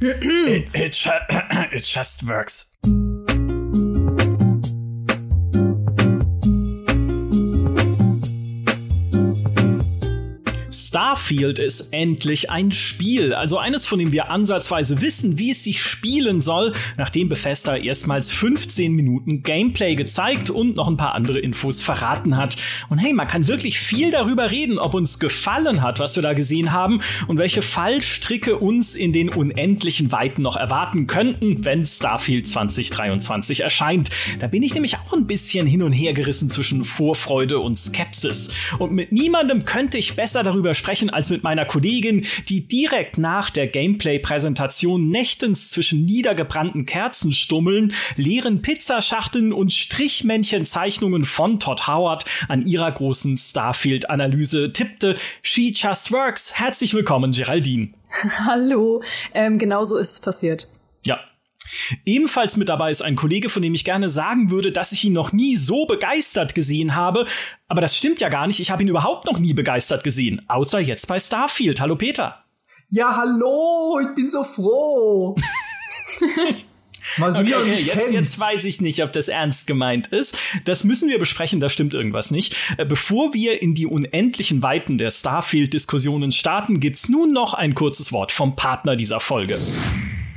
it, 0.00 0.70
it, 0.74 0.92
it 1.72 1.82
just 1.82 2.22
works. 2.24 2.71
Starfield 10.92 11.58
ist 11.58 11.94
endlich 11.94 12.50
ein 12.50 12.70
Spiel, 12.70 13.32
also 13.32 13.56
eines, 13.56 13.86
von 13.86 13.98
dem 13.98 14.12
wir 14.12 14.28
ansatzweise 14.28 15.00
wissen, 15.00 15.38
wie 15.38 15.52
es 15.52 15.64
sich 15.64 15.82
spielen 15.82 16.42
soll, 16.42 16.74
nachdem 16.98 17.30
Bethesda 17.30 17.78
erstmals 17.78 18.30
15 18.30 18.92
Minuten 18.92 19.42
Gameplay 19.42 19.94
gezeigt 19.94 20.50
und 20.50 20.76
noch 20.76 20.88
ein 20.88 20.98
paar 20.98 21.14
andere 21.14 21.38
Infos 21.38 21.80
verraten 21.80 22.36
hat. 22.36 22.56
Und 22.90 22.98
hey, 22.98 23.14
man 23.14 23.26
kann 23.26 23.48
wirklich 23.48 23.78
viel 23.78 24.10
darüber 24.10 24.50
reden, 24.50 24.78
ob 24.78 24.92
uns 24.92 25.18
gefallen 25.18 25.80
hat, 25.80 25.98
was 25.98 26.14
wir 26.16 26.22
da 26.22 26.34
gesehen 26.34 26.72
haben 26.72 27.00
und 27.26 27.38
welche 27.38 27.62
Fallstricke 27.62 28.58
uns 28.58 28.94
in 28.94 29.14
den 29.14 29.30
unendlichen 29.30 30.12
Weiten 30.12 30.42
noch 30.42 30.56
erwarten 30.56 31.06
könnten, 31.06 31.64
wenn 31.64 31.86
Starfield 31.86 32.46
2023 32.46 33.60
erscheint. 33.60 34.10
Da 34.40 34.46
bin 34.46 34.62
ich 34.62 34.74
nämlich 34.74 34.98
auch 34.98 35.14
ein 35.14 35.26
bisschen 35.26 35.66
hin 35.66 35.82
und 35.82 35.92
her 35.92 36.12
gerissen 36.12 36.50
zwischen 36.50 36.84
Vorfreude 36.84 37.60
und 37.60 37.76
Skepsis. 37.78 38.50
Und 38.78 38.92
mit 38.92 39.10
niemandem 39.10 39.64
könnte 39.64 39.96
ich 39.96 40.16
besser 40.16 40.42
darüber 40.42 40.74
sprechen 40.82 41.10
als 41.10 41.30
mit 41.30 41.44
meiner 41.44 41.64
Kollegin, 41.64 42.26
die 42.48 42.66
direkt 42.66 43.16
nach 43.16 43.50
der 43.50 43.68
Gameplay-Präsentation 43.68 45.10
nächtens 45.10 45.70
zwischen 45.70 46.04
niedergebrannten 46.04 46.86
Kerzenstummeln, 46.86 47.94
leeren 48.16 48.62
Pizzaschachteln 48.62 49.52
und 49.52 49.72
Strichmännchenzeichnungen 49.72 51.24
von 51.24 51.60
Todd 51.60 51.86
Howard 51.86 52.24
an 52.48 52.66
ihrer 52.66 52.90
großen 52.90 53.36
Starfield-Analyse 53.36 54.72
tippte. 54.72 55.14
She 55.42 55.72
just 55.72 56.10
works. 56.10 56.58
Herzlich 56.58 56.94
willkommen, 56.94 57.30
Geraldine. 57.30 57.90
Hallo. 58.46 59.04
Ähm, 59.34 59.58
genau 59.58 59.84
so 59.84 59.96
ist 59.96 60.10
es 60.10 60.20
passiert. 60.20 60.66
Ja, 61.04 61.20
Ebenfalls 62.04 62.56
mit 62.56 62.68
dabei 62.68 62.90
ist 62.90 63.02
ein 63.02 63.16
Kollege, 63.16 63.48
von 63.48 63.62
dem 63.62 63.74
ich 63.74 63.84
gerne 63.84 64.08
sagen 64.08 64.50
würde, 64.50 64.72
dass 64.72 64.92
ich 64.92 65.04
ihn 65.04 65.12
noch 65.12 65.32
nie 65.32 65.56
so 65.56 65.86
begeistert 65.86 66.54
gesehen 66.54 66.94
habe. 66.94 67.26
Aber 67.68 67.80
das 67.80 67.96
stimmt 67.96 68.20
ja 68.20 68.28
gar 68.28 68.46
nicht. 68.46 68.60
Ich 68.60 68.70
habe 68.70 68.82
ihn 68.82 68.88
überhaupt 68.88 69.26
noch 69.26 69.38
nie 69.38 69.54
begeistert 69.54 70.04
gesehen. 70.04 70.42
Außer 70.48 70.80
jetzt 70.80 71.06
bei 71.06 71.18
Starfield. 71.18 71.80
Hallo 71.80 71.96
Peter. 71.96 72.44
Ja, 72.90 73.16
hallo. 73.16 74.00
Ich 74.02 74.14
bin 74.14 74.28
so 74.28 74.44
froh. 74.44 75.36
Mal 77.18 77.32
so 77.32 77.40
okay, 77.40 77.54
okay. 77.54 77.82
Jetzt, 77.82 78.12
jetzt 78.12 78.40
weiß 78.40 78.64
ich 78.64 78.80
nicht, 78.80 79.02
ob 79.02 79.12
das 79.12 79.28
ernst 79.28 79.66
gemeint 79.66 80.08
ist. 80.08 80.38
Das 80.64 80.84
müssen 80.84 81.08
wir 81.08 81.18
besprechen, 81.18 81.58
da 81.58 81.68
stimmt 81.68 81.94
irgendwas 81.94 82.30
nicht. 82.30 82.56
Äh, 82.78 82.84
bevor 82.84 83.34
wir 83.34 83.60
in 83.60 83.74
die 83.74 83.86
unendlichen 83.86 84.62
Weiten 84.62 84.98
der 84.98 85.10
Starfield-Diskussionen 85.10 86.32
starten, 86.32 86.80
gibt's 86.80 87.08
nun 87.08 87.32
noch 87.32 87.54
ein 87.54 87.74
kurzes 87.74 88.12
Wort 88.12 88.30
vom 88.30 88.56
Partner 88.56 88.94
dieser 88.94 89.20
Folge. 89.20 89.58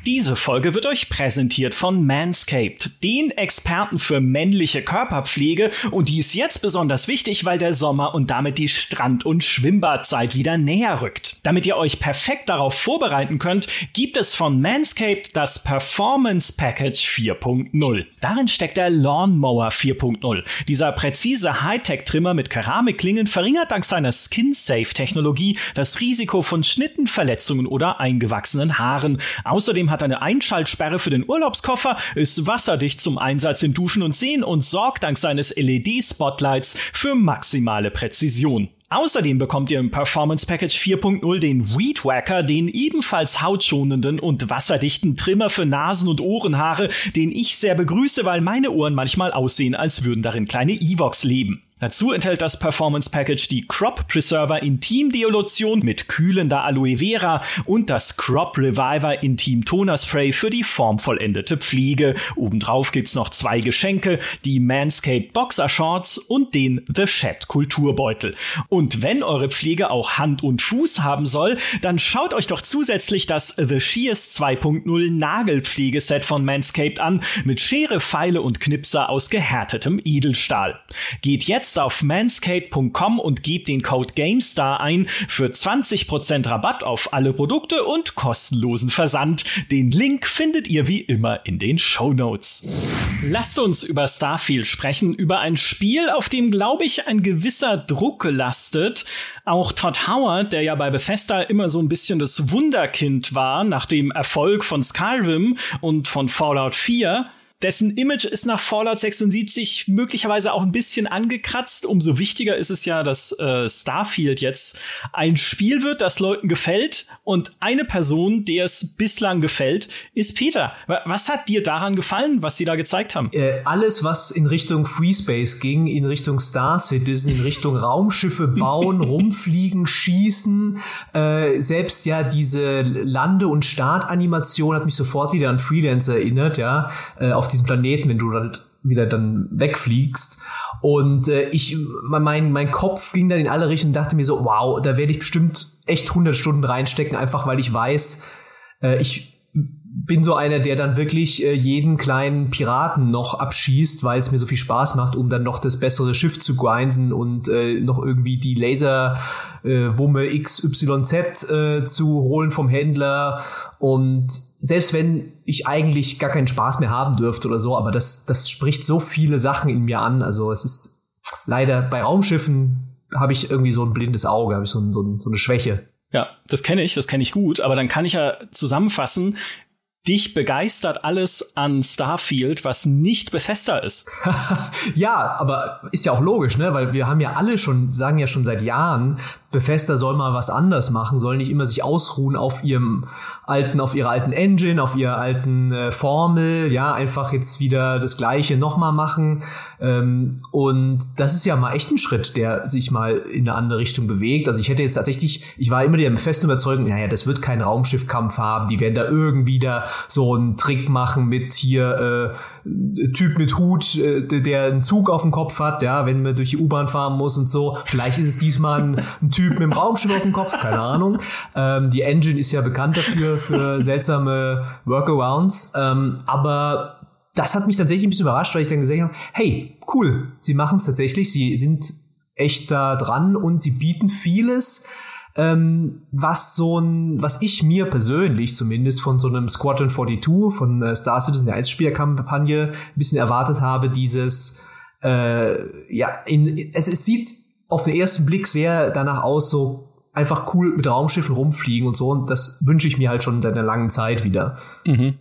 Diese 0.06 0.36
Folge 0.36 0.76
wird 0.76 0.86
euch 0.86 1.10
präsentiert 1.10 1.74
von 1.74 2.06
Manscaped, 2.06 3.04
den 3.04 3.32
Experten 3.32 3.98
für 3.98 4.22
männliche 4.22 4.84
Körperpflege 4.84 5.72
und 5.90 6.10
die 6.10 6.20
ist 6.20 6.36
jetzt 6.36 6.62
besonders 6.62 7.08
wichtig, 7.08 7.44
weil 7.44 7.58
der 7.58 7.74
Sommer 7.74 8.14
und 8.14 8.30
damit 8.30 8.60
die 8.60 8.70
Strand- 8.70 9.26
und 9.26 9.44
Schwimmbadzeit 9.44 10.36
wieder 10.36 10.60
näher 10.60 11.02
rückt. 11.02 11.38
Damit 11.42 11.66
ihr 11.66 11.76
euch 11.76 12.00
perfekt 12.00 12.50
darauf 12.50 12.76
vorbereiten 12.76 13.40
könnt, 13.40 13.68
gibt 13.94 14.16
es 14.16 14.36
von 14.36 14.62
Manscaped 14.62 15.36
das 15.36 15.64
Performance 15.64 16.54
Package 16.56 17.08
4.0. 17.08 18.06
Darin 18.22 18.48
steckt 18.48 18.78
der 18.78 18.92
Lawnmower 18.92 19.70
4.0. 19.70 20.44
Dieser 20.68 20.92
präzise 20.92 21.64
Hightech-Trimmer 21.64 22.36
mit 22.36 22.52
Keramikklingen 22.52 23.26
verringert 23.26 23.72
dank 23.72 23.84
seiner 23.84 24.12
Skin-Safe-Technologie 24.12 25.58
das 25.74 26.00
Risiko 26.00 26.44
von 26.44 26.64
Schnitten, 26.64 27.08
Verletzungen 27.08 27.66
oder 27.66 28.00
eingewachsenen 28.00 28.78
Haaren. 28.78 29.18
Außerdem 29.44 29.95
hat 29.96 30.04
eine 30.04 30.22
Einschaltsperre 30.22 31.00
für 31.00 31.10
den 31.10 31.24
Urlaubskoffer, 31.26 31.96
ist 32.16 32.46
wasserdicht 32.46 33.00
zum 33.00 33.18
Einsatz 33.18 33.64
in 33.64 33.74
Duschen 33.74 34.04
und 34.04 34.14
Seen 34.14 34.44
und 34.44 34.62
sorgt 34.62 35.04
dank 35.04 35.18
seines 35.18 35.56
LED-Spotlights 35.56 36.78
für 36.92 37.16
maximale 37.16 37.92
Präzision. 37.92 38.68
Außerdem 38.90 39.38
bekommt 39.38 39.72
ihr 39.72 39.80
im 39.80 39.92
Performance 39.92 40.46
Package 40.46 40.76
4.0 40.76 41.40
den 41.40 41.78
Weed 41.78 42.04
Wacker, 42.04 42.44
den 42.44 42.68
ebenfalls 42.68 43.42
hautschonenden 43.42 44.20
und 44.20 44.50
wasserdichten 44.50 45.16
Trimmer 45.16 45.50
für 45.50 45.66
Nasen- 45.66 46.10
und 46.10 46.20
Ohrenhaare, 46.20 46.90
den 47.16 47.32
ich 47.32 47.56
sehr 47.56 47.76
begrüße, 47.76 48.26
weil 48.26 48.42
meine 48.42 48.72
Ohren 48.72 48.96
manchmal 48.96 49.32
aussehen, 49.32 49.76
als 49.76 50.04
würden 50.04 50.24
darin 50.24 50.44
kleine 50.44 50.74
Evox 50.74 51.24
leben. 51.24 51.64
Dazu 51.86 52.14
enthält 52.14 52.42
das 52.42 52.58
Performance 52.58 53.12
Package 53.12 53.48
die 53.48 53.62
Crop 53.62 54.08
Preserver 54.08 54.64
Intim 54.64 55.12
Deolution 55.12 55.82
mit 55.82 56.08
kühlender 56.08 56.64
Aloe 56.64 56.98
Vera 56.98 57.44
und 57.66 57.92
das 57.92 58.18
Crop 58.18 58.58
Reviver 58.58 59.22
Intim 59.22 59.66
Toner 59.66 59.96
Spray 59.96 60.32
für 60.32 60.50
die 60.50 60.64
formvollendete 60.64 61.58
Pflege. 61.58 62.16
Obendrauf 62.36 62.92
gibt's 62.92 63.14
noch 63.14 63.30
zwei 63.30 63.60
Geschenke, 63.60 64.18
die 64.46 64.60
Manscaped 64.60 65.32
Boxer 65.32 65.70
Shorts 65.70 66.18
und 66.18 66.56
den 66.56 66.84
The 66.88 67.06
Shed 67.06 67.48
Kulturbeutel. 67.50 68.34
Und 68.68 69.04
wenn 69.04 69.22
eure 69.22 69.50
Pflege 69.50 69.92
auch 69.92 70.14
Hand 70.14 70.42
und 70.42 70.64
Fuß 70.64 71.04
haben 71.04 71.28
soll, 71.28 71.56
dann 71.84 72.00
schaut 72.00 72.34
euch 72.34 72.48
doch 72.48 72.64
zusätzlich 72.64 73.28
das 73.28 73.50
The 73.58 73.80
Shears 73.80 74.36
2.0 74.40 75.12
Nagelpflegeset 75.12 76.26
von 76.26 76.44
Manscaped 76.44 77.00
an 77.00 77.22
mit 77.44 77.60
Schere, 77.60 78.00
Pfeile 78.00 78.42
und 78.42 78.60
Knipser 78.60 79.08
aus 79.12 79.30
gehärtetem 79.30 80.02
Edelstahl. 80.04 80.80
Geht 81.22 81.44
jetzt 81.44 81.75
jetzt 81.76 81.80
auf 81.80 82.04
manscaped.com 82.04 83.20
und 83.20 83.44
gebt 83.44 83.68
den 83.68 83.82
Code 83.82 84.14
GameStar 84.14 84.80
ein 84.80 85.08
für 85.28 85.48
20% 85.48 86.50
Rabatt 86.50 86.84
auf 86.86 87.12
alle 87.14 87.34
Produkte 87.34 87.84
und 87.84 88.16
kostenlosen 88.16 88.90
Versand. 88.90 89.44
Den 89.72 89.92
Link 89.92 90.26
findet 90.26 90.70
ihr 90.70 90.88
wie 90.88 91.02
immer 91.02 91.46
in 91.46 91.60
den 91.60 91.78
Show. 91.78 92.06
Lasst 93.24 93.60
uns 93.60 93.84
über 93.84 94.08
Starfield 94.08 94.68
sprechen, 94.68 95.14
über 95.14 95.40
ein 95.40 95.58
Spiel, 95.58 96.10
auf 96.10 96.30
dem, 96.30 96.52
glaube 96.52 96.86
ich, 96.86 97.08
ein 97.08 97.24
gewisser 97.24 97.78
Druck 97.78 98.24
lastet. 98.24 99.04
Auch 99.44 99.72
Todd 99.72 100.08
Howard, 100.08 100.54
der 100.54 100.62
ja 100.62 100.76
bei 100.76 100.90
Bethesda 100.92 101.42
immer 101.42 101.68
so 101.68 101.80
ein 101.80 101.90
bisschen 101.90 102.20
das 102.20 102.52
Wunderkind 102.52 103.36
war, 103.36 103.64
nach 103.64 103.86
dem 103.86 104.12
Erfolg 104.12 104.64
von 104.64 104.82
Skyrim 104.82 105.58
und 105.82 106.08
von 106.08 106.30
Fallout 106.30 106.76
4, 106.76 107.26
dessen 107.62 107.92
Image 107.92 108.26
ist 108.26 108.46
nach 108.46 108.60
Fallout 108.60 109.00
76 109.00 109.88
möglicherweise 109.88 110.52
auch 110.52 110.62
ein 110.62 110.72
bisschen 110.72 111.08
angekratzt. 111.08 111.86
Umso 111.86 112.18
wichtiger 112.18 112.58
ist 112.58 112.70
es 112.70 112.86
ja, 112.86 113.02
dass 113.02 113.32
äh, 113.40 113.70
Starfield 113.70 114.42
jetzt 114.42 114.80
ein 115.14 115.38
Spiel 115.38 115.82
wird, 115.82 116.02
das 116.02 116.20
Leuten 116.20 116.48
gefällt. 116.48 117.08
Und 117.24 117.54
eine 117.62 117.86
Person, 117.86 118.44
der 118.44 118.66
es 118.66 118.96
bislang 118.96 119.40
gefällt, 119.40 119.88
ist 120.14 120.38
Peter. 120.38 120.74
Was 121.06 121.30
hat 121.30 121.48
dir 121.48 121.64
daran 121.64 121.96
gefallen, 121.96 122.44
was 122.44 122.58
sie 122.58 122.66
da 122.66 122.76
gezeigt 122.76 123.16
haben? 123.16 123.30
Äh, 123.32 123.62
alles, 123.64 124.04
was 124.04 124.32
in 124.32 124.48
Richtung 124.48 124.86
Free 124.86 125.14
Space 125.14 125.60
ging, 125.62 125.88
in 125.88 126.06
Richtung 126.06 126.40
Star 126.40 126.78
Citizen, 126.80 127.30
in 127.32 127.42
Richtung 127.42 127.78
Raumschiffe 127.78 128.48
bauen, 128.60 129.02
rumfliegen, 129.02 129.88
schießen. 129.88 130.82
Äh, 131.14 131.62
selbst 131.62 132.06
ja 132.06 132.24
diese 132.24 132.82
Lande- 132.82 133.48
und 133.48 133.64
Startanimation 133.64 134.76
hat 134.76 134.86
mich 134.86 134.96
sofort 134.96 135.32
wieder 135.32 135.50
an 135.50 135.60
Freelance 135.60 136.14
erinnert, 136.14 136.58
ja. 136.58 136.92
Äh, 137.18 137.32
auf 137.46 137.52
diesem 137.52 137.66
Planeten, 137.66 138.10
wenn 138.10 138.18
du 138.18 138.34
halt 138.34 138.66
wieder 138.84 139.06
dann 139.06 139.48
wegfliegst. 139.52 140.42
Und 140.82 141.28
äh, 141.28 141.50
ich, 141.50 141.78
mein, 142.04 142.52
mein 142.52 142.72
Kopf 142.72 143.14
ging 143.14 143.30
dann 143.30 143.40
in 143.40 143.48
alle 143.48 143.70
Richtungen 143.70 143.90
und 143.90 143.96
dachte 143.96 144.16
mir 144.16 144.26
so, 144.26 144.44
wow, 144.46 144.82
da 144.82 144.98
werde 144.98 145.12
ich 145.12 145.20
bestimmt 145.20 145.78
echt 145.86 146.10
100 146.10 146.36
Stunden 146.36 146.64
reinstecken, 146.64 147.18
einfach 147.18 147.48
weil 147.48 147.60
ich 147.60 147.74
weiß, 147.74 148.28
äh, 148.82 149.00
ich 149.02 149.36
bin 149.98 150.24
so 150.24 150.36
einer, 150.36 150.60
der 150.60 150.76
dann 150.76 150.98
wirklich 150.98 151.44
äh, 151.44 151.54
jeden 151.54 151.96
kleinen 151.96 152.50
Piraten 152.50 153.12
noch 153.12 153.40
abschießt, 153.40 154.04
weil 154.04 154.20
es 154.20 154.32
mir 154.32 154.38
so 154.38 154.46
viel 154.46 154.58
Spaß 154.58 154.96
macht, 154.96 155.16
um 155.16 155.30
dann 155.30 155.44
noch 155.44 155.60
das 155.60 155.80
bessere 155.80 156.14
Schiff 156.14 156.40
zu 156.40 156.56
grinden 156.58 157.14
und 157.14 157.48
äh, 157.48 157.80
noch 157.80 158.04
irgendwie 158.04 158.38
die 158.38 158.56
Laser 158.56 159.18
äh, 159.64 159.98
Wumme 159.98 160.28
XYZ 160.38 161.50
äh, 161.50 161.84
zu 161.86 162.08
holen 162.08 162.52
vom 162.52 162.68
Händler. 162.68 163.46
Und 163.80 164.28
selbst 164.66 164.94
wenn 164.94 165.34
ich 165.46 165.68
eigentlich 165.68 166.18
gar 166.18 166.32
keinen 166.32 166.48
Spaß 166.48 166.80
mehr 166.80 166.90
haben 166.90 167.18
dürfte 167.18 167.48
oder 167.48 167.60
so, 167.60 167.78
aber 167.78 167.92
das, 167.92 168.26
das 168.26 168.50
spricht 168.50 168.84
so 168.84 169.00
viele 169.00 169.38
Sachen 169.38 169.70
in 169.70 169.82
mir 169.82 170.00
an. 170.00 170.24
Also 170.24 170.52
es 170.52 170.66
ist 170.66 171.08
leider 171.46 171.84
bei 171.84 172.02
Raumschiffen 172.02 172.98
habe 173.16 173.32
ich 173.32 173.52
irgendwie 173.52 173.72
so 173.72 173.86
ein 173.86 173.94
blindes 173.94 174.26
Auge, 174.26 174.56
habe 174.56 174.66
ich 174.66 174.72
so, 174.72 174.80
ein, 174.80 174.92
so, 174.92 175.04
ein, 175.04 175.20
so 175.20 175.30
eine 175.30 175.38
Schwäche. 175.38 175.88
Ja, 176.12 176.30
das 176.48 176.64
kenne 176.64 176.82
ich, 176.82 176.96
das 176.96 177.08
kenne 177.08 177.22
ich 177.22 177.32
gut, 177.32 177.62
aber 177.62 177.76
dann 177.76 177.88
kann 177.88 178.06
ich 178.06 178.14
ja 178.14 178.38
zusammenfassen, 178.52 179.38
dich 180.08 180.34
begeistert 180.34 181.04
alles 181.04 181.56
an 181.56 181.82
Starfield, 181.84 182.64
was 182.64 182.86
nicht 182.86 183.32
Bethesda 183.32 183.78
ist. 183.78 184.10
ja, 184.96 185.36
aber 185.40 185.82
ist 185.92 186.06
ja 186.06 186.12
auch 186.12 186.22
logisch, 186.22 186.58
ne? 186.58 186.74
Weil 186.74 186.94
wir 186.94 187.08
haben 187.08 187.22
ja 187.22 187.34
alle 187.34 187.58
schon, 187.58 187.94
sagen 187.94 188.18
ja 188.18 188.28
schon 188.28 188.46
seit 188.46 188.62
Jahren, 188.62 189.20
Bethesda 189.56 189.98
soll 189.98 190.16
mal 190.16 190.34
was 190.34 190.50
anders 190.50 190.92
machen, 190.92 191.20
soll 191.20 191.38
nicht 191.38 191.50
immer 191.50 191.66
sich 191.66 191.84
ausruhen 191.84 192.36
auf 192.36 192.64
ihrem 192.64 193.06
alten, 193.46 193.80
auf 193.80 193.96
ihrer 193.96 194.10
alten 194.10 194.32
Engine, 194.32 194.82
auf 194.82 194.96
ihrer 194.96 195.18
alten 195.18 195.72
äh, 195.72 195.92
Formel, 195.92 196.72
ja, 196.72 196.94
einfach 196.94 197.34
jetzt 197.34 197.60
wieder 197.60 198.00
das 198.00 198.18
Gleiche 198.18 198.58
nochmal 198.58 198.92
machen. 198.92 199.44
Ähm, 199.80 200.42
und 200.52 201.00
das 201.18 201.36
ist 201.36 201.46
ja 201.46 201.56
mal 201.56 201.74
echt 201.74 201.92
ein 201.92 201.98
Schritt, 201.98 202.36
der 202.38 202.68
sich 202.70 202.92
mal 202.92 203.18
in 203.18 203.48
eine 203.48 203.58
andere 203.58 203.80
Richtung 203.80 204.08
bewegt. 204.08 204.48
Also 204.48 204.60
ich 204.60 204.70
hätte 204.70 204.84
jetzt 204.84 204.96
tatsächlich, 204.96 205.44
ich 205.58 205.70
war 205.70 205.84
immer 205.84 205.98
der 205.98 206.16
festen 206.18 206.46
Überzeugung, 206.46 206.88
naja, 206.88 207.08
das 207.08 207.28
wird 207.28 207.42
kein 207.42 207.62
Raumschiffkampf 207.62 208.38
haben, 208.38 208.68
die 208.68 208.80
werden 208.80 208.96
da 208.96 209.06
irgendwie 209.06 209.60
da 209.60 209.86
so 210.08 210.36
einen 210.36 210.56
Trick 210.56 210.90
machen 210.90 211.28
mit 211.28 211.54
hier 211.54 212.36
äh, 212.36 212.55
Typ 213.14 213.38
mit 213.38 213.60
Hut, 213.60 213.96
äh, 213.96 214.42
der 214.42 214.66
einen 214.66 214.82
Zug 214.82 215.10
auf 215.10 215.22
dem 215.22 215.30
Kopf 215.30 215.60
hat, 215.60 215.84
ja, 215.84 216.08
wenn 216.08 216.24
man 216.24 216.36
durch 216.36 216.50
die 216.50 216.58
U-Bahn 216.58 216.88
fahren 216.88 217.16
muss 217.16 217.38
und 217.38 217.48
so. 217.48 217.78
Vielleicht 217.86 218.18
ist 218.18 218.28
es 218.28 218.38
diesmal 218.40 218.82
ein, 218.82 219.04
ein 219.22 219.30
Typ 219.30 219.52
mit 219.52 219.62
dem 219.62 219.74
Raumschiff 219.74 220.12
auf 220.12 220.24
dem 220.24 220.34
Kopf, 220.34 220.58
keine 220.60 220.80
Ahnung. 220.80 221.20
Ähm, 221.56 221.92
die 221.92 222.02
Engine 222.02 222.40
ist 222.40 222.52
ja 222.52 222.62
bekannt 222.62 222.98
dafür, 222.98 223.38
für 223.38 223.84
seltsame 223.84 224.66
Workarounds. 224.86 225.74
Ähm, 225.78 226.22
aber 226.26 227.02
das 227.36 227.54
hat 227.54 227.68
mich 227.68 227.78
tatsächlich 227.78 228.08
ein 228.08 228.10
bisschen 228.10 228.26
überrascht, 228.26 228.56
weil 228.56 228.64
ich 228.64 228.70
dann 228.70 228.80
gesehen 228.80 229.04
habe, 229.04 229.14
hey, 229.34 229.78
cool, 229.94 230.32
sie 230.40 230.56
machen 230.56 230.78
es 230.78 230.86
tatsächlich, 230.86 231.32
sie 231.32 231.58
sind 231.58 231.94
echt 232.34 232.72
da 232.72 232.96
dran 232.96 233.36
und 233.36 233.62
sie 233.62 233.72
bieten 233.72 234.10
vieles, 234.10 234.88
ähm, 235.36 236.04
was 236.12 236.56
so 236.56 236.80
ein, 236.80 237.22
was 237.22 237.42
ich 237.42 237.62
mir 237.62 237.90
persönlich 237.90 238.56
zumindest 238.56 239.02
von 239.02 239.20
so 239.20 239.28
einem 239.28 239.50
Squadron 239.50 239.90
42, 239.90 240.56
von 240.56 240.82
äh, 240.82 240.96
Star 240.96 241.20
Citizen, 241.20 241.46
der 241.46 241.56
Eisspielerkampagne, 241.56 242.72
ein 242.72 242.98
bisschen 242.98 243.18
erwartet 243.18 243.60
habe, 243.60 243.90
dieses, 243.90 244.66
äh, 245.04 245.94
ja, 245.94 246.10
in, 246.26 246.58
es, 246.74 246.88
es 246.88 247.06
sieht 247.06 247.28
auf 247.68 247.84
den 247.84 247.96
ersten 247.96 248.26
Blick 248.26 248.48
sehr 248.48 248.92
danach 248.92 249.24
aus, 249.24 249.50
so 249.50 249.90
einfach 250.14 250.54
cool 250.54 250.78
mit 250.78 250.88
Raumschiffen 250.88 251.36
rumfliegen 251.36 251.88
und 251.88 251.98
so. 251.98 252.10
Und 252.10 252.30
das 252.30 252.62
wünsche 252.66 252.88
ich 252.88 252.98
mir 252.98 253.10
halt 253.10 253.24
schon 253.24 253.42
seit 253.42 253.54
einer 253.54 253.64
langen 253.64 253.90
Zeit 253.90 254.24
wieder. 254.24 254.60
Mhm. 254.86 255.16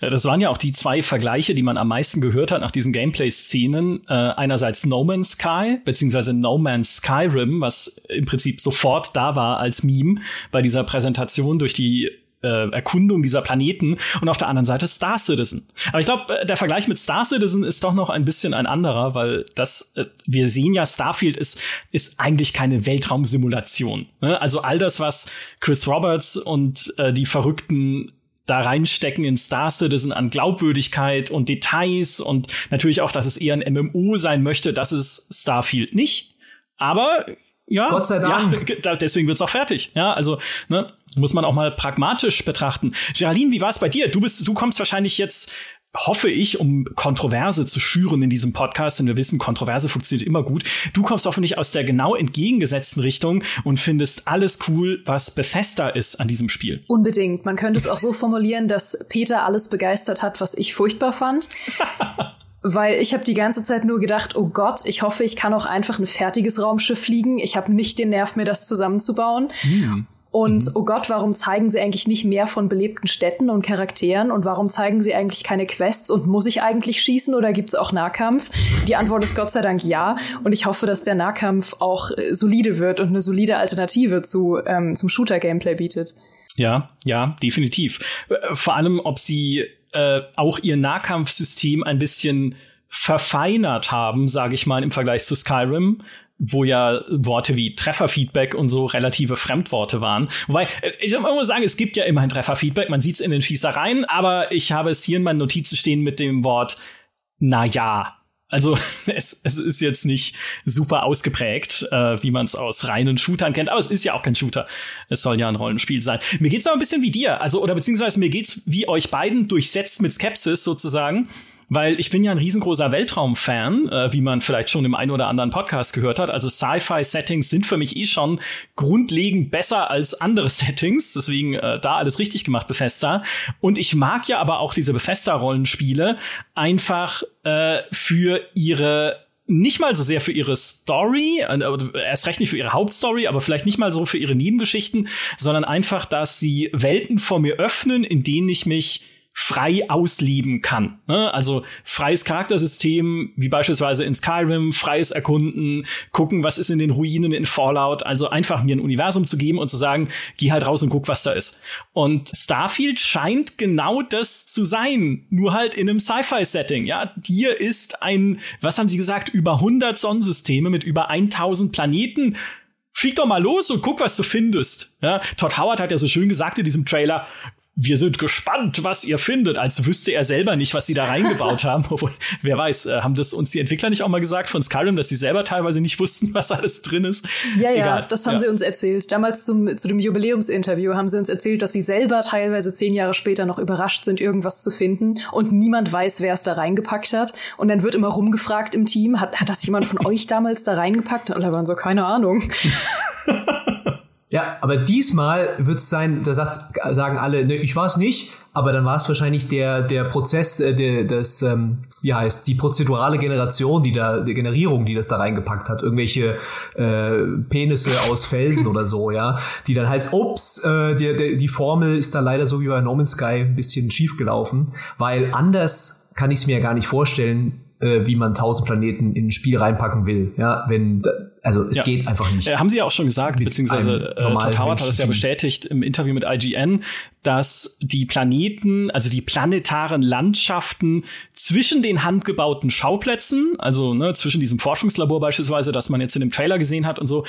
Äh, 0.00 0.10
das 0.10 0.24
waren 0.24 0.40
ja 0.40 0.50
auch 0.50 0.58
die 0.58 0.72
zwei 0.72 1.02
Vergleiche, 1.02 1.54
die 1.54 1.62
man 1.62 1.76
am 1.76 1.88
meisten 1.88 2.20
gehört 2.20 2.52
hat 2.52 2.60
nach 2.60 2.70
diesen 2.70 2.92
Gameplay-Szenen. 2.92 4.02
Äh, 4.08 4.12
einerseits 4.12 4.86
No 4.86 5.04
Man's 5.04 5.32
Sky, 5.32 5.78
beziehungsweise 5.84 6.32
No 6.32 6.58
Man's 6.58 6.96
Skyrim, 6.96 7.60
was 7.60 8.00
im 8.08 8.24
Prinzip 8.24 8.60
sofort 8.60 9.16
da 9.16 9.36
war 9.36 9.58
als 9.58 9.82
Meme 9.82 10.20
bei 10.50 10.62
dieser 10.62 10.84
Präsentation 10.84 11.58
durch 11.58 11.72
die 11.72 12.10
äh, 12.42 12.70
Erkundung 12.70 13.22
dieser 13.22 13.42
Planeten 13.42 13.96
und 14.20 14.28
auf 14.28 14.36
der 14.36 14.48
anderen 14.48 14.64
Seite 14.64 14.86
Star 14.86 15.18
Citizen. 15.18 15.66
Aber 15.88 16.00
ich 16.00 16.06
glaube, 16.06 16.38
äh, 16.38 16.46
der 16.46 16.56
Vergleich 16.56 16.86
mit 16.86 16.98
Star 16.98 17.24
Citizen 17.24 17.64
ist 17.64 17.82
doch 17.82 17.94
noch 17.94 18.10
ein 18.10 18.24
bisschen 18.24 18.54
ein 18.54 18.66
anderer, 18.66 19.14
weil 19.14 19.44
das, 19.54 19.92
äh, 19.96 20.04
wir 20.26 20.48
sehen 20.48 20.74
ja, 20.74 20.86
Starfield 20.86 21.36
ist, 21.36 21.60
ist 21.92 22.20
eigentlich 22.20 22.52
keine 22.52 22.86
Weltraumsimulation. 22.86 24.06
Ne? 24.20 24.40
Also 24.40 24.60
all 24.60 24.78
das, 24.78 25.00
was 25.00 25.30
Chris 25.60 25.88
Roberts 25.88 26.36
und 26.36 26.94
äh, 26.98 27.12
die 27.12 27.26
verrückten 27.26 28.12
da 28.46 28.60
reinstecken 28.60 29.24
in 29.24 29.36
Star 29.36 29.70
Citizen 29.70 30.12
an 30.12 30.30
Glaubwürdigkeit 30.30 31.30
und 31.30 31.48
Details 31.48 32.20
und 32.20 32.46
natürlich 32.70 33.00
auch, 33.00 33.12
dass 33.12 33.26
es 33.26 33.36
eher 33.36 33.54
ein 33.54 33.72
MMO 33.72 34.16
sein 34.16 34.42
möchte, 34.42 34.72
das 34.72 34.92
ist 34.92 35.28
Starfield 35.32 35.94
nicht. 35.94 36.36
Aber 36.76 37.26
ja, 37.66 37.88
Gott 37.88 38.06
sei 38.06 38.20
Dank. 38.20 38.72
Ja, 38.84 38.94
deswegen 38.94 39.26
wird's 39.26 39.42
auch 39.42 39.48
fertig. 39.48 39.90
Ja, 39.94 40.12
also 40.12 40.38
ne, 40.68 40.92
muss 41.16 41.34
man 41.34 41.44
auch 41.44 41.52
mal 41.52 41.72
pragmatisch 41.72 42.44
betrachten. 42.44 42.94
Geraldine, 43.16 43.50
wie 43.50 43.60
war 43.60 43.70
es 43.70 43.80
bei 43.80 43.88
dir? 43.88 44.08
Du 44.08 44.20
bist, 44.20 44.46
du 44.46 44.54
kommst 44.54 44.78
wahrscheinlich 44.78 45.18
jetzt 45.18 45.52
hoffe 45.96 46.30
ich, 46.30 46.60
um 46.60 46.84
Kontroverse 46.94 47.66
zu 47.66 47.80
schüren 47.80 48.22
in 48.22 48.30
diesem 48.30 48.52
Podcast, 48.52 48.98
denn 48.98 49.06
wir 49.06 49.16
wissen, 49.16 49.38
Kontroverse 49.38 49.88
funktioniert 49.88 50.26
immer 50.26 50.42
gut. 50.42 50.64
Du 50.92 51.02
kommst 51.02 51.26
hoffentlich 51.26 51.58
aus 51.58 51.70
der 51.70 51.84
genau 51.84 52.14
entgegengesetzten 52.14 53.02
Richtung 53.02 53.42
und 53.64 53.80
findest 53.80 54.28
alles 54.28 54.58
cool, 54.68 55.02
was 55.04 55.30
Bethesda 55.30 55.88
ist 55.88 56.20
an 56.20 56.28
diesem 56.28 56.48
Spiel. 56.48 56.84
Unbedingt. 56.86 57.44
Man 57.44 57.56
könnte 57.56 57.78
es 57.78 57.88
auch 57.88 57.98
so 57.98 58.12
formulieren, 58.12 58.68
dass 58.68 58.98
Peter 59.08 59.44
alles 59.44 59.68
begeistert 59.68 60.22
hat, 60.22 60.40
was 60.40 60.54
ich 60.54 60.74
furchtbar 60.74 61.12
fand. 61.12 61.48
Weil 62.62 63.00
ich 63.00 63.14
habe 63.14 63.22
die 63.22 63.34
ganze 63.34 63.62
Zeit 63.62 63.84
nur 63.84 64.00
gedacht, 64.00 64.34
oh 64.34 64.48
Gott, 64.48 64.80
ich 64.86 65.02
hoffe, 65.02 65.22
ich 65.22 65.36
kann 65.36 65.54
auch 65.54 65.66
einfach 65.66 66.00
ein 66.00 66.06
fertiges 66.06 66.60
Raumschiff 66.60 66.98
fliegen. 66.98 67.38
Ich 67.38 67.56
habe 67.56 67.72
nicht 67.72 67.96
den 67.98 68.08
Nerv, 68.08 68.34
mir 68.34 68.44
das 68.44 68.66
zusammenzubauen. 68.66 69.52
Hm. 69.60 70.06
Und 70.36 70.66
mhm. 70.66 70.72
oh 70.74 70.84
Gott, 70.84 71.08
warum 71.08 71.34
zeigen 71.34 71.70
sie 71.70 71.80
eigentlich 71.80 72.06
nicht 72.06 72.26
mehr 72.26 72.46
von 72.46 72.68
belebten 72.68 73.08
Städten 73.08 73.48
und 73.48 73.64
Charakteren? 73.64 74.30
Und 74.30 74.44
warum 74.44 74.68
zeigen 74.68 75.00
sie 75.00 75.14
eigentlich 75.14 75.44
keine 75.44 75.64
Quests? 75.64 76.10
Und 76.10 76.26
muss 76.26 76.44
ich 76.44 76.60
eigentlich 76.60 77.00
schießen 77.00 77.34
oder 77.34 77.54
gibt's 77.54 77.74
auch 77.74 77.90
Nahkampf? 77.90 78.50
Die 78.86 78.96
Antwort 78.96 79.24
ist 79.24 79.34
Gott 79.34 79.50
sei 79.50 79.62
Dank 79.62 79.82
ja. 79.82 80.16
Und 80.44 80.52
ich 80.52 80.66
hoffe, 80.66 80.84
dass 80.84 81.02
der 81.02 81.14
Nahkampf 81.14 81.76
auch 81.80 82.10
äh, 82.10 82.34
solide 82.34 82.78
wird 82.78 83.00
und 83.00 83.08
eine 83.08 83.22
solide 83.22 83.56
Alternative 83.56 84.20
zu, 84.20 84.58
ähm, 84.66 84.94
zum 84.94 85.08
Shooter-Gameplay 85.08 85.74
bietet. 85.74 86.14
Ja, 86.54 86.90
ja, 87.02 87.34
definitiv. 87.42 88.26
Äh, 88.28 88.54
vor 88.54 88.76
allem, 88.76 89.00
ob 89.00 89.18
sie 89.18 89.64
äh, 89.92 90.20
auch 90.36 90.58
ihr 90.58 90.76
Nahkampfsystem 90.76 91.82
ein 91.82 91.98
bisschen 91.98 92.56
verfeinert 92.90 93.90
haben, 93.90 94.28
sage 94.28 94.54
ich 94.54 94.66
mal, 94.66 94.82
im 94.82 94.90
Vergleich 94.90 95.24
zu 95.24 95.34
Skyrim 95.34 96.02
wo 96.38 96.64
ja 96.64 97.02
Worte 97.08 97.56
wie 97.56 97.74
Trefferfeedback 97.74 98.54
und 98.54 98.68
so 98.68 98.84
relative 98.86 99.36
Fremdworte 99.36 100.00
waren. 100.00 100.28
Wobei, 100.48 100.68
ich 101.00 101.18
muss 101.18 101.46
sagen, 101.46 101.64
es 101.64 101.76
gibt 101.76 101.96
ja 101.96 102.04
immerhin 102.04 102.30
Trefferfeedback, 102.30 102.90
man 102.90 103.00
sieht 103.00 103.14
es 103.14 103.20
in 103.20 103.30
den 103.30 103.42
Schießereien, 103.42 104.04
aber 104.04 104.52
ich 104.52 104.72
habe 104.72 104.90
es 104.90 105.02
hier 105.02 105.16
in 105.16 105.22
meinen 105.22 105.38
Notizen 105.38 105.76
stehen 105.76 106.02
mit 106.02 106.20
dem 106.20 106.44
Wort 106.44 106.76
na 107.38 107.64
ja. 107.64 108.16
Also 108.48 108.78
es, 109.06 109.40
es 109.44 109.58
ist 109.58 109.80
jetzt 109.80 110.04
nicht 110.04 110.36
super 110.64 111.02
ausgeprägt, 111.02 111.88
äh, 111.90 112.22
wie 112.22 112.30
man 112.30 112.44
es 112.44 112.54
aus 112.54 112.86
reinen 112.86 113.18
Shootern 113.18 113.52
kennt, 113.52 113.70
aber 113.70 113.80
es 113.80 113.88
ist 113.88 114.04
ja 114.04 114.14
auch 114.14 114.22
kein 114.22 114.36
Shooter. 114.36 114.66
Es 115.08 115.22
soll 115.22 115.40
ja 115.40 115.48
ein 115.48 115.56
Rollenspiel 115.56 116.00
sein. 116.00 116.20
Mir 116.38 116.48
geht's 116.48 116.66
aber 116.66 116.76
ein 116.76 116.80
bisschen 116.80 117.02
wie 117.02 117.10
dir, 117.10 117.40
also 117.40 117.62
oder 117.62 117.74
beziehungsweise 117.74 118.20
mir 118.20 118.28
geht's 118.28 118.62
wie 118.66 118.88
euch 118.88 119.10
beiden 119.10 119.48
durchsetzt 119.48 120.00
mit 120.00 120.12
Skepsis 120.12 120.62
sozusagen 120.62 121.28
weil 121.68 121.98
ich 121.98 122.10
bin 122.10 122.22
ja 122.22 122.30
ein 122.30 122.38
riesengroßer 122.38 122.92
Weltraum-Fan, 122.92 123.88
äh, 123.88 124.12
wie 124.12 124.20
man 124.20 124.40
vielleicht 124.40 124.70
schon 124.70 124.84
im 124.84 124.94
einen 124.94 125.10
oder 125.10 125.26
anderen 125.26 125.50
Podcast 125.50 125.92
gehört 125.92 126.18
hat. 126.18 126.30
Also 126.30 126.48
Sci-Fi-Settings 126.48 127.50
sind 127.50 127.66
für 127.66 127.76
mich 127.76 127.96
eh 127.96 128.06
schon 128.06 128.40
grundlegend 128.76 129.50
besser 129.50 129.90
als 129.90 130.20
andere 130.20 130.48
Settings. 130.50 131.14
Deswegen 131.14 131.54
äh, 131.54 131.80
da 131.80 131.96
alles 131.96 132.18
richtig 132.18 132.44
gemacht, 132.44 132.68
Bethesda. 132.68 133.22
Und 133.60 133.78
ich 133.78 133.94
mag 133.94 134.28
ja 134.28 134.38
aber 134.38 134.60
auch 134.60 134.74
diese 134.74 134.92
Bethesda-Rollenspiele 134.92 136.18
einfach 136.54 137.22
äh, 137.44 137.82
für 137.90 138.40
ihre 138.54 139.26
nicht 139.48 139.78
mal 139.78 139.94
so 139.94 140.02
sehr 140.02 140.20
für 140.20 140.32
ihre 140.32 140.56
Story, 140.56 141.40
äh, 141.40 142.00
erst 142.04 142.26
recht 142.26 142.40
nicht 142.40 142.50
für 142.50 142.58
ihre 142.58 142.72
Hauptstory, 142.72 143.28
aber 143.28 143.40
vielleicht 143.40 143.64
nicht 143.64 143.78
mal 143.78 143.92
so 143.92 144.04
für 144.04 144.18
ihre 144.18 144.34
Nebengeschichten, 144.34 145.08
sondern 145.38 145.64
einfach, 145.64 146.04
dass 146.04 146.40
sie 146.40 146.68
Welten 146.72 147.20
vor 147.20 147.38
mir 147.38 147.54
öffnen, 147.54 148.02
in 148.02 148.24
denen 148.24 148.48
ich 148.48 148.66
mich 148.66 149.02
frei 149.38 149.82
ausleben 149.90 150.62
kann. 150.62 150.98
Ne? 151.06 151.32
Also 151.32 151.62
freies 151.84 152.24
Charaktersystem, 152.24 153.34
wie 153.36 153.50
beispielsweise 153.50 154.02
in 154.02 154.14
Skyrim, 154.14 154.72
freies 154.72 155.10
Erkunden, 155.10 155.84
gucken, 156.10 156.42
was 156.42 156.56
ist 156.56 156.70
in 156.70 156.78
den 156.78 156.90
Ruinen 156.90 157.34
in 157.34 157.44
Fallout, 157.44 158.04
also 158.06 158.30
einfach 158.30 158.62
mir 158.62 158.74
ein 158.74 158.80
Universum 158.80 159.26
zu 159.26 159.36
geben 159.36 159.58
und 159.58 159.68
zu 159.68 159.76
sagen, 159.76 160.08
geh 160.38 160.52
halt 160.52 160.66
raus 160.66 160.82
und 160.82 160.88
guck, 160.88 161.06
was 161.06 161.22
da 161.22 161.32
ist. 161.32 161.60
Und 161.92 162.30
Starfield 162.34 162.98
scheint 162.98 163.58
genau 163.58 164.00
das 164.00 164.46
zu 164.46 164.64
sein, 164.64 165.26
nur 165.28 165.52
halt 165.52 165.74
in 165.74 165.90
einem 165.90 166.00
Sci-Fi-Setting. 166.00 166.86
Ja, 166.86 167.12
hier 167.22 167.60
ist 167.60 168.02
ein, 168.02 168.40
was 168.62 168.78
haben 168.78 168.88
sie 168.88 168.96
gesagt, 168.96 169.28
über 169.28 169.56
100 169.56 169.98
Sonnensysteme 169.98 170.70
mit 170.70 170.82
über 170.82 171.10
1000 171.10 171.72
Planeten 171.72 172.36
flieg 172.96 173.16
doch 173.16 173.26
mal 173.26 173.42
los 173.42 173.70
und 173.70 173.82
guck, 173.82 174.00
was 174.00 174.16
du 174.16 174.22
findest. 174.22 174.96
Ja, 175.02 175.20
Todd 175.36 175.58
Howard 175.58 175.80
hat 175.80 175.90
ja 175.90 175.98
so 175.98 176.08
schön 176.08 176.30
gesagt 176.30 176.58
in 176.58 176.64
diesem 176.64 176.86
Trailer, 176.86 177.26
wir 177.78 177.98
sind 177.98 178.18
gespannt, 178.18 178.84
was 178.84 179.04
ihr 179.04 179.18
findet, 179.18 179.58
als 179.58 179.84
wüsste 179.84 180.12
er 180.12 180.24
selber 180.24 180.56
nicht, 180.56 180.72
was 180.72 180.86
sie 180.86 180.94
da 180.94 181.04
reingebaut 181.04 181.64
haben. 181.64 181.84
Obwohl, 181.90 182.10
wer 182.40 182.56
weiß, 182.56 182.86
äh, 182.86 183.00
haben 183.02 183.14
das 183.14 183.34
uns 183.34 183.50
die 183.50 183.60
Entwickler 183.60 183.90
nicht 183.90 184.02
auch 184.02 184.08
mal 184.08 184.18
gesagt 184.18 184.48
von 184.48 184.62
Skyrim, 184.62 184.96
dass 184.96 185.10
sie 185.10 185.16
selber 185.16 185.44
teilweise 185.44 185.82
nicht 185.82 186.00
wussten, 186.00 186.32
was 186.32 186.50
alles 186.50 186.80
drin 186.80 187.04
ist? 187.04 187.26
Ja, 187.58 187.70
ja, 187.70 187.76
Egal. 187.76 188.06
das 188.08 188.26
haben 188.26 188.34
ja. 188.34 188.38
sie 188.38 188.48
uns 188.48 188.62
erzählt. 188.62 189.12
Damals 189.12 189.44
zum, 189.44 189.76
zu 189.76 189.88
dem 189.88 189.98
Jubiläumsinterview 189.98 190.94
haben 190.94 191.08
sie 191.08 191.18
uns 191.18 191.28
erzählt, 191.28 191.60
dass 191.60 191.72
sie 191.72 191.82
selber 191.82 192.22
teilweise 192.22 192.72
zehn 192.72 192.94
Jahre 192.94 193.12
später 193.12 193.44
noch 193.44 193.58
überrascht 193.58 194.06
sind, 194.06 194.22
irgendwas 194.22 194.62
zu 194.62 194.70
finden 194.70 195.20
und 195.32 195.52
niemand 195.52 195.92
weiß, 195.92 196.22
wer 196.22 196.32
es 196.32 196.42
da 196.42 196.54
reingepackt 196.54 197.12
hat. 197.12 197.34
Und 197.58 197.68
dann 197.68 197.82
wird 197.82 197.94
immer 197.94 198.08
rumgefragt 198.08 198.74
im 198.74 198.86
Team, 198.86 199.20
hat, 199.20 199.36
hat 199.38 199.50
das 199.50 199.62
jemand 199.66 199.84
von 199.84 199.98
euch 200.06 200.26
damals 200.26 200.62
da 200.62 200.74
reingepackt? 200.74 201.28
Und 201.28 201.42
da 201.42 201.52
waren 201.52 201.66
so, 201.66 201.74
keine 201.74 202.06
Ahnung. 202.06 202.42
Ja, 204.28 204.56
aber 204.60 204.78
diesmal 204.78 205.50
wird 205.58 205.78
es 205.78 205.88
sein, 205.88 206.24
da 206.24 206.34
sagt, 206.34 206.58
sagen 206.96 207.16
alle, 207.16 207.46
ne, 207.46 207.54
ich 207.54 207.76
war 207.76 207.86
es 207.86 207.96
nicht, 207.96 208.32
aber 208.52 208.72
dann 208.72 208.84
war 208.84 208.96
es 208.96 209.06
wahrscheinlich 209.06 209.46
der, 209.46 209.82
der 209.82 210.02
Prozess, 210.02 210.58
äh, 210.58 210.74
der, 210.74 211.04
das, 211.04 211.42
ähm, 211.42 211.84
wie 212.02 212.12
heißt 212.12 212.48
die 212.48 212.56
prozedurale 212.56 213.18
Generation, 213.18 213.84
die 213.84 213.92
da, 213.92 214.20
die 214.20 214.34
Generierung, 214.34 214.84
die 214.84 214.96
das 214.96 215.06
da 215.06 215.18
reingepackt 215.18 215.68
hat, 215.68 215.82
irgendwelche 215.82 216.38
äh, 216.74 217.18
Penisse 217.48 217.92
aus 218.10 218.24
Felsen 218.24 218.66
oder 218.66 218.84
so, 218.84 219.12
ja, 219.12 219.38
die 219.68 219.74
dann 219.74 219.88
halt, 219.88 220.12
ups, 220.12 220.64
äh, 220.64 220.96
die, 220.96 221.14
die, 221.14 221.36
die 221.36 221.48
Formel 221.48 221.96
ist 221.96 222.12
da 222.16 222.18
leider 222.18 222.48
so 222.48 222.60
wie 222.60 222.66
bei 222.66 222.80
No 222.80 222.96
Man's 222.96 223.12
Sky 223.12 223.44
ein 223.44 223.54
bisschen 223.54 223.92
schief 223.92 224.16
gelaufen, 224.16 224.72
weil 224.98 225.30
anders 225.34 226.10
kann 226.16 226.32
ich 226.32 226.40
es 226.40 226.46
mir 226.48 226.56
ja 226.56 226.62
gar 226.62 226.74
nicht 226.74 226.88
vorstellen, 226.88 227.65
äh, 227.80 228.06
wie 228.06 228.16
man 228.16 228.34
tausend 228.34 228.66
Planeten 228.66 229.14
in 229.14 229.26
ein 229.26 229.30
Spiel 229.30 229.58
reinpacken 229.58 230.06
will. 230.06 230.32
Ja, 230.36 230.64
wenn 230.68 231.02
also 231.46 231.62
es 231.62 231.76
ja. 231.76 231.84
geht 231.84 232.08
einfach 232.08 232.32
nicht. 232.32 232.48
Äh, 232.48 232.56
haben 232.56 232.68
Sie 232.68 232.78
ja 232.78 232.84
auch 232.84 232.90
schon 232.90 233.06
gesagt, 233.06 233.38
beziehungsweise 233.42 234.16
äh, 234.16 234.32
Todd 234.32 234.58
Howard 234.58 234.80
hat 234.80 234.88
es 234.88 234.98
ja 234.98 235.06
bestätigt 235.06 235.64
im 235.66 235.82
Interview 235.82 236.12
mit 236.12 236.24
IGN, 236.24 236.82
dass 237.22 237.78
die 237.80 238.04
Planeten, 238.04 238.90
also 238.90 239.08
die 239.08 239.20
planetaren 239.20 240.02
Landschaften 240.02 241.04
zwischen 241.34 241.82
den 241.82 242.02
handgebauten 242.02 242.70
Schauplätzen, 242.70 243.54
also 243.58 243.94
ne, 243.94 244.12
zwischen 244.14 244.40
diesem 244.40 244.58
Forschungslabor 244.58 245.20
beispielsweise, 245.20 245.70
das 245.70 245.88
man 245.88 246.00
jetzt 246.00 246.16
in 246.16 246.20
dem 246.20 246.30
Trailer 246.30 246.58
gesehen 246.58 246.84
hat 246.84 246.98
und 246.98 247.06
so, 247.06 247.24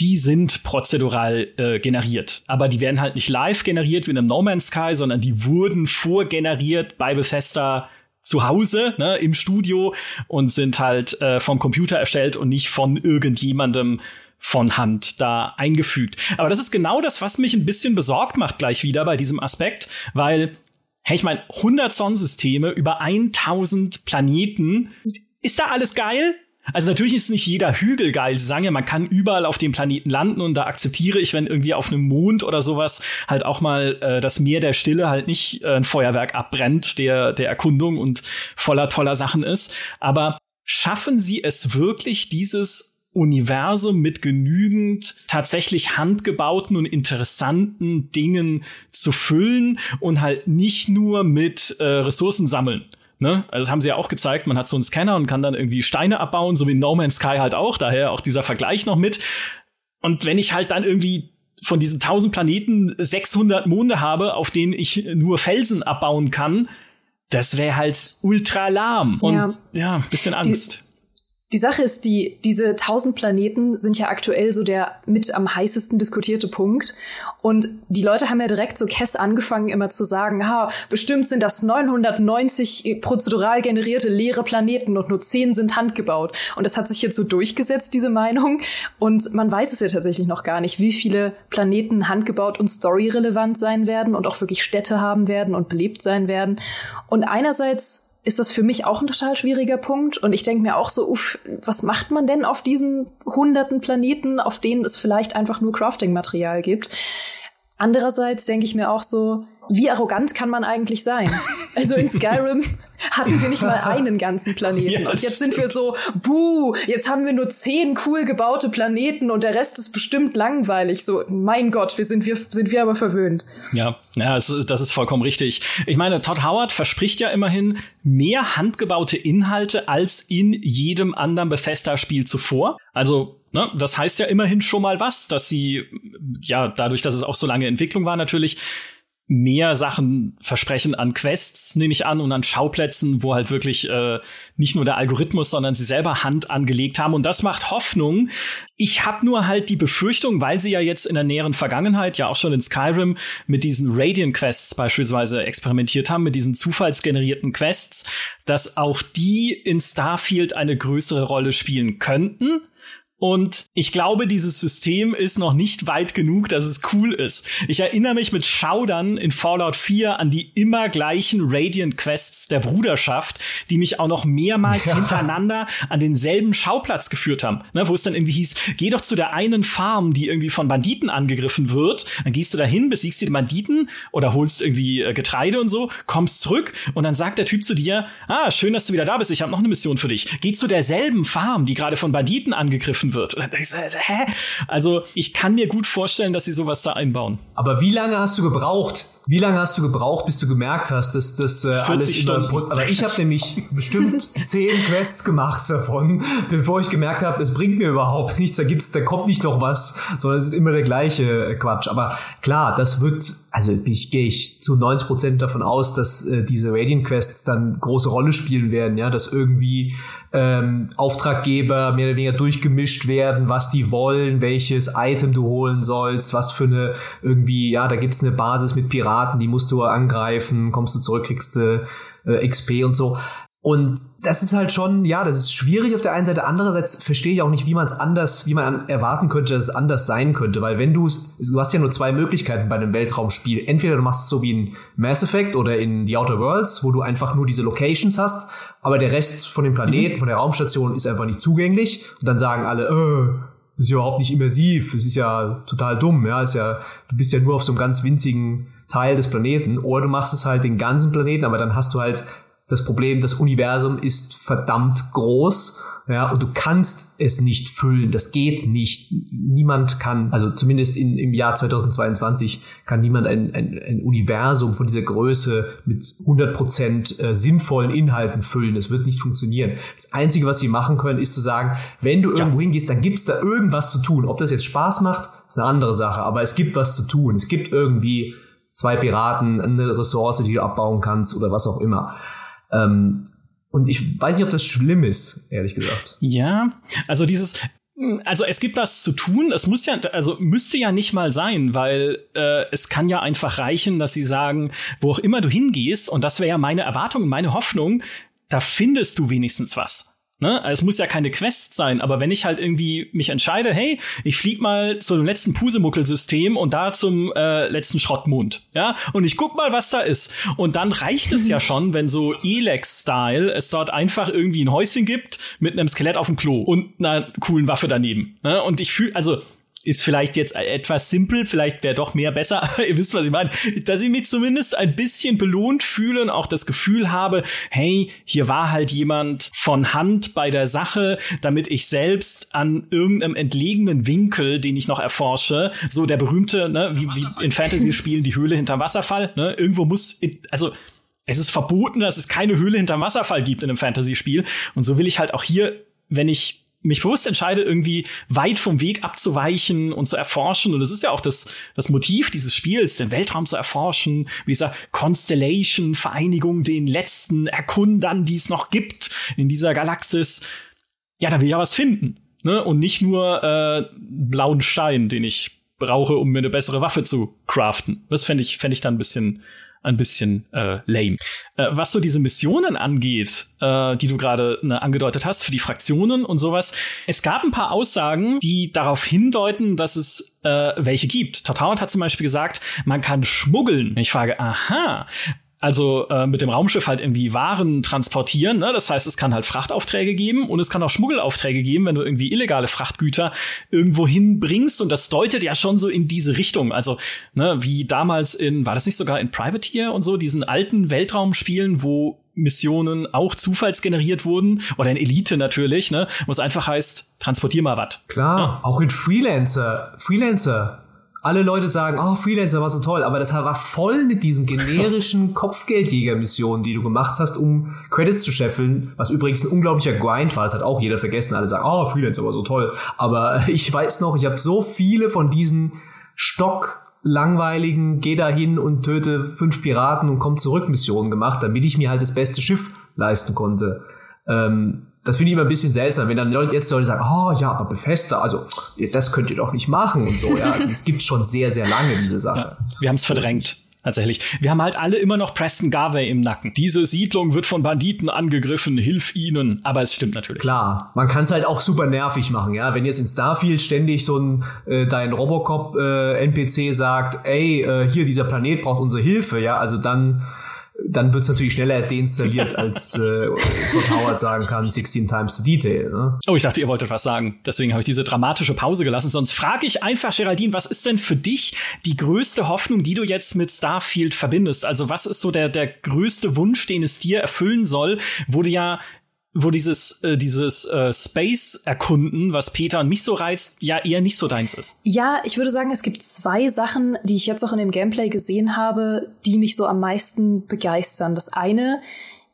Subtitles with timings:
[0.00, 2.42] die sind prozedural äh, generiert.
[2.46, 5.44] Aber die werden halt nicht live generiert wie in einem No Man's Sky, sondern die
[5.44, 7.88] wurden vorgeneriert bei Bethesda
[8.28, 9.94] zu Hause, ne, im Studio
[10.28, 14.00] und sind halt äh, vom Computer erstellt und nicht von irgendjemandem
[14.38, 16.16] von Hand da eingefügt.
[16.36, 19.42] Aber das ist genau das, was mich ein bisschen besorgt macht gleich wieder bei diesem
[19.42, 20.56] Aspekt, weil
[21.02, 24.92] hey, ich meine 100 Sonnensysteme über 1000 Planeten,
[25.40, 26.34] ist da alles geil?
[26.72, 28.36] Also natürlich ist nicht jeder Hügel geil.
[28.38, 31.46] Sie sagen ja, man kann überall auf dem Planeten landen und da akzeptiere ich, wenn
[31.46, 35.26] irgendwie auf einem Mond oder sowas halt auch mal äh, das Meer der Stille halt
[35.26, 38.22] nicht äh, ein Feuerwerk abbrennt, der der Erkundung und
[38.56, 39.74] voller toller Sachen ist.
[40.00, 49.12] Aber schaffen Sie es wirklich, dieses Universum mit genügend tatsächlich handgebauten und interessanten Dingen zu
[49.12, 52.84] füllen und halt nicht nur mit äh, Ressourcen sammeln.
[53.20, 53.44] Ne?
[53.48, 55.54] Also das haben sie ja auch gezeigt, man hat so einen Scanner und kann dann
[55.54, 58.96] irgendwie Steine abbauen, so wie No Man's Sky halt auch, daher auch dieser Vergleich noch
[58.96, 59.18] mit.
[60.00, 61.30] Und wenn ich halt dann irgendwie
[61.62, 66.68] von diesen 1000 Planeten 600 Monde habe, auf denen ich nur Felsen abbauen kann,
[67.30, 70.84] das wäre halt ultra lahm und ja, ja bisschen Angst.
[70.84, 70.87] Die
[71.52, 75.98] die Sache ist die, diese tausend Planeten sind ja aktuell so der mit am heißesten
[75.98, 76.94] diskutierte Punkt.
[77.40, 81.42] Und die Leute haben ja direkt so Kess angefangen immer zu sagen, ha, bestimmt sind
[81.42, 86.36] das 990 prozedural generierte leere Planeten und nur 10 sind handgebaut.
[86.56, 88.60] Und das hat sich jetzt so durchgesetzt, diese Meinung.
[88.98, 93.58] Und man weiß es ja tatsächlich noch gar nicht, wie viele Planeten handgebaut und storyrelevant
[93.58, 96.60] sein werden und auch wirklich Städte haben werden und belebt sein werden.
[97.08, 100.18] Und einerseits ist das für mich auch ein total schwieriger Punkt.
[100.18, 104.40] Und ich denke mir auch so, uff, was macht man denn auf diesen hunderten Planeten,
[104.40, 106.90] auf denen es vielleicht einfach nur Crafting-Material gibt?
[107.76, 111.30] Andererseits denke ich mir auch so, wie arrogant kann man eigentlich sein?
[111.74, 112.64] Also in Skyrim
[113.10, 115.02] hatten wir nicht mal einen ganzen Planeten.
[115.02, 119.30] Ja, und jetzt sind wir so, buh, jetzt haben wir nur zehn cool gebaute Planeten
[119.30, 121.04] und der Rest ist bestimmt langweilig.
[121.04, 123.44] So, mein Gott, wir sind wir, sind wir aber verwöhnt.
[123.72, 125.60] Ja, ja, das ist vollkommen richtig.
[125.86, 132.26] Ich meine, Todd Howard verspricht ja immerhin mehr handgebaute Inhalte als in jedem anderen Bethesda-Spiel
[132.26, 132.78] zuvor.
[132.92, 135.84] Also Ne, das heißt ja immerhin schon mal was, dass sie,
[136.42, 138.58] ja, dadurch, dass es auch so lange Entwicklung war, natürlich
[139.30, 144.18] mehr Sachen versprechen an Quests, nehme ich an, und an Schauplätzen, wo halt wirklich äh,
[144.56, 147.12] nicht nur der Algorithmus, sondern sie selber Hand angelegt haben.
[147.12, 148.30] Und das macht Hoffnung.
[148.78, 152.26] Ich habe nur halt die Befürchtung, weil sie ja jetzt in der näheren Vergangenheit, ja
[152.26, 158.04] auch schon in Skyrim, mit diesen Radiant Quests beispielsweise experimentiert haben, mit diesen zufallsgenerierten Quests,
[158.46, 162.62] dass auch die in Starfield eine größere Rolle spielen könnten.
[163.18, 167.48] Und ich glaube, dieses System ist noch nicht weit genug, dass es cool ist.
[167.66, 172.60] Ich erinnere mich mit Schaudern in Fallout 4 an die immer gleichen Radiant Quests der
[172.60, 174.94] Bruderschaft, die mich auch noch mehrmals ja.
[174.94, 177.62] hintereinander an denselben Schauplatz geführt haben.
[177.72, 180.68] Ne, wo es dann irgendwie hieß, geh doch zu der einen Farm, die irgendwie von
[180.68, 182.06] Banditen angegriffen wird.
[182.22, 186.40] Dann gehst du dahin, besiegst die Banditen oder holst irgendwie äh, Getreide und so, kommst
[186.40, 189.32] zurück und dann sagt der Typ zu dir, ah, schön, dass du wieder da bist,
[189.32, 190.38] ich habe noch eine Mission für dich.
[190.40, 193.36] Geh zu derselben Farm, die gerade von Banditen angegriffen angegriffen wird.
[194.66, 197.38] Also ich kann mir gut vorstellen, dass sie sowas da einbauen.
[197.54, 201.14] Aber wie lange hast du gebraucht, wie lange hast du gebraucht, bis du gemerkt hast,
[201.14, 202.48] dass das äh, alles Stunden.
[202.48, 207.52] immer Aber ich habe nämlich bestimmt zehn Quests gemacht davon, bevor ich gemerkt habe, es
[207.52, 208.56] bringt mir überhaupt nichts.
[208.56, 211.88] Da gibt's, da kommt nicht noch was, sondern es ist immer der gleiche äh, Quatsch.
[211.88, 216.42] Aber klar, das wird, also ich gehe ich zu 90 Prozent davon aus, dass äh,
[216.42, 219.94] diese Radiant Quests dann große Rolle spielen werden, ja, dass irgendwie
[220.32, 226.32] ähm, Auftraggeber mehr oder weniger durchgemischt werden, was die wollen, welches Item du holen sollst,
[226.32, 229.82] was für eine irgendwie, ja, da gibt's eine Basis mit Piraten Piraten, die musst du
[229.82, 231.86] angreifen, kommst du zurück, kriegst du
[232.24, 233.16] äh, XP und so.
[233.60, 236.46] Und das ist halt schon, ja, das ist schwierig auf der einen Seite.
[236.46, 239.74] Andererseits verstehe ich auch nicht, wie man es anders, wie man erwarten könnte, dass es
[239.74, 240.62] anders sein könnte.
[240.62, 243.64] Weil wenn du es, du hast ja nur zwei Möglichkeiten bei einem Weltraumspiel.
[243.66, 246.92] Entweder du machst es so wie in Mass Effect oder in The Outer Worlds, wo
[246.92, 248.48] du einfach nur diese Locations hast,
[248.80, 250.18] aber der Rest von dem Planeten, mhm.
[250.20, 252.04] von der Raumstation ist einfach nicht zugänglich.
[252.20, 253.38] Und dann sagen alle, äh,
[253.76, 256.78] das ist ja überhaupt nicht immersiv, das ist ja total dumm, ja, ist ja,
[257.10, 259.78] du bist ja nur auf so einem ganz winzigen Teil des Planeten.
[259.78, 262.24] Oder du machst es halt den ganzen Planeten, aber dann hast du halt
[262.70, 268.10] Das Problem, das Universum ist verdammt groß ja, und du kannst es nicht füllen.
[268.12, 269.12] Das geht nicht.
[269.30, 274.86] Niemand kann, also zumindest in, im Jahr 2022 kann niemand ein, ein, ein Universum von
[274.86, 278.74] dieser Größe mit 100 Prozent äh, sinnvollen Inhalten füllen.
[278.74, 279.72] Das wird nicht funktionieren.
[279.96, 282.38] Das Einzige, was sie machen können, ist zu sagen, wenn du ja.
[282.38, 284.24] irgendwo hingehst, dann gibt's da irgendwas zu tun.
[284.24, 286.22] Ob das jetzt Spaß macht, ist eine andere Sache.
[286.22, 287.36] Aber es gibt was zu tun.
[287.36, 288.34] Es gibt irgendwie
[288.78, 292.16] zwei Piraten, eine Ressource, die du abbauen kannst oder was auch immer.
[292.70, 293.24] Ähm,
[293.70, 296.16] und ich weiß nicht, ob das schlimm ist, ehrlich gesagt.
[296.20, 296.70] Ja,
[297.08, 297.60] also dieses,
[298.24, 299.50] also es gibt was zu tun.
[299.52, 303.58] Es muss ja, also müsste ja nicht mal sein, weil äh, es kann ja einfach
[303.58, 304.70] reichen, dass sie sagen,
[305.00, 308.02] wo auch immer du hingehst, und das wäre ja meine Erwartung, meine Hoffnung,
[308.48, 310.17] da findest du wenigstens was.
[310.40, 310.62] Ne?
[310.66, 314.36] Es muss ja keine Quest sein, aber wenn ich halt irgendwie mich entscheide, hey, ich
[314.36, 319.56] flieg mal zum letzten Pusemuckelsystem und da zum äh, letzten Schrottmond, ja, und ich guck
[319.56, 320.32] mal, was da ist.
[320.56, 325.04] Und dann reicht es ja schon, wenn so Elex-Style es dort einfach irgendwie ein Häuschen
[325.04, 328.38] gibt mit einem Skelett auf dem Klo und einer coolen Waffe daneben.
[328.44, 328.62] Ne?
[328.62, 329.42] Und ich fühle, also
[329.88, 333.32] ist vielleicht jetzt etwas simpel, vielleicht wäre doch mehr besser, aber ihr wisst, was ich
[333.32, 333.50] meine,
[333.84, 338.48] dass ich mich zumindest ein bisschen belohnt fühle und auch das Gefühl habe, hey, hier
[338.48, 344.60] war halt jemand von Hand bei der Sache, damit ich selbst an irgendeinem entlegenen Winkel,
[344.60, 348.80] den ich noch erforsche, so der berühmte, ne, wie, wie in Fantasy-Spielen die Höhle hinterm
[348.80, 350.72] Wasserfall, ne, irgendwo muss, also
[351.26, 354.44] es ist verboten, dass es keine Höhle hinterm Wasserfall gibt in einem Fantasy-Spiel.
[354.74, 358.80] Und so will ich halt auch hier, wenn ich mich bewusst entscheide, irgendwie weit vom
[358.80, 360.74] Weg abzuweichen und zu erforschen.
[360.74, 364.52] Und das ist ja auch das, das Motiv dieses Spiels, den Weltraum zu erforschen, wie
[364.52, 370.46] dieser Constellation, Vereinigung, den letzten Erkundern, die es noch gibt in dieser Galaxis.
[371.20, 372.18] Ja, da will ich ja was finden.
[372.44, 372.62] Ne?
[372.62, 377.36] Und nicht nur äh, blauen Stein, den ich brauche, um mir eine bessere Waffe zu
[377.46, 378.06] craften.
[378.08, 379.42] Das fände ich, fänd ich dann ein bisschen
[379.82, 381.16] ein bisschen äh, lame.
[381.56, 385.58] Äh, was so diese Missionen angeht, äh, die du gerade ne, angedeutet hast für die
[385.58, 386.72] Fraktionen und sowas,
[387.06, 391.44] es gab ein paar Aussagen, die darauf hindeuten, dass es äh, welche gibt.
[391.44, 393.96] Todd hat zum Beispiel gesagt, man kann schmuggeln.
[393.96, 395.06] Ich frage, aha,
[395.60, 398.58] also äh, mit dem Raumschiff halt irgendwie Waren transportieren.
[398.58, 398.72] Ne?
[398.72, 402.02] Das heißt, es kann halt Frachtaufträge geben und es kann auch Schmuggelaufträge geben, wenn du
[402.02, 403.32] irgendwie illegale Frachtgüter
[403.70, 404.80] irgendwo hinbringst.
[404.80, 406.72] Und das deutet ja schon so in diese Richtung.
[406.72, 406.98] Also
[407.34, 411.82] ne, wie damals in, war das nicht sogar in Privateer und so, diesen alten Weltraumspielen,
[411.82, 417.62] wo Missionen auch zufallsgeneriert wurden oder in Elite natürlich, ne, wo es einfach heißt, transportier
[417.62, 418.00] mal was.
[418.06, 418.60] Klar, ja.
[418.62, 420.84] auch in Freelancer, Freelancer
[421.22, 425.34] alle Leute sagen, oh, Freelancer war so toll, aber das war voll mit diesen generischen
[425.34, 430.44] Kopfgeldjäger-Missionen, die du gemacht hast, um Credits zu scheffeln, was übrigens ein unglaublicher Grind war,
[430.44, 431.34] das hat auch jeder vergessen.
[431.34, 432.76] Alle sagen, oh, Freelancer war so toll.
[432.96, 435.72] Aber ich weiß noch, ich habe so viele von diesen
[436.14, 441.64] Stock langweiligen, geh da hin und töte fünf Piraten und komm zurück Missionen gemacht, damit
[441.64, 443.84] ich mir halt das beste Schiff leisten konnte.
[444.26, 447.32] Ähm, das finde ich immer ein bisschen seltsam, wenn dann Leute, jetzt Leute sagen, oh
[447.40, 448.46] ja, aber Bethesda, also
[448.92, 450.36] das könnt ihr doch nicht machen und so.
[450.36, 452.38] Ja, also, es gibt schon sehr, sehr lange diese Sache.
[452.40, 453.56] Ja, wir haben es verdrängt.
[453.82, 454.20] Tatsächlich.
[454.42, 456.52] Wir haben halt alle immer noch Preston Garvey im Nacken.
[456.52, 459.60] Diese Siedlung wird von Banditen angegriffen, hilf ihnen.
[459.64, 460.42] Aber es stimmt natürlich.
[460.42, 462.74] Klar, man kann es halt auch super nervig machen, ja.
[462.74, 467.88] Wenn jetzt in Starfield ständig so ein äh, dein Robocop äh, NPC sagt, ey, äh,
[467.88, 470.22] hier dieser Planet braucht unsere Hilfe, ja, also dann
[470.86, 473.26] dann wird es natürlich schneller deinstalliert, als äh,
[473.90, 475.90] Howard sagen kann, 16 times the detail.
[475.90, 476.18] Ne?
[476.28, 477.40] Oh, ich dachte, ihr wolltet was sagen.
[477.44, 479.10] Deswegen habe ich diese dramatische Pause gelassen.
[479.10, 483.02] Sonst frage ich einfach, Geraldine, was ist denn für dich die größte Hoffnung, die du
[483.02, 484.64] jetzt mit Starfield verbindest?
[484.64, 488.48] Also was ist so der, der größte Wunsch, den es dir erfüllen soll, wo du
[488.48, 488.80] ja
[489.34, 494.16] wo dieses, äh, dieses äh, Space-Erkunden, was Peter und mich so reizt, ja eher nicht
[494.16, 494.76] so deins ist.
[494.82, 498.08] Ja, ich würde sagen, es gibt zwei Sachen, die ich jetzt auch in dem Gameplay
[498.08, 501.14] gesehen habe, die mich so am meisten begeistern.
[501.14, 501.80] Das eine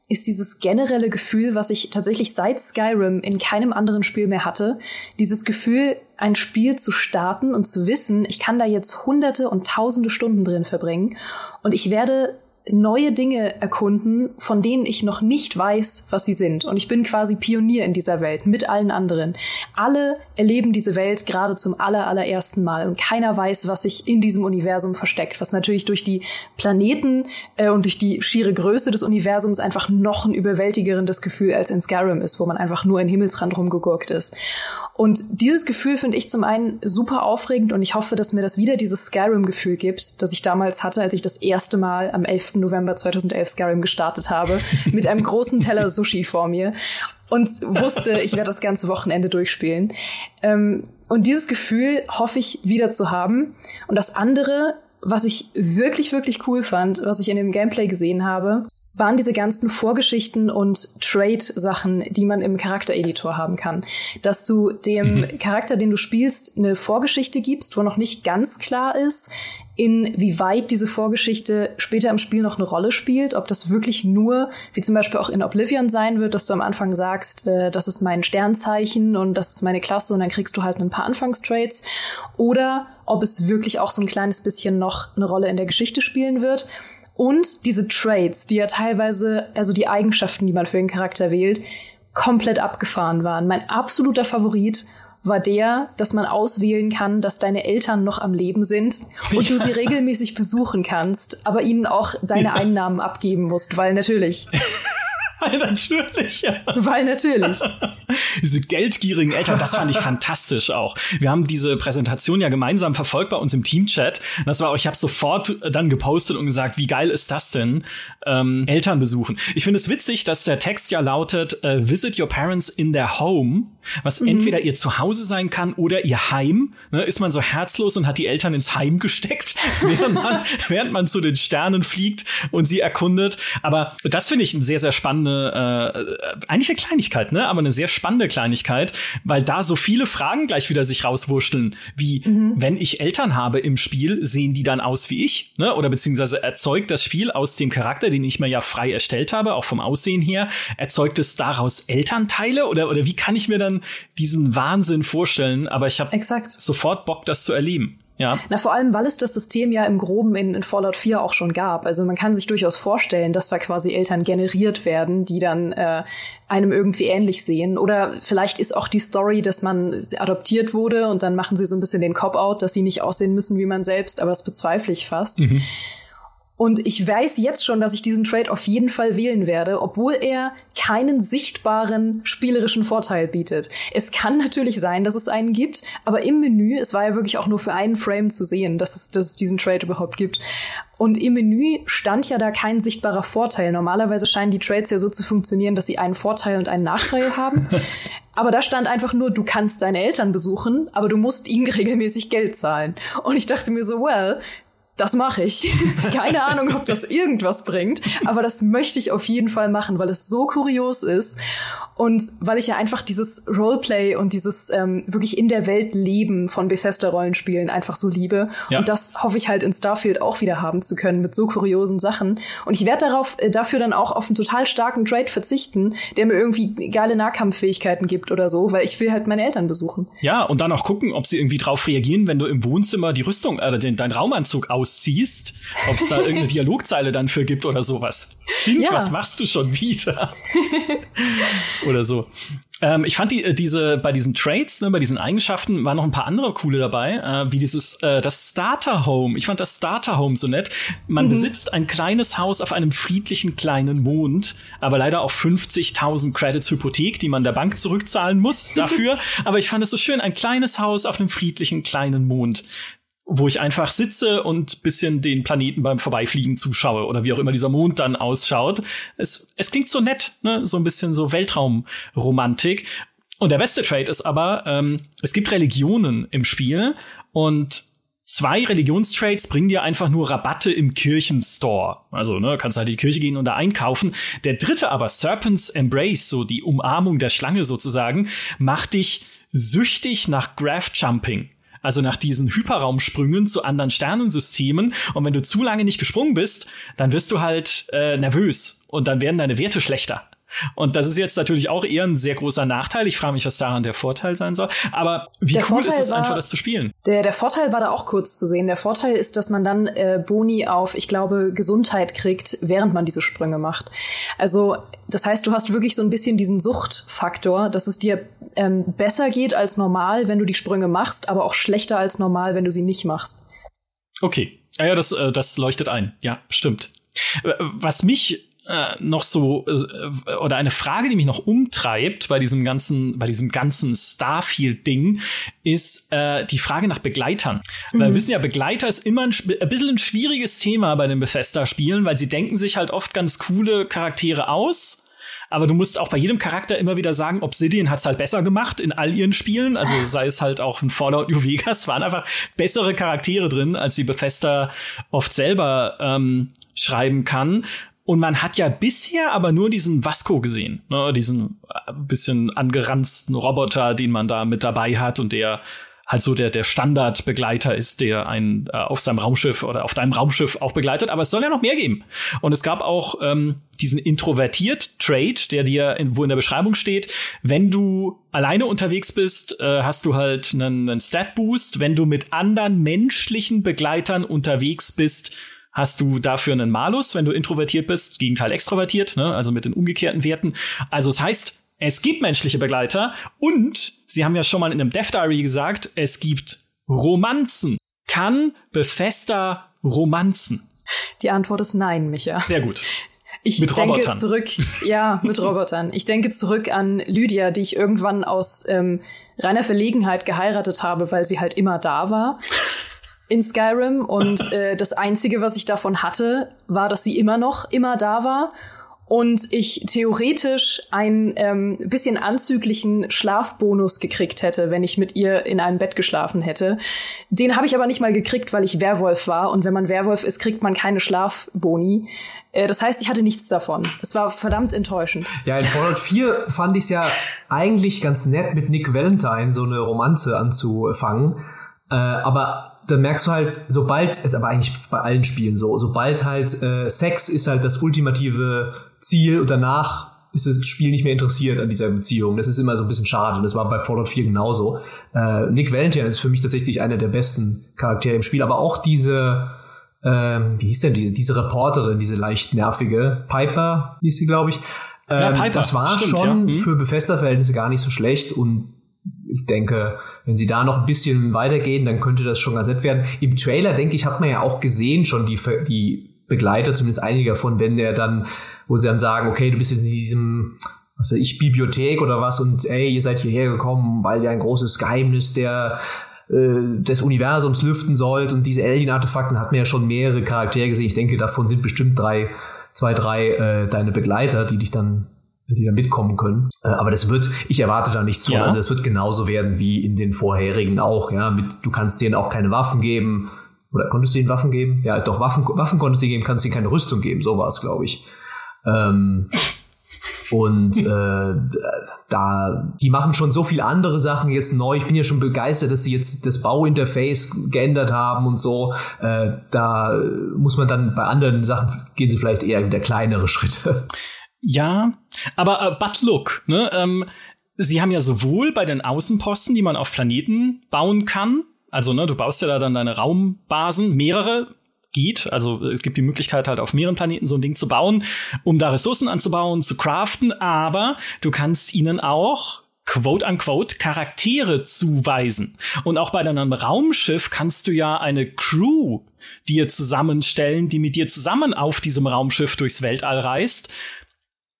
[0.09, 4.79] ist dieses generelle Gefühl, was ich tatsächlich seit Skyrim in keinem anderen Spiel mehr hatte.
[5.19, 9.67] Dieses Gefühl, ein Spiel zu starten und zu wissen, ich kann da jetzt hunderte und
[9.67, 11.17] tausende Stunden drin verbringen
[11.63, 12.39] und ich werde
[12.71, 16.65] neue Dinge erkunden, von denen ich noch nicht weiß, was sie sind.
[16.65, 19.37] Und ich bin quasi Pionier in dieser Welt mit allen anderen.
[19.77, 24.23] Alle erleben diese Welt gerade zum aller, allerersten Mal und keiner weiß, was sich in
[24.23, 26.23] diesem Universum versteckt, was natürlich durch die
[26.57, 31.71] Planeten äh, und durch die schiere Größe des Universums einfach noch ein überwältigerendes Gefühl als
[31.71, 34.37] in Skyrim ist, wo man einfach nur in Himmelsrand rumgegurkt ist.
[34.97, 38.59] Und dieses Gefühl finde ich zum einen super aufregend und ich hoffe, dass mir das
[38.59, 42.57] wieder dieses Skyrim-Gefühl gibt, das ich damals hatte, als ich das erste Mal am 11.
[42.57, 44.61] November 2011 Skyrim gestartet habe,
[44.93, 46.75] mit einem großen Teller Sushi vor mir
[47.29, 49.93] und wusste, ich werde das ganze Wochenende durchspielen.
[50.43, 53.55] Ähm, und dieses Gefühl hoffe ich wieder zu haben.
[53.89, 58.25] Und das andere, was ich wirklich, wirklich cool fand, was ich in dem Gameplay gesehen
[58.25, 63.85] habe, waren diese ganzen Vorgeschichten und Trade-Sachen, die man im Charaktereditor haben kann.
[64.23, 65.39] Dass du dem mhm.
[65.39, 69.31] Charakter, den du spielst, eine Vorgeschichte gibst, wo noch nicht ganz klar ist,
[69.77, 74.81] inwieweit diese Vorgeschichte später im Spiel noch eine Rolle spielt, ob das wirklich nur, wie
[74.83, 78.01] zum Beispiel auch in Oblivion sein wird, dass du am Anfang sagst, äh, das ist
[78.01, 81.83] mein Sternzeichen und das ist meine Klasse und dann kriegst du halt ein paar Anfangstraits,
[82.37, 86.01] oder ob es wirklich auch so ein kleines bisschen noch eine Rolle in der Geschichte
[86.01, 86.69] spielen wird.
[87.15, 91.61] Und diese Traits, die ja teilweise, also die Eigenschaften, die man für den Charakter wählt,
[92.13, 93.47] komplett abgefahren waren.
[93.47, 94.85] Mein absoluter Favorit
[95.25, 99.01] war der, dass man auswählen kann, dass deine Eltern noch am Leben sind
[99.31, 99.57] und ja.
[99.57, 102.53] du sie regelmäßig besuchen kannst, aber ihnen auch deine ja.
[102.55, 104.47] Einnahmen abgeben musst, weil natürlich.
[105.41, 106.61] Weil natürlich, ja.
[106.75, 107.61] Weil natürlich.
[108.43, 110.97] diese geldgierigen Eltern, das fand ich fantastisch auch.
[111.19, 114.21] Wir haben diese Präsentation ja gemeinsam verfolgt bei uns im Teamchat.
[114.47, 117.85] Das war auch, ich habe sofort dann gepostet und gesagt, wie geil ist das denn?
[118.27, 119.39] Ähm, Eltern besuchen.
[119.55, 123.19] Ich finde es witzig, dass der Text ja lautet, uh, visit your parents in their
[123.19, 123.65] home,
[124.03, 124.29] was mhm.
[124.29, 126.75] entweder ihr Zuhause sein kann oder ihr Heim.
[126.91, 130.93] Ne, ist man so herzlos und hat die Eltern ins Heim gesteckt, während man, während
[130.93, 133.37] man zu den Sternen fliegt und sie erkundet.
[133.63, 137.47] Aber das finde ich ein sehr, sehr spannende äh, eigentlich eine Kleinigkeit, ne?
[137.47, 138.93] Aber eine sehr spannende Kleinigkeit,
[139.25, 142.55] weil da so viele Fragen gleich wieder sich rauswurschteln, wie mhm.
[142.57, 145.75] wenn ich Eltern habe im Spiel, sehen die dann aus wie ich, ne?
[145.75, 149.55] Oder beziehungsweise erzeugt das Spiel aus dem Charakter, den ich mir ja frei erstellt habe,
[149.55, 153.74] auch vom Aussehen her, erzeugt es daraus Elternteile oder oder wie kann ich mir dann
[154.19, 155.69] diesen Wahnsinn vorstellen?
[155.69, 156.11] Aber ich habe
[156.49, 157.99] sofort Bock, das zu erleben.
[158.17, 158.39] Ja.
[158.49, 161.33] Na, vor allem, weil es das System ja im Groben in, in, Fallout 4 auch
[161.33, 161.85] schon gab.
[161.85, 166.05] Also man kann sich durchaus vorstellen, dass da quasi Eltern generiert werden, die dann äh,
[166.47, 167.77] einem irgendwie ähnlich sehen.
[167.77, 171.75] Oder vielleicht ist auch die Story, dass man adoptiert wurde und dann machen sie so
[171.75, 174.93] ein bisschen den Cop-out, dass sie nicht aussehen müssen wie man selbst, aber das bezweifle
[174.93, 175.41] ich fast.
[175.41, 175.61] Mhm.
[176.57, 180.15] Und ich weiß jetzt schon, dass ich diesen Trade auf jeden Fall wählen werde, obwohl
[180.21, 183.69] er keinen sichtbaren spielerischen Vorteil bietet.
[183.93, 187.39] Es kann natürlich sein, dass es einen gibt, aber im Menü, es war ja wirklich
[187.39, 190.39] auch nur für einen Frame zu sehen, dass es, dass es diesen Trade überhaupt gibt.
[190.97, 193.73] Und im Menü stand ja da kein sichtbarer Vorteil.
[193.73, 197.37] Normalerweise scheinen die Trades ja so zu funktionieren, dass sie einen Vorteil und einen Nachteil
[197.37, 197.69] haben.
[198.37, 202.31] Aber da stand einfach nur, du kannst deine Eltern besuchen, aber du musst ihnen regelmäßig
[202.31, 202.97] Geld zahlen.
[203.23, 204.41] Und ich dachte mir so, well,
[204.97, 205.73] das mache ich.
[206.13, 210.09] Keine Ahnung, ob das irgendwas bringt, aber das möchte ich auf jeden Fall machen, weil
[210.09, 211.39] es so kurios ist
[211.97, 216.49] und weil ich ja einfach dieses Roleplay und dieses ähm, wirklich in der Welt leben
[216.49, 218.51] von Bethesda-Rollenspielen einfach so liebe.
[218.69, 218.81] Ja.
[218.81, 221.99] Und das hoffe ich halt in Starfield auch wieder haben zu können mit so kuriosen
[222.01, 222.41] Sachen.
[222.65, 226.27] Und ich werde darauf äh, dafür dann auch auf einen total starken Trade verzichten, der
[226.27, 230.09] mir irgendwie geile Nahkampffähigkeiten gibt oder so, weil ich will halt meine Eltern besuchen.
[230.21, 233.23] Ja, und dann auch gucken, ob sie irgendwie drauf reagieren, wenn du im Wohnzimmer die
[233.23, 235.55] Rüstung, äh, den, deinen Raumanzug ausziehst,
[235.89, 238.39] ob es da irgendeine Dialogzeile dann für gibt oder sowas.
[238.63, 238.93] Kind, ja.
[238.93, 240.33] was machst du schon wieder?
[241.87, 242.29] oder so.
[242.83, 246.05] Ähm, ich fand die, äh, diese, bei diesen Traits, ne, bei diesen Eigenschaften waren noch
[246.05, 249.39] ein paar andere coole dabei, äh, wie dieses, äh, das Starter Home.
[249.39, 250.69] Ich fand das Starter Home so nett.
[251.07, 251.31] Man mhm.
[251.31, 257.19] besitzt ein kleines Haus auf einem friedlichen kleinen Mond, aber leider auch 50.000 Credits Hypothek,
[257.21, 259.19] die man der Bank zurückzahlen muss dafür.
[259.45, 262.65] aber ich fand es so schön, ein kleines Haus auf einem friedlichen kleinen Mond
[263.27, 267.53] wo ich einfach sitze und bisschen den Planeten beim Vorbeifliegen zuschaue oder wie auch immer
[267.53, 268.83] dieser Mond dann ausschaut.
[269.17, 270.67] Es, es klingt so nett, ne?
[270.67, 272.87] so ein bisschen so Weltraumromantik.
[273.39, 276.95] Und der beste Trade ist aber, ähm, es gibt Religionen im Spiel
[277.33, 277.85] und
[278.23, 282.01] zwei Religionstrades bringen dir einfach nur Rabatte im Kirchenstore.
[282.11, 284.15] Also, ne, kannst halt in die Kirche gehen und da einkaufen.
[284.45, 290.57] Der dritte aber, Serpent's Embrace, so die Umarmung der Schlange sozusagen, macht dich süchtig nach
[290.57, 291.51] Graph Jumping
[291.85, 294.95] also nach diesen Hyperraumsprüngen zu anderen Sternensystemen.
[295.13, 296.67] Und wenn du zu lange nicht gesprungen bist,
[296.97, 300.23] dann wirst du halt äh, nervös und dann werden deine Werte schlechter.
[300.75, 303.07] Und das ist jetzt natürlich auch eher ein sehr großer Nachteil.
[303.07, 304.69] Ich frage mich, was daran der Vorteil sein soll.
[304.93, 306.93] Aber wie der cool Vorteil ist es war, einfach, das zu spielen?
[307.07, 308.67] Der, der Vorteil war da auch kurz zu sehen.
[308.67, 313.05] Der Vorteil ist, dass man dann äh, Boni auf, ich glaube, Gesundheit kriegt, während man
[313.05, 313.91] diese Sprünge macht.
[314.39, 314.77] Also
[315.09, 319.31] das heißt, du hast wirklich so ein bisschen diesen Suchtfaktor, dass es dir ähm, besser
[319.31, 322.71] geht als normal, wenn du die Sprünge machst, aber auch schlechter als normal, wenn du
[322.71, 323.41] sie nicht machst.
[324.23, 324.61] Okay.
[324.79, 326.17] Ja, ja, das, äh, das leuchtet ein.
[326.21, 326.91] Ja, stimmt.
[327.61, 332.65] Was mich äh, noch so äh, oder eine Frage, die mich noch umtreibt bei diesem
[332.65, 335.21] ganzen bei diesem ganzen Starfield Ding
[335.63, 337.61] ist äh, die Frage nach Begleitern.
[337.93, 338.01] Mhm.
[338.01, 341.21] Weil wir wissen ja, Begleiter ist immer ein, ein bisschen ein schwieriges Thema bei den
[341.21, 345.05] Bethesda Spielen, weil sie denken sich halt oft ganz coole Charaktere aus
[345.55, 348.81] aber du musst auch bei jedem Charakter immer wieder sagen, Obsidian hat's halt besser gemacht
[348.81, 352.27] in all ihren Spielen, also sei es halt auch in Fallout New Vegas, waren einfach
[352.57, 354.73] bessere Charaktere drin, als die Bethesda
[355.13, 357.67] oft selber ähm, schreiben kann.
[358.05, 361.13] Und man hat ja bisher aber nur diesen Vasco gesehen, ne?
[361.15, 365.63] diesen äh, bisschen angeranzten Roboter, den man da mit dabei hat und der
[366.07, 370.13] halt so der, der Standardbegleiter ist, der einen äh, auf seinem Raumschiff oder auf deinem
[370.13, 371.11] Raumschiff auch begleitet.
[371.11, 372.05] Aber es soll ja noch mehr geben.
[372.43, 376.75] Und es gab auch ähm, diesen introvertiert Trade, der dir in, wo in der Beschreibung
[376.75, 377.13] steht,
[377.43, 381.81] wenn du alleine unterwegs bist, äh, hast du halt einen, einen Stat Boost.
[381.81, 385.35] Wenn du mit anderen menschlichen Begleitern unterwegs bist,
[385.75, 389.35] hast du dafür einen Malus, wenn du introvertiert bist, Gegenteil extrovertiert, ne?
[389.35, 390.55] also mit den umgekehrten Werten.
[390.91, 394.91] Also es heißt, es gibt menschliche Begleiter und Sie haben ja schon mal in einem
[394.91, 397.77] Death Diary gesagt, es gibt Romanzen.
[398.07, 400.71] Kann Bethesda Romanzen?
[401.23, 402.39] Die Antwort ist nein, Micha.
[402.41, 402.81] Sehr gut.
[403.43, 404.17] Ich mit denke Robotern.
[404.17, 404.49] zurück,
[404.85, 405.91] ja, mit Robotern.
[405.93, 409.01] Ich denke zurück an Lydia, die ich irgendwann aus ähm,
[409.39, 412.39] reiner Verlegenheit geheiratet habe, weil sie halt immer da war
[413.29, 414.05] in Skyrim.
[414.05, 418.25] Und äh, das Einzige, was ich davon hatte, war, dass sie immer noch immer da
[418.25, 418.51] war
[419.07, 425.61] und ich theoretisch einen ähm, bisschen anzüglichen Schlafbonus gekriegt hätte, wenn ich mit ihr in
[425.61, 426.79] einem Bett geschlafen hätte.
[427.29, 429.51] Den habe ich aber nicht mal gekriegt, weil ich Werwolf war.
[429.51, 432.09] Und wenn man Werwolf ist, kriegt man keine Schlafboni.
[432.53, 433.87] Äh, das heißt, ich hatte nichts davon.
[434.01, 435.27] Es war verdammt enttäuschend.
[435.45, 437.05] Ja, in Fallout 4 fand ich es ja
[437.51, 441.45] eigentlich ganz nett, mit Nick Valentine so eine Romanze anzufangen.
[441.91, 446.25] Äh, aber dann merkst du halt, sobald, ist aber eigentlich bei allen Spielen so, sobald
[446.25, 451.13] halt äh, Sex ist halt das ultimative Ziel und danach ist das Spiel nicht mehr
[451.13, 452.37] interessiert an dieser Beziehung.
[452.37, 453.41] Das ist immer so ein bisschen schade.
[453.43, 454.81] Das war bei Fallout 4 genauso.
[455.15, 458.79] Äh, Nick Valentine ist für mich tatsächlich einer der besten Charaktere im Spiel, aber auch
[458.79, 459.49] diese,
[460.03, 464.57] ähm, wie hieß denn diese, diese Reporterin, diese leicht nervige, Piper hieß sie, glaube ich.
[465.09, 465.51] Ähm, ja, Piper.
[465.51, 466.55] Das war Stimmt, schon ja.
[466.57, 466.59] hm.
[466.59, 468.75] für Bethesda-Verhältnisse gar nicht so schlecht und
[469.31, 472.83] ich denke, wenn sie da noch ein bisschen weitergehen, dann könnte das schon ganz nett
[472.83, 473.05] werden.
[473.21, 477.31] Im Trailer, denke ich, hat man ja auch gesehen schon die, die Begleiter, zumindest einige
[477.31, 478.27] davon, wenn der dann,
[478.67, 480.57] wo sie dann sagen, okay, du bist jetzt in diesem,
[480.97, 484.39] was weiß ich, Bibliothek oder was und ey, ihr seid hierher gekommen, weil ihr ein
[484.39, 485.81] großes Geheimnis der
[486.31, 490.87] äh, des Universums lüften sollt und diese Alien-Artefakten hat man ja schon mehrere Charaktere gesehen.
[490.87, 492.31] Ich denke, davon sind bestimmt drei,
[492.73, 495.09] zwei, drei äh, deine Begleiter, die dich dann
[495.49, 496.49] die da mitkommen können.
[496.63, 498.37] Äh, aber das wird, ich erwarte da nichts von.
[498.37, 498.45] Ja.
[498.45, 501.11] Also es wird genauso werden wie in den vorherigen auch.
[501.13, 503.31] Ja, mit, du kannst denen auch keine Waffen geben.
[503.73, 504.83] Oder konntest du ihnen Waffen geben?
[504.85, 507.23] Ja, doch, Waffen, Waffen konntest du ihnen geben, kannst du ihnen keine Rüstung geben.
[507.23, 508.05] So war es, glaube ich.
[508.65, 509.31] Ähm,
[510.31, 511.35] und äh,
[512.09, 514.77] da, die machen schon so viel andere Sachen jetzt neu.
[514.77, 518.73] Ich bin ja schon begeistert, dass sie jetzt das Bauinterface geändert haben und so.
[519.01, 520.01] Äh, da
[520.37, 523.89] muss man dann bei anderen Sachen gehen sie vielleicht eher wieder kleinere Schritte.
[524.45, 524.95] Ja,
[525.37, 526.71] aber äh, but look, ne?
[526.73, 527.07] Ähm,
[527.57, 532.07] sie haben ja sowohl bei den Außenposten, die man auf Planeten bauen kann, also ne,
[532.07, 534.55] du baust ja da dann deine Raumbasen, mehrere
[534.93, 535.33] geht.
[535.33, 538.05] Also es gibt die Möglichkeit halt auf mehreren Planeten so ein Ding zu bauen,
[538.45, 545.57] um da Ressourcen anzubauen, zu craften, aber du kannst ihnen auch quote unquote Charaktere zuweisen.
[545.83, 549.01] Und auch bei deinem Raumschiff kannst du ja eine Crew
[549.49, 553.73] dir zusammenstellen, die mit dir zusammen auf diesem Raumschiff durchs Weltall reist.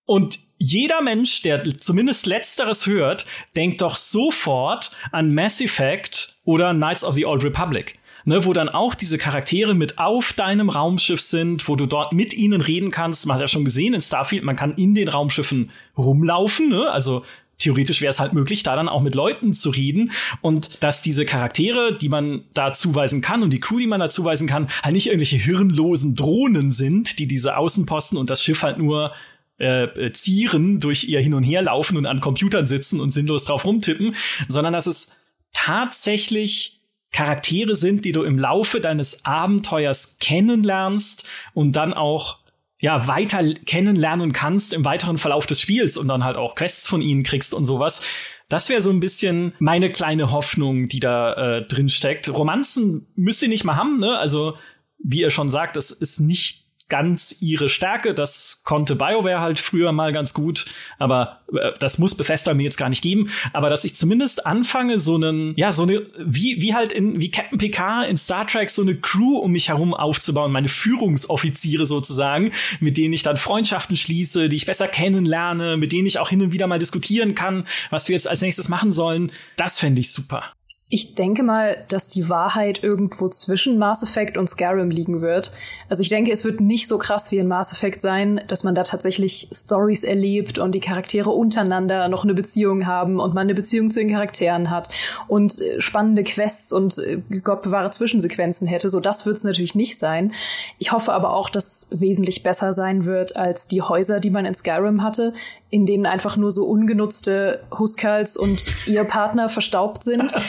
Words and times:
Und 0.07 0.39
jeder 0.59 1.03
Mensch, 1.03 1.43
der 1.43 1.63
zumindest 1.77 2.27
letzteres 2.27 2.87
hört, 2.87 3.27
denkt 3.57 3.81
doch 3.83 3.97
sofort 3.97 4.93
an 5.13 5.35
Mass 5.35 5.61
Effect 5.61 6.37
oder 6.45 6.73
Knights 6.73 7.05
of 7.05 7.15
the 7.15 7.27
Old 7.27 7.45
Republic. 7.45 7.99
Ne, 8.27 8.47
wo 8.47 8.55
dann 8.55 8.71
auch 8.71 8.95
diese 8.95 9.19
Charaktere 9.19 9.75
mit 9.75 9.99
auf 9.99 10.33
deinem 10.33 10.71
Raumschiff 10.71 11.21
sind, 11.21 11.69
wo 11.69 11.77
du 11.77 11.85
dort 11.85 12.15
mit 12.15 12.33
ihnen 12.33 12.63
reden 12.63 12.91
kannst. 12.91 13.27
Man 13.27 13.35
hat 13.35 13.43
ja 13.43 13.49
schon 13.49 13.67
gesehen 13.67 13.93
in 13.93 14.01
Starfield, 14.01 14.45
man 14.45 14.57
kann 14.57 14.75
in 14.77 14.95
den 14.95 15.09
Raumschiffen 15.09 15.71
rumlaufen, 15.99 16.71
ne? 16.71 16.91
also 16.91 17.23
theoretisch 17.59 18.01
wäre 18.01 18.09
es 18.09 18.21
halt 18.21 18.33
möglich, 18.33 18.63
da 18.63 18.77
dann 18.77 18.89
auch 18.89 19.03
mit 19.03 19.15
Leuten 19.15 19.53
zu 19.53 19.69
reden 19.69 20.11
und 20.41 20.83
dass 20.83 21.03
diese 21.03 21.27
Charaktere, 21.27 21.99
die 21.99 22.09
man 22.09 22.45
da 22.55 22.73
zuweisen 22.73 23.21
kann 23.21 23.43
und 23.43 23.51
die 23.51 23.61
Crew, 23.61 23.79
die 23.79 23.87
man 23.87 24.01
da 24.01 24.09
zuweisen 24.09 24.49
kann, 24.49 24.69
halt 24.83 24.95
nicht 24.95 25.09
irgendwelche 25.09 25.37
hirnlosen 25.37 26.15
Drohnen 26.15 26.71
sind, 26.71 27.19
die 27.19 27.27
diese 27.27 27.59
Außenposten 27.59 28.17
und 28.17 28.31
das 28.31 28.43
Schiff 28.43 28.63
halt 28.63 28.79
nur 28.79 29.13
äh, 29.59 29.85
äh, 29.85 30.13
Zieren 30.13 30.81
durch 30.81 31.05
ihr 31.05 31.21
Hin- 31.21 31.35
und 31.35 31.45
Herlaufen 31.45 31.97
und 31.97 32.07
an 32.07 32.21
Computern 32.21 32.67
sitzen 32.67 33.01
und 33.01 33.11
sinnlos 33.11 33.45
drauf 33.45 33.65
rumtippen, 33.65 34.17
sondern 34.49 34.73
dass 34.73 34.87
es 34.87 35.23
tatsächlich 35.53 36.81
Charaktere 37.13 37.77
sind, 37.77 38.05
die 38.05 38.13
du 38.13 38.25
im 38.25 38.39
Laufe 38.39 38.81
deines 38.81 39.25
Abenteuers 39.25 40.19
kennenlernst 40.19 41.29
und 41.55 41.77
dann 41.77 41.95
auch 41.95 42.39
ja 42.81 43.07
weiter 43.07 43.45
kennenlernen 43.65 44.33
kannst 44.33 44.75
im 44.75 44.85
weiteren 44.85 45.19
Verlauf 45.19 45.47
des 45.47 45.61
Spiels 45.61 45.97
und 45.97 46.09
dann 46.09 46.25
halt 46.25 46.37
auch 46.37 46.57
Quests 46.57 46.89
von 46.89 47.01
ihnen 47.01 47.23
kriegst 47.23 47.55
und 47.55 47.65
sowas. 47.65 48.03
Das 48.49 48.69
wäre 48.69 48.83
so 48.83 48.91
ein 48.91 49.01
bisschen 49.01 49.55
meine 49.61 49.91
kleine 49.91 50.33
Hoffnung, 50.33 50.89
die 50.89 51.01
da 51.01 51.59
äh, 51.59 51.67
drin 51.67 51.89
steckt. 51.89 52.29
Romanzen 52.29 53.07
müsst 53.15 53.43
ihr 53.43 53.49
nicht 53.49 53.65
mal 53.65 53.77
haben, 53.77 54.01
ne? 54.01 54.19
Also 54.19 54.59
wie 54.99 55.21
ihr 55.21 55.31
schon 55.31 55.51
sagt, 55.51 55.77
es 55.77 55.93
ist 55.93 56.19
nicht 56.19 56.64
ganz 56.89 57.41
ihre 57.41 57.69
Stärke. 57.69 58.15
Das 58.15 58.63
konnte 58.65 58.97
BioWare 58.97 59.41
halt 59.41 59.59
früher 59.59 59.93
mal 59.93 60.13
ganz 60.13 60.35
gut, 60.35 60.67
aber 60.99 61.41
äh, 61.53 61.73
das 61.79 61.99
muss 61.99 62.15
Bethesda 62.15 62.55
mir 62.55 62.65
jetzt 62.65 62.77
gar 62.77 62.89
nicht 62.89 63.03
geben. 63.03 63.31
Aber 63.53 63.69
dass 63.69 63.85
ich 63.85 63.97
zumindest 63.97 64.47
anfange, 64.47 64.99
so 64.99 65.15
einen, 65.17 65.55
ja, 65.57 65.73
so 65.73 65.85
eine, 65.85 66.07
wie, 66.19 66.61
wie 66.61 66.75
halt 66.75 66.93
in, 66.93 67.21
wie 67.21 67.31
Captain 67.31 67.59
Picard 67.59 68.09
in 68.09 68.17
Star 68.17 68.47
Trek, 68.47 68.71
so 68.71 68.83
eine 68.83 68.97
Crew 68.97 69.39
um 69.39 69.53
mich 69.53 69.69
herum 69.69 69.95
aufzubauen, 69.95 70.53
meine 70.53 70.69
Führungsoffiziere 70.69 71.87
sozusagen, 71.87 72.53
mit 72.81 72.97
denen 72.97 73.15
ich 73.15 73.23
dann 73.23 73.37
Freundschaften 73.37 73.97
schließe, 73.97 74.49
die 74.49 74.57
ich 74.57 74.67
besser 74.67 74.89
kennenlerne, 74.89 75.77
mit 75.77 75.93
denen 75.93 76.07
ich 76.07 76.19
auch 76.19 76.29
hin 76.29 76.43
und 76.43 76.53
wieder 76.53 76.67
mal 76.67 76.79
diskutieren 76.79 77.35
kann, 77.35 77.67
was 77.91 78.09
wir 78.09 78.15
jetzt 78.15 78.29
als 78.29 78.43
nächstes 78.43 78.69
machen 78.69 78.93
sollen. 78.93 79.33
Das 79.57 79.79
fände 79.79 80.01
ich 80.01 80.13
super. 80.13 80.53
Ich 80.95 81.17
denke 81.17 81.43
mal, 81.43 81.85
dass 81.89 82.07
die 82.07 82.29
Wahrheit 82.29 82.85
irgendwo 82.85 83.29
zwischen 83.29 83.79
Mass 83.79 84.05
Effect 84.05 84.39
und 84.39 84.49
Skyrim 84.49 84.93
liegen 84.93 85.23
wird. 85.23 85.51
Also 85.89 86.03
ich 86.03 86.09
denke, 86.09 86.31
es 86.31 86.45
wird 86.45 86.61
nicht 86.61 86.87
so 86.87 86.99
krass 86.99 87.33
wie 87.33 87.39
in 87.39 87.49
Mass 87.49 87.73
Effect 87.73 88.01
sein, 88.01 88.41
dass 88.47 88.63
man 88.63 88.77
da 88.77 88.85
tatsächlich 88.85 89.49
Stories 89.51 90.05
erlebt 90.05 90.61
und 90.61 90.73
die 90.73 90.79
Charaktere 90.79 91.31
untereinander 91.31 92.07
noch 92.07 92.23
eine 92.23 92.33
Beziehung 92.33 92.87
haben 92.87 93.19
und 93.19 93.35
man 93.35 93.49
eine 93.49 93.57
Beziehung 93.57 93.91
zu 93.91 93.99
den 93.99 94.09
Charakteren 94.09 94.71
hat 94.71 94.89
und 95.27 95.61
äh, 95.61 95.81
spannende 95.81 96.23
Quests 96.23 96.73
und 96.73 96.97
äh, 96.99 97.41
Gott 97.41 97.63
bewahre 97.63 97.91
Zwischensequenzen 97.91 98.69
hätte. 98.69 98.89
So 98.89 99.01
das 99.01 99.27
wird 99.27 99.37
es 99.37 99.43
natürlich 99.43 99.75
nicht 99.75 99.99
sein. 99.99 100.33
Ich 100.79 100.93
hoffe 100.93 101.13
aber 101.13 101.35
auch, 101.35 101.51
dass 101.51 101.89
es 101.91 102.01
wesentlich 102.01 102.45
besser 102.45 102.73
sein 102.73 103.05
wird 103.05 103.37
als 103.37 103.67
die 103.67 103.83
Häuser, 103.83 104.21
die 104.21 104.31
man 104.31 104.45
in 104.45 104.55
Skyrim 104.55 105.03
hatte, 105.03 105.33
in 105.71 105.87
denen 105.87 106.07
einfach 106.07 106.37
nur 106.37 106.53
so 106.53 106.67
ungenutzte 106.67 107.65
Huskarls 107.77 108.37
und 108.37 108.73
ihr 108.87 109.03
Partner 109.03 109.49
verstaubt 109.49 110.05
sind. 110.05 110.33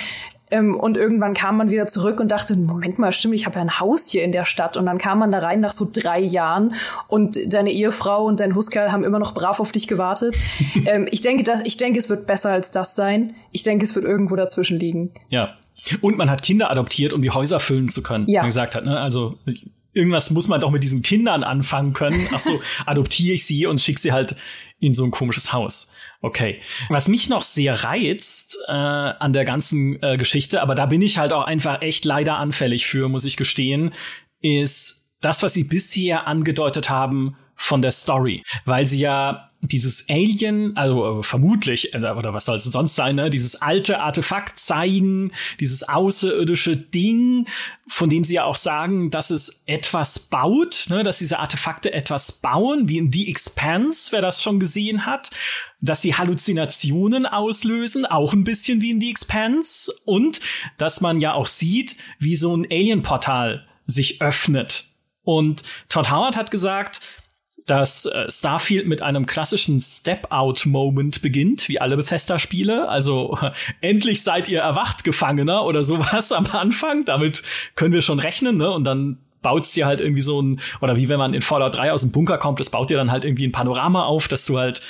Ähm, 0.52 0.76
und 0.76 0.98
irgendwann 0.98 1.34
kam 1.34 1.58
man 1.58 1.70
wieder 1.70 1.88
zurück 1.88 2.20
und 2.20 2.32
dachte, 2.32 2.56
Moment 2.56 3.00
mal, 3.00 3.12
stimmt, 3.12 3.34
ich 3.34 3.46
habe 3.46 3.56
ja 3.56 3.62
ein 3.62 3.80
Haus 3.80 4.10
hier 4.10 4.24
in 4.24 4.32
der 4.32 4.46
Stadt. 4.46 4.78
Und 4.78 4.86
dann 4.86 4.98
kam 4.98 5.20
man 5.20 5.32
da 5.32 5.40
rein 5.40 5.60
nach 5.60 5.72
so 5.72 5.88
drei 5.92 6.20
Jahren 6.20 6.76
und 7.08 7.54
deine 7.54 7.72
Ehefrau 7.72 8.26
und 8.26 8.40
dein 8.40 8.56
Huskerl 8.56 8.92
haben 8.92 9.04
immer 9.04 9.20
noch 9.20 9.34
brav 9.34 9.60
auf 9.60 9.72
dich 9.72 9.88
gewartet. 9.88 10.36
ähm, 10.86 11.08
ich 11.12 11.22
denke, 11.22 11.44
dass, 11.44 11.62
ich 11.62 11.78
denke, 11.78 12.00
es 12.00 12.10
wird 12.10 12.28
besser 12.28 12.52
als 12.52 12.72
das 12.72 12.96
sein. 12.96 13.36
Ich 13.52 13.64
denke, 13.64 13.86
es 13.86 13.96
wird 13.96 14.06
irgendwo 14.06 14.36
dazwischen 14.36 14.80
liegen. 14.80 15.12
Ja. 15.30 15.56
Und 16.02 16.18
man 16.18 16.30
hat 16.30 16.42
Kinder 16.42 16.72
adoptiert, 16.72 17.14
um 17.14 17.22
die 17.22 17.32
Häuser 17.32 17.60
füllen 17.60 17.90
zu 17.90 18.02
können. 18.02 18.28
Ja. 18.28 18.42
Man 18.42 18.50
gesagt 18.50 18.76
hat, 18.76 18.86
ne? 18.86 19.00
Also 19.00 19.38
irgendwas 19.94 20.30
muss 20.30 20.48
man 20.48 20.62
doch 20.62 20.72
mit 20.72 20.84
diesen 20.84 21.02
Kindern 21.02 21.44
anfangen 21.44 21.94
können. 21.94 22.28
Ach 22.34 22.40
so, 22.40 22.62
adoptiere 22.86 23.34
ich 23.34 23.46
sie 23.46 23.66
und 23.66 23.82
schicke 23.82 24.00
sie 24.00 24.12
halt 24.12 24.36
in 24.80 24.94
so 24.94 25.04
ein 25.06 25.12
komisches 25.12 25.54
Haus. 25.54 25.94
Okay. 26.26 26.60
Was 26.90 27.08
mich 27.08 27.30
noch 27.30 27.44
sehr 27.44 27.84
reizt 27.84 28.58
äh, 28.68 28.72
an 28.72 29.32
der 29.32 29.46
ganzen 29.46 30.02
äh, 30.02 30.18
Geschichte, 30.18 30.60
aber 30.60 30.74
da 30.74 30.88
bin 30.88 31.04
ich 31.04 31.20
halt 31.20 31.32
auch 31.32 31.44
einfach 31.44 31.84
echt 31.84 32.04
leider 32.04 32.38
anfällig 32.38 32.88
für, 32.88 33.10
muss 33.10 33.26
ich 33.26 33.38
gestehen, 33.38 33.94
ist 34.42 35.14
das, 35.22 35.44
was 35.44 35.54
sie 35.54 35.66
bisher 35.66 36.26
angedeutet 36.26 36.90
haben 36.90 37.38
von 37.56 37.84
der 37.84 37.92
Story. 37.92 38.42
Weil 38.66 38.88
sie 38.88 39.02
ja 39.02 39.45
dieses 39.68 40.10
Alien, 40.10 40.76
also 40.76 41.20
äh, 41.20 41.24
vermutlich, 41.24 41.94
äh, 41.94 41.98
oder 41.98 42.34
was 42.34 42.46
soll 42.46 42.58
es 42.58 42.64
sonst 42.66 42.96
sein, 42.96 43.16
ne? 43.16 43.30
dieses 43.30 43.62
alte 43.62 44.00
Artefakt 44.00 44.60
zeigen, 44.60 45.32
dieses 45.60 45.88
außerirdische 45.88 46.78
Ding, 46.78 47.48
von 47.88 48.10
dem 48.10 48.24
sie 48.24 48.36
ja 48.36 48.46
auch 48.46 48.56
sagen, 48.56 49.12
dass 49.12 49.30
es 49.30 49.64
etwas 49.66 50.20
baut, 50.20 50.86
ne? 50.90 51.04
dass 51.04 51.20
diese 51.20 51.40
Artefakte 51.40 51.94
etwas 51.94 52.34
bauen, 52.34 52.90
wie 52.90 52.98
in 52.98 53.12
The 53.12 53.30
Expanse, 53.30 54.12
wer 54.12 54.22
das 54.22 54.42
schon 54.42 54.60
gesehen 54.60 55.06
hat, 55.06 55.32
dass 55.82 56.02
sie 56.02 56.16
Halluzinationen 56.16 57.26
auslösen, 57.26 58.06
auch 58.06 58.34
ein 58.34 58.44
bisschen 58.44 58.82
wie 58.82 58.92
in 58.92 59.02
The 59.02 59.12
Expanse, 59.12 59.92
und 60.06 60.40
dass 60.78 61.02
man 61.02 61.20
ja 61.20 61.34
auch 61.34 61.48
sieht, 61.48 61.96
wie 62.20 62.36
so 62.36 62.56
ein 62.56 62.66
Alien-Portal 62.66 63.68
sich 63.86 64.22
öffnet. 64.22 64.86
Und 65.24 65.64
Todd 65.90 66.10
Howard 66.12 66.38
hat 66.38 66.52
gesagt, 66.52 67.02
dass 67.66 68.06
äh, 68.06 68.30
Starfield 68.30 68.88
mit 68.88 69.02
einem 69.02 69.26
klassischen 69.26 69.80
Step-Out-Moment 69.80 71.22
beginnt, 71.22 71.68
wie 71.68 71.82
alle 71.82 71.98
Bethesda-Spiele. 71.98 72.88
Also 72.88 73.38
endlich 73.82 74.24
seid 74.24 74.48
ihr 74.48 74.62
erwacht, 74.62 75.04
Gefangener 75.04 75.66
oder 75.66 75.82
sowas 75.84 76.32
am 76.34 76.46
Anfang. 76.46 77.06
Damit 77.06 77.44
können 77.76 77.94
wir 77.94 78.02
schon 78.02 78.20
rechnen, 78.20 78.58
ne? 78.58 78.72
Und 78.72 78.86
dann 78.86 79.20
baut's 79.42 79.74
dir 79.74 79.86
halt 79.86 80.00
irgendwie 80.00 80.22
so 80.22 80.42
ein, 80.42 80.60
oder 80.82 80.96
wie 80.98 81.10
wenn 81.10 81.20
man 81.20 81.34
in 81.34 81.42
Fallout 81.42 81.76
3 81.76 81.92
aus 81.92 82.02
dem 82.02 82.12
Bunker 82.12 82.38
kommt, 82.38 82.60
das 82.60 82.72
baut 82.72 82.90
dir 82.90 82.98
dann 82.98 83.12
halt 83.12 83.26
irgendwie 83.26 83.46
ein 83.48 83.52
Panorama 83.52 84.06
auf, 84.06 84.28
dass 84.28 84.46
du 84.46 84.58
halt 84.58 84.82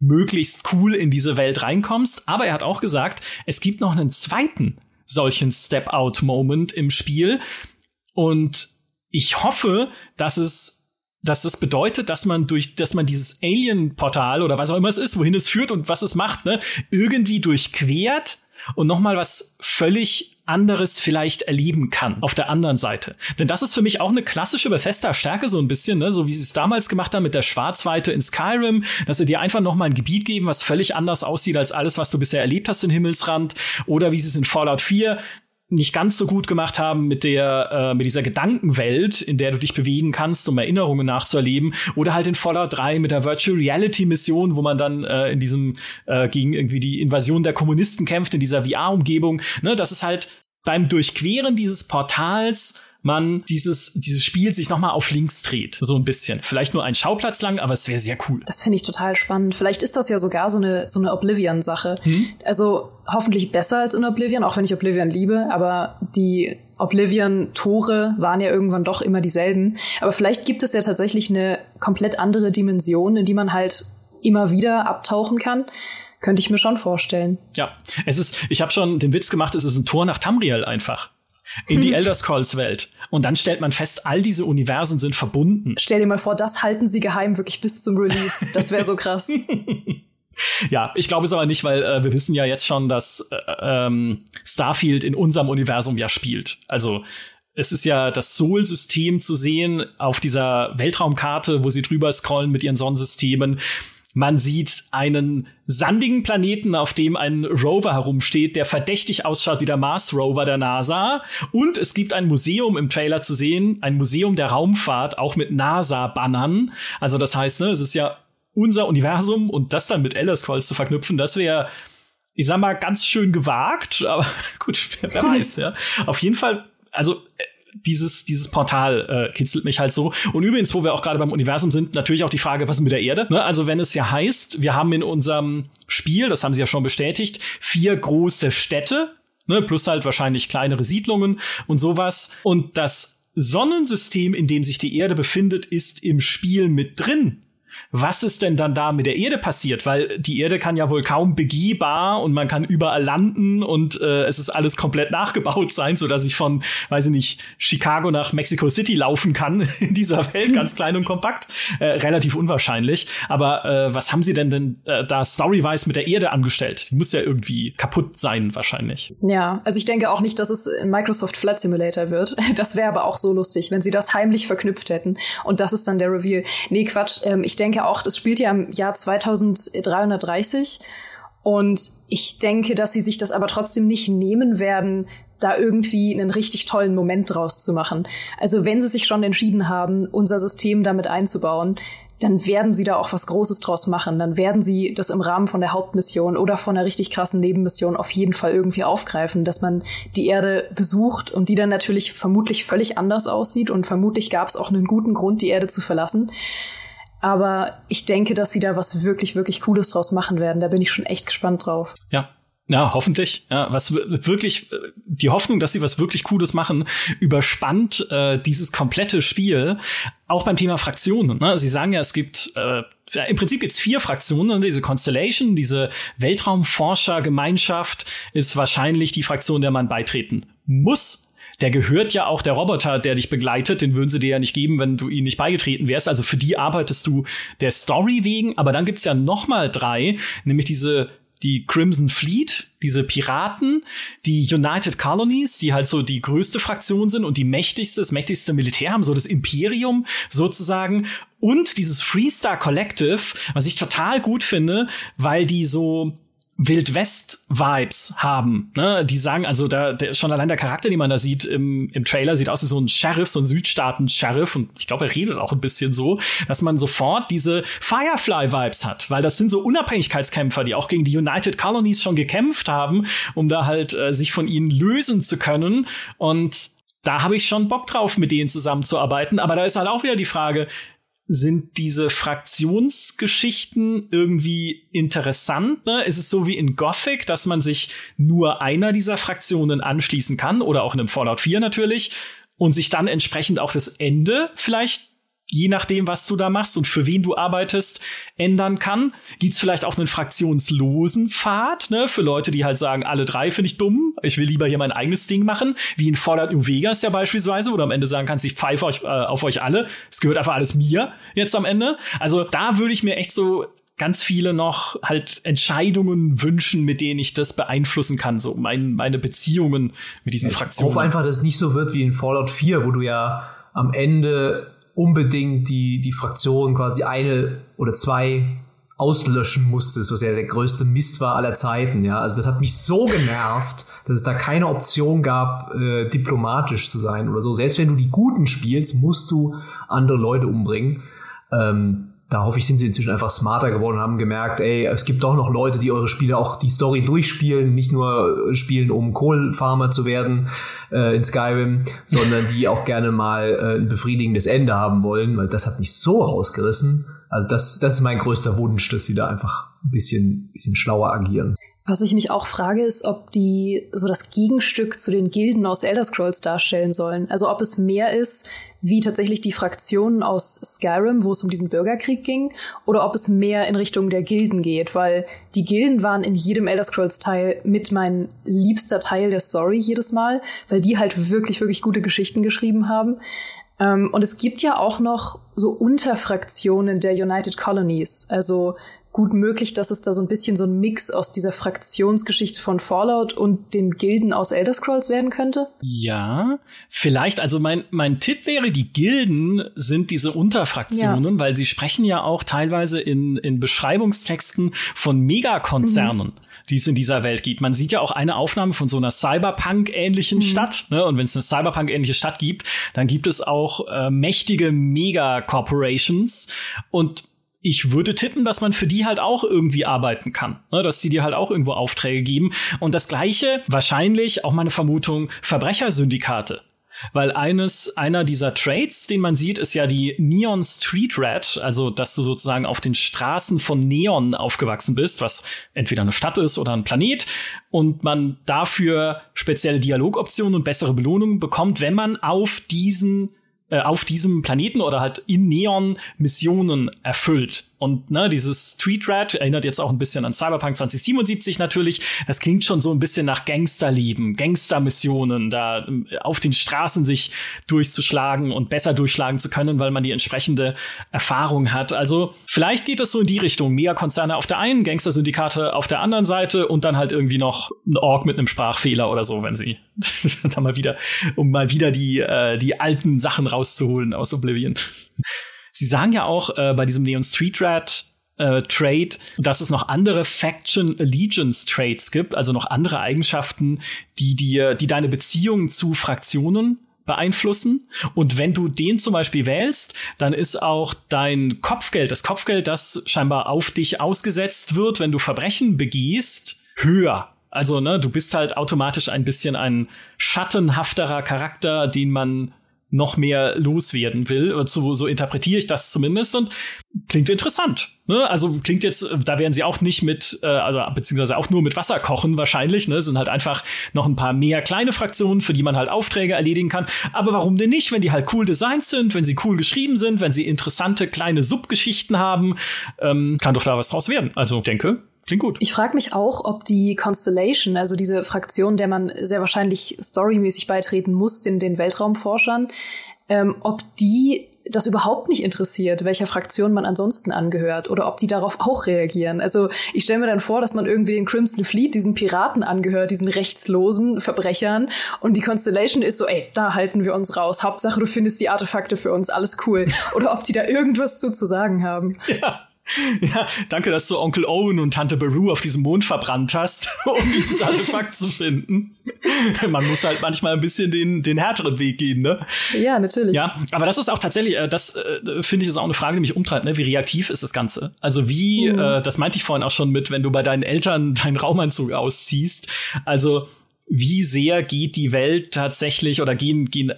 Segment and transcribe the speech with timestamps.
[0.00, 2.28] möglichst cool in diese Welt reinkommst.
[2.28, 7.40] Aber er hat auch gesagt, es gibt noch einen zweiten solchen Step-Out-Moment im Spiel.
[8.14, 8.68] Und
[9.10, 10.77] ich hoffe, dass es
[11.22, 14.98] dass das bedeutet, dass man durch, dass man dieses Alien-Portal oder was auch immer es
[14.98, 18.38] ist, wohin es führt und was es macht, ne, irgendwie durchquert
[18.74, 23.16] und nochmal was völlig anderes vielleicht erleben kann auf der anderen Seite.
[23.38, 26.10] Denn das ist für mich auch eine klassische Bethesda-Stärke so ein bisschen, ne?
[26.10, 29.40] so wie sie es damals gemacht haben mit der Schwarzweite in Skyrim, dass sie dir
[29.40, 32.40] einfach noch mal ein Gebiet geben, was völlig anders aussieht als alles, was du bisher
[32.40, 33.54] erlebt hast in Himmelsrand
[33.86, 35.18] oder wie sie es in Fallout 4
[35.70, 39.58] nicht ganz so gut gemacht haben mit der äh, mit dieser Gedankenwelt, in der du
[39.58, 44.06] dich bewegen kannst, um Erinnerungen nachzuerleben, oder halt in Fallout 3 mit der Virtual Reality
[44.06, 45.76] Mission, wo man dann äh, in diesem
[46.06, 49.42] äh, gegen irgendwie die Invasion der Kommunisten kämpft in dieser VR-Umgebung.
[49.62, 50.28] Ne, das ist halt
[50.64, 55.78] beim Durchqueren dieses Portals man dieses, dieses Spiel sich nochmal auf links dreht.
[55.80, 56.40] So ein bisschen.
[56.42, 58.42] Vielleicht nur ein Schauplatz lang, aber es wäre sehr cool.
[58.46, 59.54] Das finde ich total spannend.
[59.54, 61.98] Vielleicht ist das ja sogar so eine, so eine Oblivion-Sache.
[62.02, 62.26] Hm?
[62.44, 68.40] Also hoffentlich besser als in Oblivion, auch wenn ich Oblivion liebe, aber die Oblivion-Tore waren
[68.40, 69.76] ja irgendwann doch immer dieselben.
[70.00, 73.86] Aber vielleicht gibt es ja tatsächlich eine komplett andere Dimension, in die man halt
[74.22, 75.64] immer wieder abtauchen kann.
[76.20, 77.38] Könnte ich mir schon vorstellen.
[77.56, 77.70] Ja,
[78.04, 81.10] es ist, ich habe schon den Witz gemacht, es ist ein Tor nach Tamriel einfach
[81.66, 82.90] in die Elder Scrolls Welt.
[83.10, 85.74] Und dann stellt man fest, all diese Universen sind verbunden.
[85.78, 88.46] Stell dir mal vor, das halten sie geheim wirklich bis zum Release.
[88.52, 89.30] Das wäre so krass.
[90.70, 93.36] ja, ich glaube es aber nicht, weil äh, wir wissen ja jetzt schon, dass äh,
[93.60, 96.58] ähm, Starfield in unserem Universum ja spielt.
[96.68, 97.04] Also
[97.54, 102.62] es ist ja das Sol-System zu sehen auf dieser Weltraumkarte, wo sie drüber scrollen mit
[102.62, 103.58] ihren Sonnensystemen.
[104.18, 109.76] Man sieht einen sandigen Planeten, auf dem ein Rover herumsteht, der verdächtig ausschaut wie der
[109.76, 111.22] Mars Rover der NASA.
[111.52, 115.52] Und es gibt ein Museum im Trailer zu sehen, ein Museum der Raumfahrt, auch mit
[115.52, 116.72] NASA-Bannern.
[116.98, 118.16] Also das heißt, ne, es ist ja
[118.54, 121.68] unser Universum und das dann mit Elder Scrolls zu verknüpfen, das wäre
[122.34, 124.26] ich sag mal, ganz schön gewagt, aber
[124.58, 125.74] gut, wer weiß, ja.
[126.06, 127.22] Auf jeden Fall, also
[127.74, 130.12] dieses, dieses Portal äh, kitzelt mich halt so.
[130.32, 132.82] Und übrigens, wo wir auch gerade beim Universum sind, natürlich auch die Frage, was ist
[132.82, 133.26] mit der Erde?
[133.30, 133.42] Ne?
[133.42, 136.82] Also wenn es ja heißt, wir haben in unserem Spiel, das haben sie ja schon
[136.82, 139.14] bestätigt, vier große Städte,
[139.46, 139.62] ne?
[139.62, 142.36] plus halt wahrscheinlich kleinere Siedlungen und sowas.
[142.42, 147.42] Und das Sonnensystem, in dem sich die Erde befindet, ist im Spiel mit drin
[147.90, 149.86] was ist denn dann da mit der Erde passiert?
[149.86, 154.24] Weil die Erde kann ja wohl kaum begehbar und man kann überall landen und äh,
[154.24, 158.32] es ist alles komplett nachgebaut sein, so dass ich von, weiß ich nicht, Chicago nach
[158.32, 161.48] Mexico City laufen kann in dieser Welt, ganz klein und kompakt.
[161.80, 163.06] Äh, relativ unwahrscheinlich.
[163.28, 166.90] Aber äh, was haben sie denn denn äh, da storywise mit der Erde angestellt?
[166.90, 169.14] Die muss ja irgendwie kaputt sein, wahrscheinlich.
[169.22, 172.36] Ja, also ich denke auch nicht, dass es ein Microsoft Flight Simulator wird.
[172.58, 175.16] Das wäre aber auch so lustig, wenn sie das heimlich verknüpft hätten.
[175.44, 176.42] Und das ist dann der Reveal.
[176.70, 177.20] Nee, Quatsch.
[177.22, 180.80] Ähm, ich denke, denke auch, das spielt ja im Jahr 2330
[181.42, 185.06] Und ich denke, dass sie sich das aber trotzdem nicht nehmen werden,
[185.40, 188.08] da irgendwie einen richtig tollen Moment draus zu machen.
[188.40, 191.76] Also wenn sie sich schon entschieden haben, unser System damit einzubauen,
[192.20, 194.18] dann werden sie da auch was Großes draus machen.
[194.18, 197.96] Dann werden sie das im Rahmen von der Hauptmission oder von einer richtig krassen Nebenmission
[197.96, 199.84] auf jeden Fall irgendwie aufgreifen, dass man
[200.16, 204.56] die Erde besucht und die dann natürlich vermutlich völlig anders aussieht und vermutlich gab es
[204.56, 206.32] auch einen guten Grund, die Erde zu verlassen.
[207.20, 210.60] Aber ich denke, dass sie da was wirklich, wirklich Cooles draus machen werden.
[210.60, 211.94] Da bin ich schon echt gespannt drauf.
[212.10, 212.30] Ja,
[212.70, 213.46] ja, hoffentlich.
[213.50, 214.70] Ja, was wirklich,
[215.06, 216.86] die Hoffnung, dass sie was wirklich Cooles machen,
[217.18, 219.78] überspannt äh, dieses komplette Spiel.
[220.26, 221.38] Auch beim Thema Fraktionen.
[221.38, 221.58] Ne?
[221.58, 222.82] Sie sagen ja, es gibt äh,
[223.28, 224.60] im Prinzip gibt's vier Fraktionen.
[224.60, 225.88] Diese Constellation, diese
[226.18, 228.04] Weltraumforschergemeinschaft
[228.34, 231.27] ist wahrscheinlich die Fraktion, der man beitreten muss.
[231.60, 233.80] Der gehört ja auch der Roboter, der dich begleitet.
[233.80, 236.08] Den würden sie dir ja nicht geben, wenn du ihnen nicht beigetreten wärst.
[236.08, 237.24] Also für die arbeitest du
[237.60, 238.56] der Story wegen.
[238.58, 241.10] Aber dann gibt's ja noch mal drei, nämlich diese
[241.42, 243.84] die Crimson Fleet, diese Piraten,
[244.26, 248.52] die United Colonies, die halt so die größte Fraktion sind und die mächtigste, das mächtigste
[248.52, 251.06] Militär haben, so das Imperium sozusagen.
[251.40, 253.20] Und dieses Freestar Collective,
[253.54, 256.18] was ich total gut finde, weil die so
[256.58, 258.72] Wildwest-Vibes haben.
[258.74, 259.04] Ne?
[259.04, 262.04] Die sagen, also da der, schon allein der Charakter, den man da sieht im, im
[262.04, 264.56] Trailer, sieht aus wie so ein Sheriff, so ein Südstaaten-Sheriff.
[264.56, 269.08] Und ich glaube, er redet auch ein bisschen so, dass man sofort diese Firefly-Vibes hat,
[269.08, 273.48] weil das sind so Unabhängigkeitskämpfer, die auch gegen die United Colonies schon gekämpft haben, um
[273.48, 275.86] da halt äh, sich von ihnen lösen zu können.
[276.18, 276.70] Und
[277.04, 279.38] da habe ich schon Bock drauf, mit denen zusammenzuarbeiten.
[279.38, 280.66] Aber da ist halt auch wieder die Frage,
[281.28, 285.84] sind diese Fraktionsgeschichten irgendwie interessant?
[285.84, 286.02] Ne?
[286.04, 290.62] Ist es so wie in Gothic, dass man sich nur einer dieser Fraktionen anschließen kann
[290.62, 292.12] oder auch in einem Fallout 4 natürlich
[292.56, 295.07] und sich dann entsprechend auch das Ende vielleicht
[295.50, 298.00] je nachdem, was du da machst und für wen du arbeitest,
[298.36, 299.14] ändern kann.
[299.38, 303.66] Gibt's vielleicht auch einen fraktionslosen Pfad, ne, für Leute, die halt sagen, alle drei finde
[303.66, 307.02] ich dumm, ich will lieber hier mein eigenes Ding machen, wie in Fallout New Vegas
[307.02, 309.88] ja beispielsweise, wo du am Ende sagen kannst, ich pfeife euch, äh, auf euch alle,
[310.10, 311.96] es gehört einfach alles mir jetzt am Ende.
[312.20, 317.18] Also da würde ich mir echt so ganz viele noch halt Entscheidungen wünschen, mit denen
[317.18, 319.92] ich das beeinflussen kann, so mein, meine Beziehungen
[320.24, 320.90] mit diesen ich Fraktionen.
[320.90, 323.48] Ich hoffe einfach, dass es nicht so wird wie in Fallout 4, wo du ja
[323.74, 328.58] am Ende unbedingt die, die Fraktion quasi eine oder zwei
[328.96, 332.18] auslöschen musstest, was ja der größte Mist war aller Zeiten, ja.
[332.18, 336.98] Also das hat mich so genervt, dass es da keine Option gab, äh, diplomatisch zu
[336.98, 337.54] sein oder so.
[337.54, 339.54] Selbst wenn du die Guten spielst, musst du
[339.86, 341.04] andere Leute umbringen.
[341.52, 345.06] Ähm, da hoffe ich, sind sie inzwischen einfach smarter geworden und haben gemerkt, ey, es
[345.06, 349.14] gibt doch noch Leute, die eure Spiele auch die Story durchspielen, nicht nur spielen, um
[349.14, 350.48] Kohlenfarmer zu werden
[350.92, 355.48] äh, in Skyrim, sondern die auch gerne mal äh, ein befriedigendes Ende haben wollen, weil
[355.48, 357.06] das hat mich so rausgerissen.
[357.30, 361.12] Also das, das ist mein größter Wunsch, dass sie da einfach ein bisschen, bisschen schlauer
[361.12, 361.54] agieren.
[361.88, 365.84] Was ich mich auch frage, ist, ob die so das Gegenstück zu den Gilden aus
[365.84, 367.30] Elder Scrolls darstellen sollen.
[367.30, 368.50] Also ob es mehr ist,
[368.80, 372.52] wie tatsächlich die Fraktionen aus Skyrim, wo es um diesen Bürgerkrieg ging,
[372.86, 376.66] oder ob es mehr in Richtung der Gilden geht, weil die Gilden waren in jedem
[376.66, 381.60] Elder Scrolls Teil mit mein liebster Teil der Story jedes Mal, weil die halt wirklich,
[381.60, 383.18] wirklich gute Geschichten geschrieben haben.
[383.80, 388.26] Ähm, und es gibt ja auch noch so Unterfraktionen der United Colonies.
[388.30, 388.76] Also
[389.18, 392.78] gut möglich, dass es da so ein bisschen so ein Mix aus dieser Fraktionsgeschichte von
[392.78, 395.66] Fallout und den Gilden aus Elder Scrolls werden könnte?
[395.82, 397.40] Ja, vielleicht.
[397.40, 401.38] Also mein, mein Tipp wäre, die Gilden sind diese Unterfraktionen, ja.
[401.40, 406.28] weil sie sprechen ja auch teilweise in, in Beschreibungstexten von Megakonzernen.
[406.28, 407.62] Mhm die es in dieser Welt gibt.
[407.62, 410.42] Man sieht ja auch eine Aufnahme von so einer Cyberpunk-ähnlichen mhm.
[410.42, 410.84] Stadt.
[410.90, 411.02] Ne?
[411.02, 416.52] Und wenn es eine Cyberpunk-ähnliche Stadt gibt, dann gibt es auch äh, mächtige Mega-Corporations.
[416.90, 417.24] Und
[417.60, 420.82] ich würde tippen, dass man für die halt auch irgendwie arbeiten kann, ne?
[420.82, 422.52] dass sie dir halt auch irgendwo Aufträge geben.
[422.80, 426.62] Und das gleiche, wahrscheinlich, auch meine Vermutung, Verbrechersyndikate.
[427.12, 431.90] Weil eines, einer dieser Trades, den man sieht, ist ja die Neon Street Rat, also
[431.90, 435.44] dass du sozusagen auf den Straßen von Neon aufgewachsen bist, was
[435.74, 437.26] entweder eine Stadt ist oder ein Planet,
[437.70, 443.30] und man dafür spezielle Dialogoptionen und bessere Belohnungen bekommt, wenn man auf diesen
[443.70, 447.67] äh, auf diesem Planeten oder halt in Neon Missionen erfüllt.
[447.78, 452.00] Und ne, dieses Street Rat erinnert jetzt auch ein bisschen an Cyberpunk 2077 natürlich.
[452.26, 457.30] Das klingt schon so ein bisschen nach Gangsterleben, Gangstermissionen, da äh, auf den Straßen sich
[457.68, 460.74] durchzuschlagen und besser durchschlagen zu können, weil man die entsprechende
[461.12, 461.92] Erfahrung hat.
[461.92, 463.72] Also vielleicht geht es so in die Richtung.
[463.74, 467.96] Megakonzerne auf der einen, Gangster-Syndikate auf der anderen Seite und dann halt irgendwie noch ein
[467.96, 469.78] Org mit einem Sprachfehler oder so, wenn sie
[470.42, 470.96] da mal wieder,
[471.36, 474.74] um mal wieder die, äh, die alten Sachen rauszuholen aus Oblivion.
[475.72, 478.04] Sie sagen ja auch äh, bei diesem Neon Street Rat
[478.38, 483.80] äh, Trait, dass es noch andere Faction Allegiance Traits gibt, also noch andere Eigenschaften,
[484.18, 487.88] die dir, die deine Beziehung zu Fraktionen beeinflussen.
[488.14, 493.02] Und wenn du den zum Beispiel wählst, dann ist auch dein Kopfgeld, das Kopfgeld, das
[493.06, 497.32] scheinbar auf dich ausgesetzt wird, wenn du Verbrechen begehst, höher.
[497.50, 499.88] Also, ne, du bist halt automatisch ein bisschen ein
[500.18, 502.52] schattenhafterer Charakter, den man
[502.90, 504.54] noch mehr loswerden will.
[504.66, 506.50] So, so interpretiere ich das zumindest und
[507.08, 507.90] klingt interessant.
[508.06, 508.28] Ne?
[508.28, 511.76] Also klingt jetzt, da werden sie auch nicht mit, äh, also beziehungsweise auch nur mit
[511.76, 512.88] Wasser kochen wahrscheinlich.
[512.88, 513.02] Ne?
[513.02, 513.62] Sind halt einfach
[513.92, 516.86] noch ein paar mehr kleine Fraktionen, für die man halt Aufträge erledigen kann.
[517.12, 520.20] Aber warum denn nicht, wenn die halt cool designt sind, wenn sie cool geschrieben sind,
[520.20, 522.56] wenn sie interessante kleine Subgeschichten haben,
[523.00, 524.30] ähm, kann doch da was draus werden.
[524.34, 525.58] Also denke, Klingt gut.
[525.60, 530.66] Ich frage mich auch, ob die Constellation, also diese Fraktion, der man sehr wahrscheinlich storymäßig
[530.66, 532.68] beitreten muss, den, den Weltraumforschern,
[533.28, 538.26] ähm, ob die das überhaupt nicht interessiert, welcher Fraktion man ansonsten angehört oder ob die
[538.26, 539.42] darauf auch reagieren.
[539.42, 543.10] Also ich stelle mir dann vor, dass man irgendwie den Crimson Fleet, diesen Piraten angehört,
[543.10, 544.88] diesen rechtslosen Verbrechern
[545.20, 547.62] und die Constellation ist so, ey, da halten wir uns raus.
[547.62, 549.88] Hauptsache, du findest die Artefakte für uns, alles cool.
[550.14, 552.16] Oder ob die da irgendwas zu, zu sagen haben.
[552.28, 552.67] Ja.
[553.20, 557.32] Ja, danke, dass du Onkel Owen und Tante Beru auf diesem Mond verbrannt hast, um
[557.34, 558.96] dieses Artefakt zu finden.
[559.68, 562.46] Man muss halt manchmal ein bisschen den, den härteren Weg gehen, ne?
[562.78, 563.34] Ja, natürlich.
[563.34, 566.16] Ja, aber das ist auch tatsächlich, äh, das äh, finde ich ist auch eine Frage,
[566.16, 566.76] die mich umtreibt, ne?
[566.76, 567.94] Wie reaktiv ist das Ganze?
[568.00, 568.78] Also wie, mhm.
[568.78, 571.92] äh, das meinte ich vorhin auch schon mit, wenn du bei deinen Eltern deinen Raumanzug
[571.92, 572.68] ausziehst.
[573.04, 573.48] Also
[573.88, 576.92] wie sehr geht die Welt tatsächlich oder gehen, gehen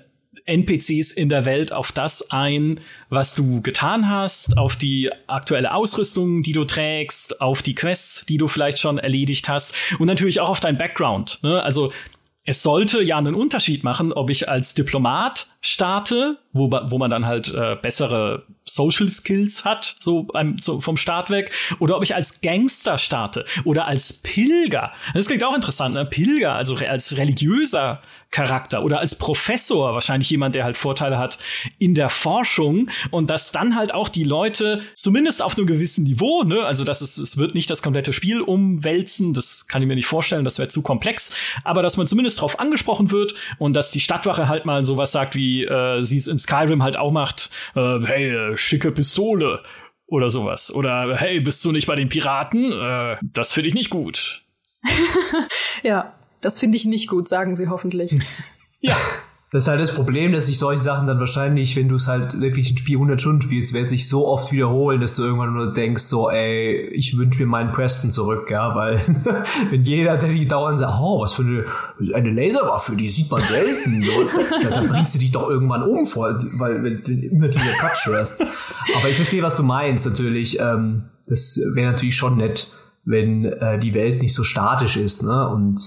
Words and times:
NPCs 0.51 1.13
in 1.13 1.29
der 1.29 1.45
Welt 1.47 1.73
auf 1.73 1.93
das 1.93 2.31
ein, 2.31 2.81
was 3.09 3.35
du 3.35 3.63
getan 3.63 4.09
hast, 4.09 4.59
auf 4.59 4.77
die 4.77 5.11
aktuelle 5.27 5.73
Ausrüstung, 5.73 6.43
die 6.43 6.53
du 6.53 6.65
trägst, 6.65 7.41
auf 7.41 7.63
die 7.63 7.75
Quests, 7.75 8.27
die 8.27 8.37
du 8.37 8.49
vielleicht 8.49 8.79
schon 8.79 8.99
erledigt 8.99 9.49
hast 9.49 9.75
und 9.99 10.07
natürlich 10.07 10.41
auch 10.41 10.51
auf 10.51 10.61
dein 10.61 10.77
Background. 10.77 11.39
Ne? 11.43 11.63
Also 11.63 11.93
es 12.45 12.63
sollte 12.63 13.03
ja 13.03 13.19
einen 13.19 13.35
Unterschied 13.35 13.85
machen, 13.85 14.13
ob 14.13 14.31
ich 14.31 14.49
als 14.49 14.75
Diplomat 14.75 15.47
starte, 15.61 16.39
wo, 16.53 16.71
wo 16.71 16.99
man 16.99 17.11
dann 17.11 17.27
halt 17.27 17.53
äh, 17.55 17.77
bessere 17.81 18.45
Social 18.65 19.09
Skills 19.09 19.65
hat, 19.65 19.95
so, 20.01 20.25
beim, 20.25 20.59
so 20.59 20.81
vom 20.81 20.97
Start 20.97 21.29
weg, 21.31 21.53
oder 21.79 21.97
ob 21.97 22.03
ich 22.03 22.15
als 22.15 22.41
Gangster 22.41 22.99
starte 22.99 23.45
oder 23.65 23.87
als 23.87 24.23
Pilger. 24.23 24.93
Das 25.13 25.27
klingt 25.27 25.45
auch 25.45 25.55
interessant, 25.55 25.95
ne? 25.95 26.07
Pilger, 26.07 26.55
also 26.55 26.77
als 26.77 27.19
religiöser 27.19 28.01
Charakter 28.31 28.85
oder 28.85 29.01
als 29.01 29.19
Professor, 29.19 29.93
wahrscheinlich 29.93 30.31
jemand, 30.31 30.55
der 30.55 30.65
halt 30.65 30.77
Vorteile 30.77 31.19
hat 31.19 31.39
in 31.79 31.95
der 31.95 32.09
Forschung 32.09 32.91
und 33.11 33.29
dass 33.29 33.51
dann 33.51 33.75
halt 33.75 33.93
auch 33.93 34.09
die 34.09 34.25
Leute 34.25 34.83
zumindest 34.95 35.43
auf 35.43 35.57
einem 35.57 35.67
gewissen 35.67 36.05
Niveau, 36.05 36.45
ne, 36.45 36.65
also 36.65 36.85
dass 36.85 37.01
es, 37.01 37.19
es 37.19 37.39
wird 37.39 37.55
nicht 37.55 37.69
das 37.71 37.83
komplette 37.83 38.13
Spiel 38.13 38.41
umwälzen, 38.41 39.33
das 39.33 39.67
kann 39.67 39.83
ich 39.83 39.89
mir 39.89 39.97
nicht 39.97 40.07
vorstellen, 40.07 40.45
das 40.45 40.59
wäre 40.59 40.69
zu 40.69 40.83
komplex, 40.83 41.35
aber 41.65 41.83
dass 41.83 41.97
man 41.97 42.07
zumindest 42.07 42.41
drauf 42.41 42.61
angesprochen 42.61 43.11
wird 43.11 43.35
und 43.59 43.75
dass 43.75 43.91
die 43.91 44.01
Stadtwache 44.01 44.49
halt 44.49 44.65
mal 44.65 44.85
sowas 44.85 45.11
sagt, 45.11 45.35
wie 45.35 45.65
äh, 45.65 46.05
sie 46.05 46.17
es 46.17 46.29
in 46.29 46.39
Skyrim 46.39 46.83
halt 46.83 46.97
auch 46.97 47.11
macht, 47.11 47.51
äh, 47.75 47.99
hey, 48.05 48.31
äh, 48.31 48.57
schicke 48.57 48.93
Pistole 48.93 49.63
oder 50.07 50.29
sowas. 50.29 50.73
Oder 50.73 51.17
hey, 51.17 51.41
bist 51.41 51.65
du 51.65 51.73
nicht 51.73 51.87
bei 51.87 51.97
den 51.97 52.09
Piraten? 52.09 52.73
Äh, 52.73 53.17
das 53.23 53.53
finde 53.53 53.69
ich 53.69 53.75
nicht 53.75 53.91
gut. 53.91 54.43
ja, 55.83 56.15
das 56.41 56.59
finde 56.59 56.77
ich 56.77 56.87
nicht 56.87 57.09
gut, 57.09 57.29
sagen 57.29 57.57
sie 57.57 57.69
hoffentlich. 57.69 58.19
ja. 58.81 58.97
Das 59.53 59.65
ist 59.65 59.69
halt 59.69 59.81
das 59.81 59.93
Problem, 59.93 60.33
dass 60.33 60.47
sich 60.47 60.61
solche 60.61 60.81
Sachen 60.81 61.09
dann 61.09 61.19
wahrscheinlich, 61.19 61.75
wenn 61.75 61.89
du 61.89 61.97
es 61.97 62.07
halt 62.07 62.41
wirklich 62.41 62.71
ein 62.71 62.77
Spiel 62.77 62.95
100 62.95 63.21
Stunden 63.21 63.43
spielst, 63.43 63.73
werden 63.73 63.89
sich 63.89 64.09
so 64.09 64.29
oft 64.29 64.53
wiederholen, 64.53 65.01
dass 65.01 65.17
du 65.17 65.25
irgendwann 65.25 65.53
nur 65.53 65.73
denkst, 65.73 66.05
so, 66.05 66.31
ey, 66.31 66.89
ich 66.95 67.19
wünsche 67.19 67.41
mir 67.41 67.49
meinen 67.49 67.73
Preston 67.73 68.13
zurück, 68.13 68.49
ja, 68.49 68.77
weil 68.77 68.99
wenn 69.71 69.83
jeder, 69.83 70.19
der 70.19 70.29
die 70.29 70.47
dauernd 70.47 70.79
sagt, 70.79 71.01
oh, 71.01 71.21
was 71.21 71.33
für 71.33 71.43
eine, 71.43 71.65
eine 72.15 72.31
Laserwaffe, 72.31 72.95
die 72.95 73.09
sieht 73.09 73.29
man 73.29 73.41
selten, 73.41 74.01
dann, 74.63 74.71
dann 74.71 74.89
bringst 74.89 75.17
du 75.17 75.19
dich 75.19 75.33
doch 75.33 75.51
irgendwann 75.51 75.83
um, 75.83 76.07
vor, 76.07 76.39
weil 76.61 76.85
wenn 76.85 77.03
du 77.03 77.13
immer 77.13 77.49
diese 77.49 77.73
Quatsch 77.81 78.07
hörst. 78.07 78.41
Aber 78.41 79.09
ich 79.09 79.17
verstehe, 79.17 79.43
was 79.43 79.57
du 79.57 79.65
meinst, 79.65 80.07
natürlich. 80.07 80.61
Ähm, 80.61 81.07
das 81.27 81.61
wäre 81.75 81.91
natürlich 81.91 82.17
schon 82.17 82.37
nett, 82.37 82.73
wenn 83.05 83.47
äh, 83.47 83.81
die 83.81 83.95
Welt 83.95 84.23
nicht 84.23 84.35
so 84.35 84.45
statisch 84.45 84.97
ist, 84.97 85.25
ne, 85.25 85.49
und 85.49 85.81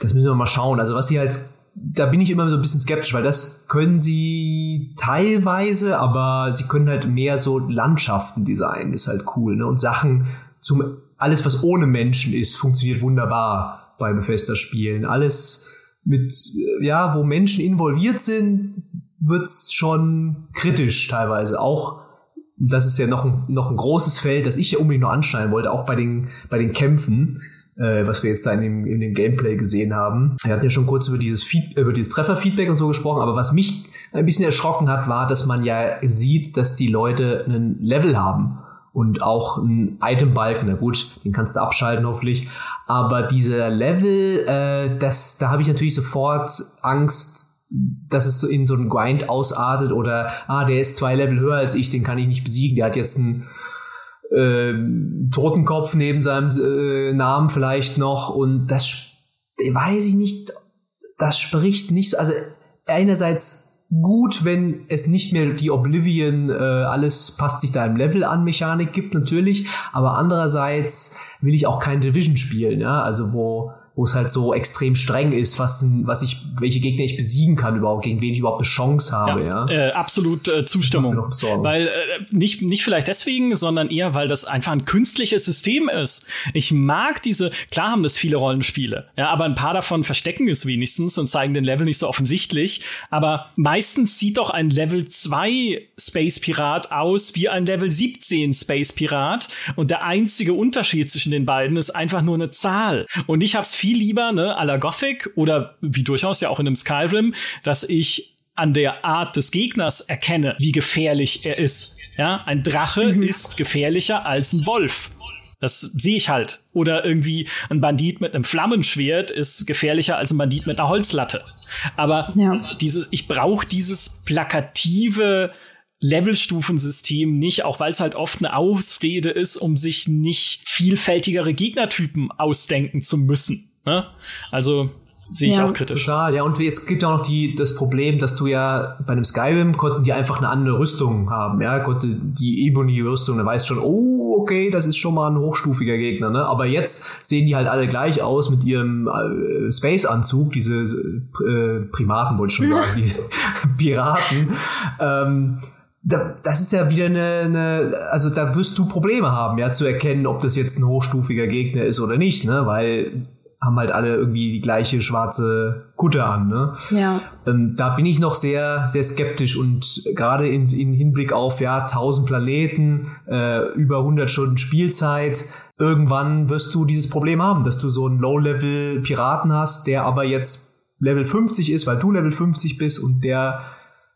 das 0.00 0.14
müssen 0.14 0.26
wir 0.26 0.34
mal 0.34 0.46
schauen. 0.46 0.80
Also 0.80 0.94
was 0.94 1.08
sie 1.08 1.18
halt, 1.18 1.38
da 1.74 2.06
bin 2.06 2.20
ich 2.20 2.30
immer 2.30 2.48
so 2.48 2.56
ein 2.56 2.60
bisschen 2.60 2.80
skeptisch, 2.80 3.14
weil 3.14 3.22
das 3.22 3.66
können 3.68 4.00
sie 4.00 4.94
teilweise, 4.98 5.98
aber 5.98 6.52
sie 6.52 6.64
können 6.64 6.88
halt 6.88 7.08
mehr 7.08 7.38
so 7.38 7.58
Landschaften 7.58 8.44
designen, 8.44 8.92
ist 8.92 9.08
halt 9.08 9.24
cool, 9.36 9.56
ne? 9.56 9.66
Und 9.66 9.78
Sachen 9.78 10.28
zum, 10.60 10.82
alles 11.16 11.44
was 11.44 11.62
ohne 11.62 11.86
Menschen 11.86 12.34
ist, 12.34 12.56
funktioniert 12.56 13.00
wunderbar 13.00 13.94
bei 13.98 14.12
Bethesda-Spielen. 14.12 15.04
Alles 15.04 15.68
mit, 16.04 16.32
ja, 16.80 17.14
wo 17.16 17.24
Menschen 17.24 17.64
involviert 17.64 18.20
sind, 18.20 18.82
wird's 19.20 19.72
schon 19.72 20.48
kritisch 20.54 21.08
teilweise. 21.08 21.60
Auch, 21.60 22.00
das 22.56 22.86
ist 22.86 22.98
ja 22.98 23.06
noch 23.06 23.24
ein, 23.24 23.44
noch 23.48 23.70
ein 23.70 23.76
großes 23.76 24.18
Feld, 24.18 24.46
das 24.46 24.56
ich 24.56 24.72
ja 24.72 24.78
unbedingt 24.78 25.02
noch 25.02 25.10
anschneiden 25.10 25.52
wollte, 25.52 25.70
auch 25.70 25.84
bei 25.84 25.96
den, 25.96 26.28
bei 26.48 26.58
den 26.58 26.72
Kämpfen 26.72 27.42
äh, 27.78 28.06
was 28.06 28.22
wir 28.22 28.30
jetzt 28.30 28.44
da 28.44 28.52
in 28.52 28.60
dem, 28.60 28.86
in 28.86 29.00
dem 29.00 29.14
Gameplay 29.14 29.56
gesehen 29.56 29.94
haben. 29.94 30.36
Er 30.44 30.56
hat 30.56 30.64
ja 30.64 30.70
schon 30.70 30.86
kurz 30.86 31.08
über 31.08 31.18
dieses, 31.18 31.42
Feed, 31.42 31.76
über 31.76 31.92
dieses 31.92 32.12
Trefferfeedback 32.12 32.68
und 32.68 32.76
so 32.76 32.88
gesprochen, 32.88 33.22
aber 33.22 33.36
was 33.36 33.52
mich 33.52 33.84
ein 34.12 34.26
bisschen 34.26 34.44
erschrocken 34.44 34.88
hat, 34.88 35.08
war, 35.08 35.26
dass 35.26 35.46
man 35.46 35.64
ja 35.64 35.98
sieht, 36.06 36.56
dass 36.56 36.76
die 36.76 36.88
Leute 36.88 37.44
einen 37.46 37.80
Level 37.80 38.18
haben 38.18 38.58
und 38.92 39.22
auch 39.22 39.58
ein 39.58 39.98
Itembalken. 40.02 40.68
Na 40.68 40.74
gut, 40.74 41.20
den 41.24 41.32
kannst 41.32 41.56
du 41.56 41.60
abschalten 41.60 42.06
hoffentlich. 42.06 42.48
Aber 42.86 43.22
dieser 43.22 43.70
Level, 43.70 44.44
äh, 44.46 44.98
das, 44.98 45.38
da 45.38 45.50
habe 45.50 45.62
ich 45.62 45.68
natürlich 45.68 45.94
sofort 45.94 46.50
Angst, 46.82 47.44
dass 47.70 48.24
es 48.26 48.42
in 48.42 48.66
so 48.66 48.74
einen 48.74 48.88
Grind 48.88 49.28
ausartet 49.28 49.92
oder 49.92 50.30
ah, 50.46 50.64
der 50.64 50.80
ist 50.80 50.96
zwei 50.96 51.14
Level 51.14 51.38
höher 51.38 51.56
als 51.56 51.74
ich, 51.74 51.90
den 51.90 52.02
kann 52.02 52.16
ich 52.16 52.26
nicht 52.26 52.44
besiegen. 52.44 52.76
Der 52.76 52.86
hat 52.86 52.96
jetzt 52.96 53.18
einen 53.18 53.46
äh, 54.30 54.74
Totenkopf 55.32 55.94
neben 55.94 56.22
seinem 56.22 56.48
äh, 56.48 57.12
Namen 57.12 57.48
vielleicht 57.48 57.98
noch 57.98 58.34
und 58.34 58.66
das 58.66 59.16
weiß 59.58 60.06
ich 60.06 60.14
nicht, 60.14 60.52
das 61.18 61.40
spricht 61.40 61.90
nicht, 61.90 62.18
also 62.18 62.32
einerseits 62.86 63.68
gut, 63.90 64.44
wenn 64.44 64.84
es 64.88 65.06
nicht 65.06 65.32
mehr 65.32 65.54
die 65.54 65.70
Oblivion, 65.70 66.50
äh, 66.50 66.52
alles 66.52 67.36
passt 67.36 67.62
sich 67.62 67.72
da 67.72 67.86
im 67.86 67.96
Level 67.96 68.22
an 68.22 68.44
Mechanik 68.44 68.92
gibt, 68.92 69.14
natürlich, 69.14 69.66
aber 69.92 70.16
andererseits 70.18 71.18
will 71.40 71.54
ich 71.54 71.66
auch 71.66 71.80
kein 71.80 72.00
Division 72.00 72.36
spielen, 72.36 72.80
ja, 72.80 73.02
also 73.02 73.32
wo 73.32 73.72
wo 73.98 74.04
es 74.04 74.14
halt 74.14 74.30
so 74.30 74.54
extrem 74.54 74.94
streng 74.94 75.32
ist, 75.32 75.58
was, 75.58 75.84
was 76.04 76.22
ich, 76.22 76.36
welche 76.60 76.78
Gegner 76.78 77.04
ich 77.04 77.16
besiegen 77.16 77.56
kann 77.56 77.76
überhaupt, 77.76 78.04
gegen 78.04 78.20
wen 78.20 78.32
ich 78.32 78.38
überhaupt 78.38 78.60
eine 78.60 78.68
Chance 78.68 79.10
habe, 79.10 79.44
ja. 79.44 79.66
ja? 79.68 79.88
Äh, 79.88 79.90
absolut 79.90 80.46
äh, 80.46 80.64
Zustimmung. 80.64 81.16
Weil 81.64 81.88
äh, 81.88 81.90
nicht, 82.30 82.62
nicht 82.62 82.84
vielleicht 82.84 83.08
deswegen, 83.08 83.56
sondern 83.56 83.90
eher, 83.90 84.14
weil 84.14 84.28
das 84.28 84.44
einfach 84.44 84.70
ein 84.70 84.84
künstliches 84.84 85.44
System 85.44 85.88
ist. 85.88 86.24
Ich 86.54 86.70
mag 86.70 87.22
diese, 87.22 87.50
klar 87.72 87.90
haben 87.90 88.04
das 88.04 88.16
viele 88.16 88.36
Rollenspiele, 88.36 89.08
ja, 89.16 89.30
aber 89.30 89.46
ein 89.46 89.56
paar 89.56 89.74
davon 89.74 90.04
verstecken 90.04 90.48
es 90.48 90.64
wenigstens 90.64 91.18
und 91.18 91.26
zeigen 91.26 91.52
den 91.52 91.64
Level 91.64 91.84
nicht 91.84 91.98
so 91.98 92.08
offensichtlich. 92.08 92.82
Aber 93.10 93.46
meistens 93.56 94.16
sieht 94.16 94.36
doch 94.36 94.50
ein 94.50 94.70
Level 94.70 95.08
2 95.08 95.88
Space 95.98 96.38
Pirat 96.38 96.92
aus 96.92 97.34
wie 97.34 97.48
ein 97.48 97.66
Level 97.66 97.90
17 97.90 98.54
Space 98.54 98.92
Pirat. 98.92 99.48
Und 99.74 99.90
der 99.90 100.04
einzige 100.04 100.52
Unterschied 100.52 101.10
zwischen 101.10 101.32
den 101.32 101.46
beiden 101.46 101.76
ist 101.76 101.90
einfach 101.90 102.22
nur 102.22 102.36
eine 102.36 102.50
Zahl. 102.50 103.06
Und 103.26 103.42
ich 103.42 103.56
habe 103.56 103.64
es 103.64 103.74
viel 103.74 103.87
viel 103.88 103.98
lieber, 103.98 104.32
ne, 104.32 104.54
à 104.58 104.64
la 104.64 104.76
Gothic 104.76 105.30
oder 105.34 105.76
wie 105.80 106.02
durchaus 106.02 106.40
ja 106.40 106.50
auch 106.50 106.60
in 106.60 106.66
einem 106.66 106.76
Skyrim, 106.76 107.34
dass 107.62 107.84
ich 107.84 108.34
an 108.54 108.74
der 108.74 109.04
Art 109.04 109.36
des 109.36 109.50
Gegners 109.50 110.02
erkenne, 110.02 110.56
wie 110.58 110.72
gefährlich 110.72 111.46
er 111.46 111.58
ist. 111.58 111.96
Ja, 112.18 112.42
ein 112.44 112.62
Drache 112.62 113.14
mhm. 113.14 113.22
ist 113.22 113.56
gefährlicher 113.56 114.26
als 114.26 114.52
ein 114.52 114.66
Wolf. 114.66 115.10
Das 115.60 115.80
sehe 115.80 116.16
ich 116.16 116.28
halt. 116.28 116.60
Oder 116.72 117.04
irgendwie 117.04 117.48
ein 117.70 117.80
Bandit 117.80 118.20
mit 118.20 118.34
einem 118.34 118.44
Flammenschwert 118.44 119.30
ist 119.30 119.66
gefährlicher 119.66 120.18
als 120.18 120.32
ein 120.32 120.38
Bandit 120.38 120.66
mit 120.66 120.78
einer 120.78 120.88
Holzlatte. 120.88 121.44
Aber 121.96 122.32
ja. 122.36 122.74
dieses, 122.80 123.08
ich 123.10 123.26
brauche 123.26 123.66
dieses 123.66 124.22
plakative 124.24 125.52
Levelstufensystem 126.00 127.38
nicht, 127.38 127.64
auch 127.64 127.80
weil 127.80 127.90
es 127.90 128.00
halt 128.00 128.14
oft 128.14 128.38
eine 128.38 128.54
Ausrede 128.54 129.30
ist, 129.30 129.56
um 129.56 129.76
sich 129.76 130.06
nicht 130.08 130.68
vielfältigere 130.68 131.54
Gegnertypen 131.54 132.30
ausdenken 132.32 133.00
zu 133.00 133.16
müssen. 133.18 133.68
Ne? 133.84 134.04
Also 134.50 134.90
sehe 135.30 135.50
ich 135.50 135.56
ja. 135.56 135.66
auch 135.66 135.72
kritisch. 135.72 136.06
Total, 136.06 136.34
ja. 136.34 136.42
Und 136.42 136.58
jetzt 136.58 136.86
gibt 136.86 137.02
ja 137.02 137.08
auch 137.08 137.18
noch 137.18 137.26
die, 137.26 137.54
das 137.54 137.74
Problem, 137.74 138.18
dass 138.18 138.36
du 138.36 138.46
ja 138.46 138.96
bei 139.06 139.12
einem 139.12 139.24
Skyrim 139.24 139.76
konnten 139.76 140.02
die 140.02 140.12
einfach 140.12 140.38
eine 140.38 140.48
andere 140.48 140.78
Rüstung 140.78 141.30
haben, 141.30 141.60
ja. 141.60 141.80
Konnte 141.80 142.08
die 142.08 142.66
Ebony-Rüstung, 142.66 143.38
da 143.38 143.44
weißt 143.44 143.66
schon, 143.66 143.78
oh, 143.78 144.38
okay, 144.40 144.70
das 144.70 144.86
ist 144.86 144.96
schon 144.96 145.14
mal 145.14 145.30
ein 145.30 145.38
hochstufiger 145.38 145.96
Gegner, 145.96 146.30
ne. 146.30 146.44
Aber 146.46 146.66
jetzt 146.66 147.26
sehen 147.26 147.46
die 147.46 147.56
halt 147.56 147.68
alle 147.68 147.88
gleich 147.88 148.22
aus 148.22 148.50
mit 148.50 148.64
ihrem 148.64 149.08
äh, 149.08 149.70
Space-Anzug, 149.70 150.52
diese 150.52 150.82
äh, 150.82 151.80
Primaten 151.92 152.38
wollte 152.38 152.52
ich 152.52 152.56
schon 152.56 152.68
sagen, 152.68 152.86
die 152.96 153.12
Piraten. 153.76 154.56
Ähm, 155.00 155.60
das 156.00 156.60
ist 156.62 156.72
ja 156.72 156.88
wieder 156.88 157.06
eine, 157.06 157.42
eine, 157.44 157.94
also 158.12 158.30
da 158.30 158.54
wirst 158.54 158.78
du 158.78 158.86
Probleme 158.86 159.30
haben, 159.30 159.58
ja, 159.58 159.70
zu 159.70 159.84
erkennen, 159.84 160.26
ob 160.26 160.40
das 160.40 160.56
jetzt 160.56 160.78
ein 160.78 160.86
hochstufiger 160.86 161.46
Gegner 161.48 161.84
ist 161.84 162.00
oder 162.00 162.16
nicht, 162.16 162.46
ne, 162.46 162.62
weil 162.64 163.26
haben 163.60 163.76
halt 163.76 163.90
alle 163.90 164.14
irgendwie 164.14 164.52
die 164.52 164.60
gleiche 164.60 165.02
schwarze 165.02 165.92
Kutte 165.96 166.24
an, 166.24 166.48
ne? 166.48 166.76
Ja. 166.90 167.20
Ähm, 167.44 167.74
da 167.76 167.96
bin 167.96 168.06
ich 168.06 168.20
noch 168.20 168.36
sehr, 168.36 168.86
sehr 168.86 169.02
skeptisch 169.02 169.56
und 169.58 170.04
gerade 170.14 170.48
in, 170.48 170.70
in 170.70 170.92
Hinblick 170.92 171.32
auf, 171.32 171.60
ja, 171.60 171.82
1000 171.82 172.26
Planeten, 172.26 173.08
äh, 173.26 173.72
über 173.72 173.98
100 173.98 174.30
Stunden 174.30 174.58
Spielzeit, 174.58 175.44
irgendwann 175.76 176.48
wirst 176.48 176.72
du 176.74 176.84
dieses 176.84 177.10
Problem 177.10 177.42
haben, 177.42 177.64
dass 177.64 177.80
du 177.80 177.88
so 177.88 178.06
einen 178.06 178.20
Low-Level-Piraten 178.20 179.52
hast, 179.52 179.88
der 179.88 180.04
aber 180.04 180.22
jetzt 180.22 180.76
Level 181.00 181.24
50 181.24 181.72
ist, 181.72 181.86
weil 181.86 181.98
du 181.98 182.12
Level 182.12 182.32
50 182.32 182.78
bist 182.78 183.02
und 183.02 183.24
der 183.24 183.64